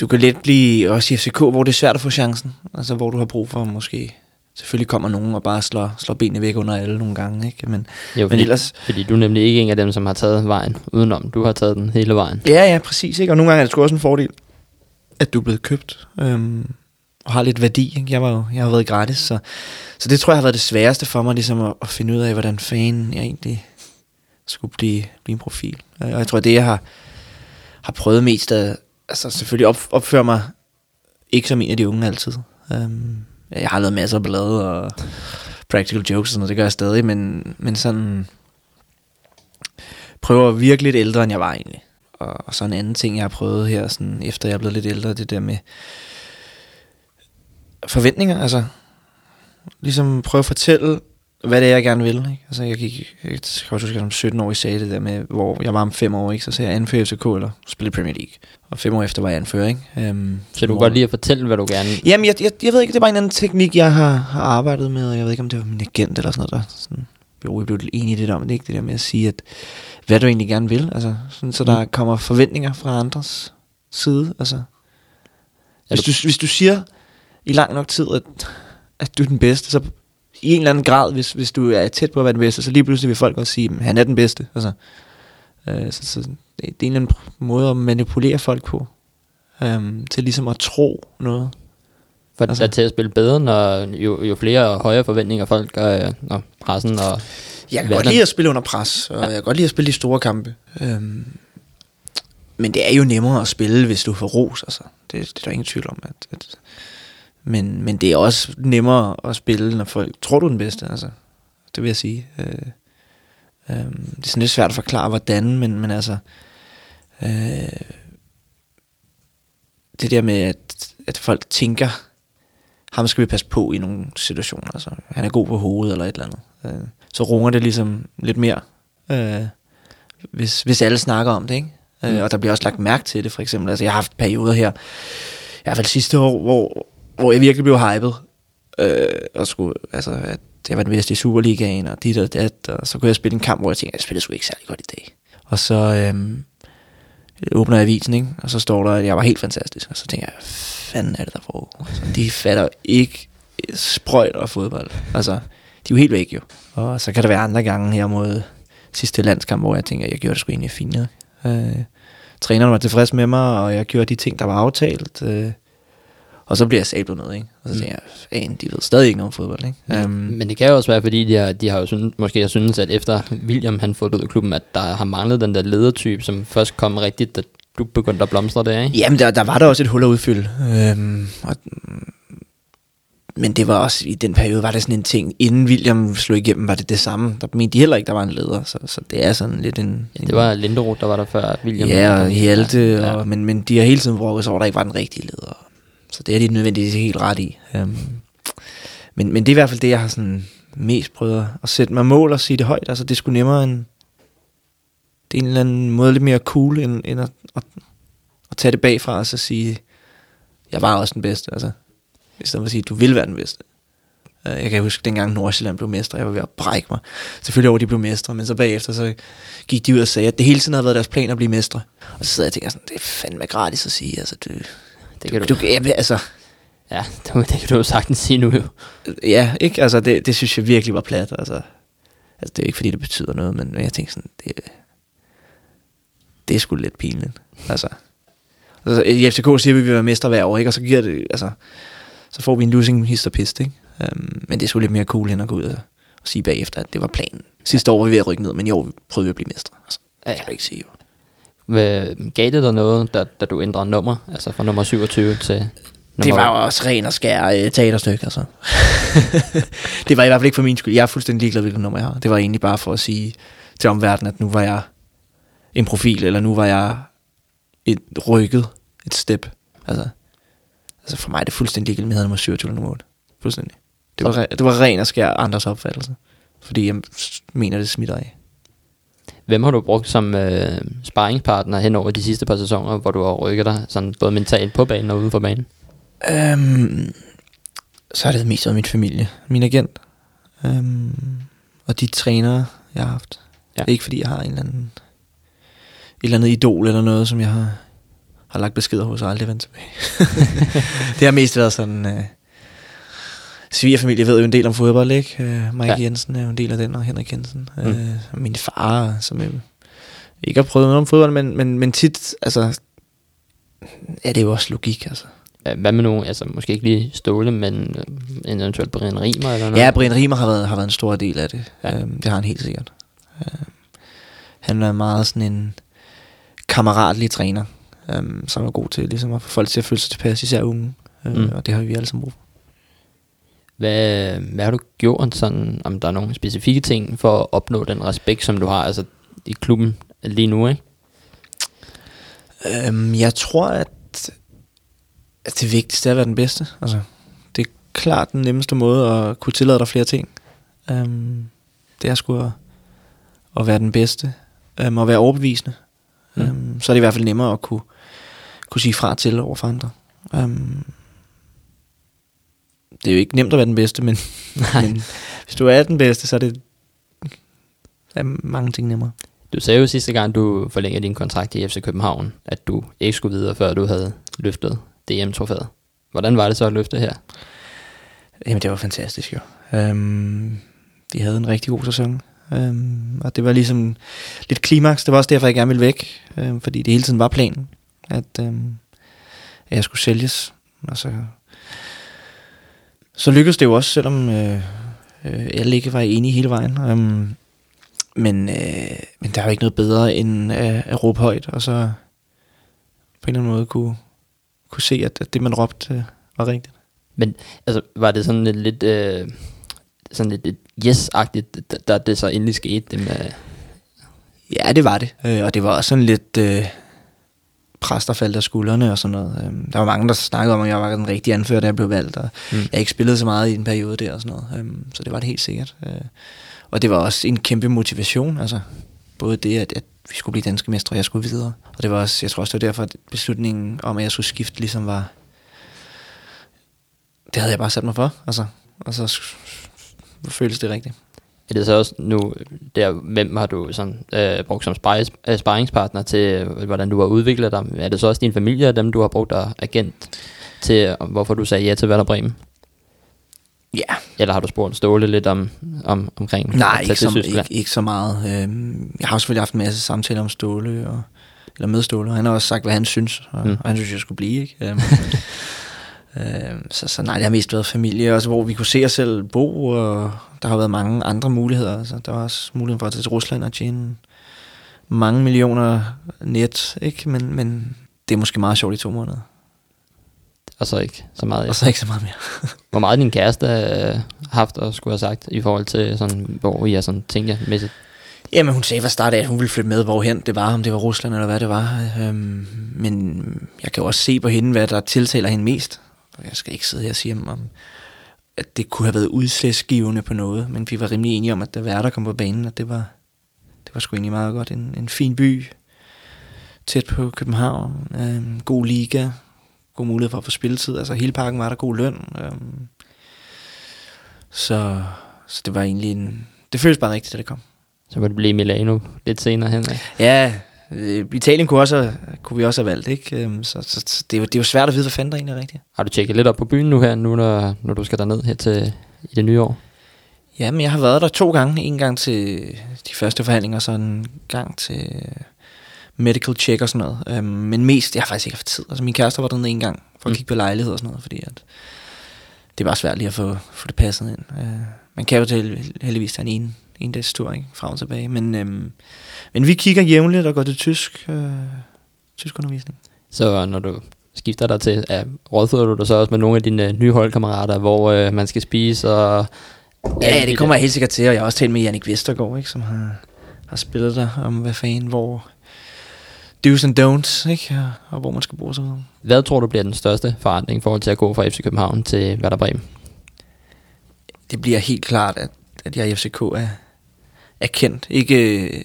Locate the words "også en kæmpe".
426.96-427.68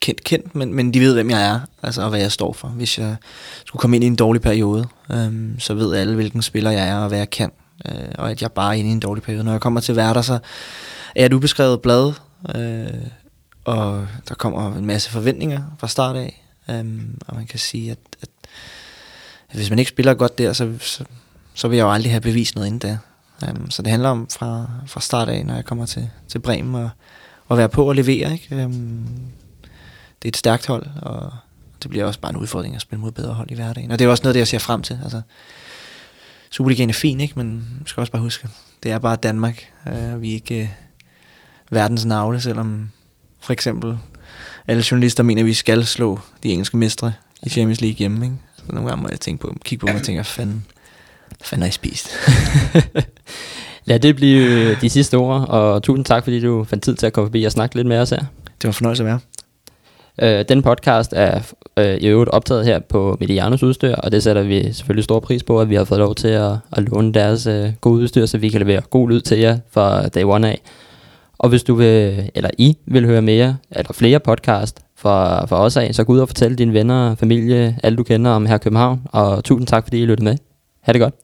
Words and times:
kendt, 0.00 0.24
kendt, 0.24 0.54
men, 0.54 0.74
men 0.74 0.94
de 0.94 1.00
ved, 1.00 1.14
hvem 1.14 1.30
jeg 1.30 1.46
er, 1.46 1.60
altså, 1.82 2.02
og 2.02 2.08
hvad 2.08 2.20
jeg 2.20 2.32
står 2.32 2.52
for. 2.52 2.68
Hvis 2.68 2.98
jeg 2.98 3.16
skulle 3.64 3.80
komme 3.80 3.96
ind 3.96 4.04
i 4.04 4.06
en 4.06 4.16
dårlig 4.16 4.42
periode, 4.42 4.88
øhm, 5.10 5.60
så 5.60 5.74
ved 5.74 5.94
alle, 5.94 6.14
hvilken 6.14 6.42
spiller 6.42 6.70
jeg 6.70 6.88
er, 6.88 6.96
og 6.96 7.08
hvad 7.08 7.18
jeg 7.18 7.30
kan. 7.30 7.50
Øh, 7.88 7.94
og 8.18 8.30
at 8.30 8.42
jeg 8.42 8.52
bare 8.52 8.74
er 8.74 8.78
inde 8.78 8.90
i 8.90 8.92
en 8.92 9.00
dårlig 9.00 9.22
periode. 9.22 9.44
Når 9.44 9.52
jeg 9.52 9.60
kommer 9.60 9.80
til 9.80 9.96
værter, 9.96 10.22
så 10.22 10.34
er 10.34 10.38
jeg 11.16 11.26
et 11.26 11.32
ubeskrevet 11.32 11.82
blad, 11.82 12.12
øh, 12.54 13.08
og 13.64 14.06
der 14.28 14.34
kommer 14.34 14.76
en 14.76 14.86
masse 14.86 15.10
forventninger 15.10 15.62
fra 15.78 15.88
start 15.88 16.16
af. 16.16 16.44
øh, 16.70 16.84
og 17.26 17.36
man 17.36 17.46
kan 17.46 17.58
sige, 17.58 17.90
at, 17.90 17.98
at, 18.22 18.28
at 19.50 19.56
hvis 19.56 19.70
man 19.70 19.78
ikke 19.78 19.88
spiller 19.88 20.14
godt 20.14 20.38
der, 20.38 20.52
så, 20.52 20.72
så, 20.80 21.04
så 21.54 21.68
vil 21.68 21.76
jeg 21.76 21.84
jo 21.84 21.92
aldrig 21.92 22.12
have 22.12 22.20
bevist 22.20 22.54
noget 22.54 22.66
inden 22.66 22.90
der. 22.90 22.96
Um, 23.42 23.48
øhm, 23.48 23.70
så 23.70 23.82
det 23.82 23.90
handler 23.90 24.08
om 24.08 24.28
fra, 24.30 24.66
fra 24.86 25.00
start 25.00 25.28
af, 25.28 25.46
når 25.46 25.54
jeg 25.54 25.64
kommer 25.64 25.86
til, 25.86 26.10
til 26.28 26.38
Bremen, 26.38 26.74
og, 26.74 26.90
at 27.52 27.58
være 27.58 27.68
på 27.68 27.88
og 27.88 27.94
levere. 27.94 28.32
Ikke? 28.32 28.64
Um, 28.64 29.06
det 30.22 30.28
er 30.28 30.28
et 30.28 30.36
stærkt 30.36 30.66
hold, 30.66 30.86
og 31.02 31.32
det 31.82 31.90
bliver 31.90 32.04
også 32.04 32.20
bare 32.20 32.30
en 32.30 32.36
udfordring 32.36 32.74
at 32.74 32.80
spille 32.80 33.00
mod 33.00 33.12
bedre 33.12 33.34
hold 33.34 33.50
i 33.50 33.54
hverdagen. 33.54 33.90
Og 33.90 33.98
det 33.98 34.04
er 34.04 34.08
også 34.08 34.22
noget, 34.22 34.34
det 34.34 34.40
jeg 34.40 34.48
ser 34.48 34.58
frem 34.58 34.82
til. 34.82 34.98
Altså, 35.02 35.22
Superligaen 36.50 36.88
er 36.88 36.94
fin, 36.94 37.20
ikke? 37.20 37.34
men 37.36 37.46
man 37.48 37.86
skal 37.86 38.00
også 38.00 38.12
bare 38.12 38.22
huske, 38.22 38.48
det 38.82 38.90
er 38.90 38.98
bare 38.98 39.16
Danmark. 39.16 39.66
Øh, 39.88 40.22
vi 40.22 40.30
er 40.30 40.34
ikke 40.34 40.60
uh, 40.62 40.68
verdens 41.74 42.04
navle, 42.04 42.40
selvom 42.40 42.90
for 43.40 43.52
eksempel 43.52 43.98
alle 44.68 44.84
journalister 44.90 45.22
mener, 45.22 45.42
at 45.42 45.46
vi 45.46 45.54
skal 45.54 45.86
slå 45.86 46.20
de 46.42 46.48
engelske 46.48 46.76
mestre 46.76 47.12
i 47.42 47.48
Champions 47.48 47.80
League 47.80 47.96
hjemme. 47.96 48.24
Ikke? 48.26 48.36
Så 48.56 48.62
nogle 48.68 48.88
gange 48.88 49.02
må 49.02 49.08
jeg 49.08 49.20
tænke 49.20 49.40
på, 49.40 49.56
kigge 49.64 49.80
på 49.80 49.86
mig 49.86 49.96
og 49.96 50.02
tænke, 50.02 50.24
fanden, 50.24 50.66
fanden 51.42 51.62
har 51.62 51.68
I 51.68 51.72
spist? 51.72 52.08
Lad 53.84 53.98
det 53.98 54.16
blive 54.16 54.70
øh, 54.70 54.80
de 54.80 54.90
sidste 54.90 55.14
ord, 55.14 55.48
og 55.48 55.82
tusind 55.82 56.04
tak, 56.04 56.24
fordi 56.24 56.40
du 56.40 56.64
fandt 56.64 56.84
tid 56.84 56.94
til 56.94 57.06
at 57.06 57.12
komme 57.12 57.28
forbi 57.28 57.44
og 57.44 57.52
snakke 57.52 57.76
lidt 57.76 57.86
med 57.86 57.98
os 57.98 58.10
her. 58.10 58.18
Det 58.18 58.64
var 58.64 58.68
en 58.68 58.74
fornøjelse 58.74 59.02
at 59.02 59.06
være. 59.06 59.18
Øh, 60.22 60.44
den 60.48 60.62
podcast 60.62 61.12
er 61.16 61.40
øh, 61.76 61.94
i 61.94 62.06
øvrigt 62.06 62.30
optaget 62.30 62.64
her 62.64 62.78
på 62.78 63.16
Medianos 63.20 63.62
udstyr, 63.62 63.94
og 63.94 64.12
det 64.12 64.22
sætter 64.22 64.42
vi 64.42 64.72
selvfølgelig 64.72 65.04
stor 65.04 65.20
pris 65.20 65.42
på, 65.42 65.60
at 65.60 65.70
vi 65.70 65.74
har 65.74 65.84
fået 65.84 66.00
lov 66.00 66.14
til 66.14 66.28
at, 66.28 66.52
at 66.72 66.82
låne 66.82 67.12
deres 67.12 67.46
øh, 67.46 67.72
gode 67.80 68.02
udstyr, 68.02 68.26
så 68.26 68.38
vi 68.38 68.48
kan 68.48 68.60
levere 68.60 68.80
god 68.80 69.10
lyd 69.10 69.20
til 69.20 69.38
jer 69.38 69.58
fra 69.70 70.08
day 70.08 70.24
one 70.24 70.48
af. 70.48 70.60
Og 71.38 71.48
hvis 71.48 71.62
du 71.62 71.74
vil, 71.74 72.30
eller 72.34 72.50
I 72.58 72.76
vil 72.86 73.06
høre 73.06 73.22
mere, 73.22 73.56
eller 73.70 73.92
flere 73.92 74.20
podcast 74.20 74.80
fra, 74.96 75.46
fra 75.46 75.60
os 75.60 75.76
af, 75.76 75.94
så 75.94 76.04
gå 76.04 76.12
ud 76.12 76.18
og 76.18 76.28
fortæl 76.28 76.58
dine 76.58 76.72
venner, 76.72 77.14
familie, 77.14 77.78
alle 77.82 77.96
du 77.96 78.02
kender 78.02 78.30
om 78.30 78.46
her 78.46 78.58
København, 78.58 79.02
og 79.12 79.44
tusind 79.44 79.66
tak, 79.66 79.84
fordi 79.84 80.02
I 80.02 80.06
lyttede 80.06 80.24
med. 80.24 80.36
Ha' 80.80 80.92
det 80.92 81.00
godt. 81.00 81.14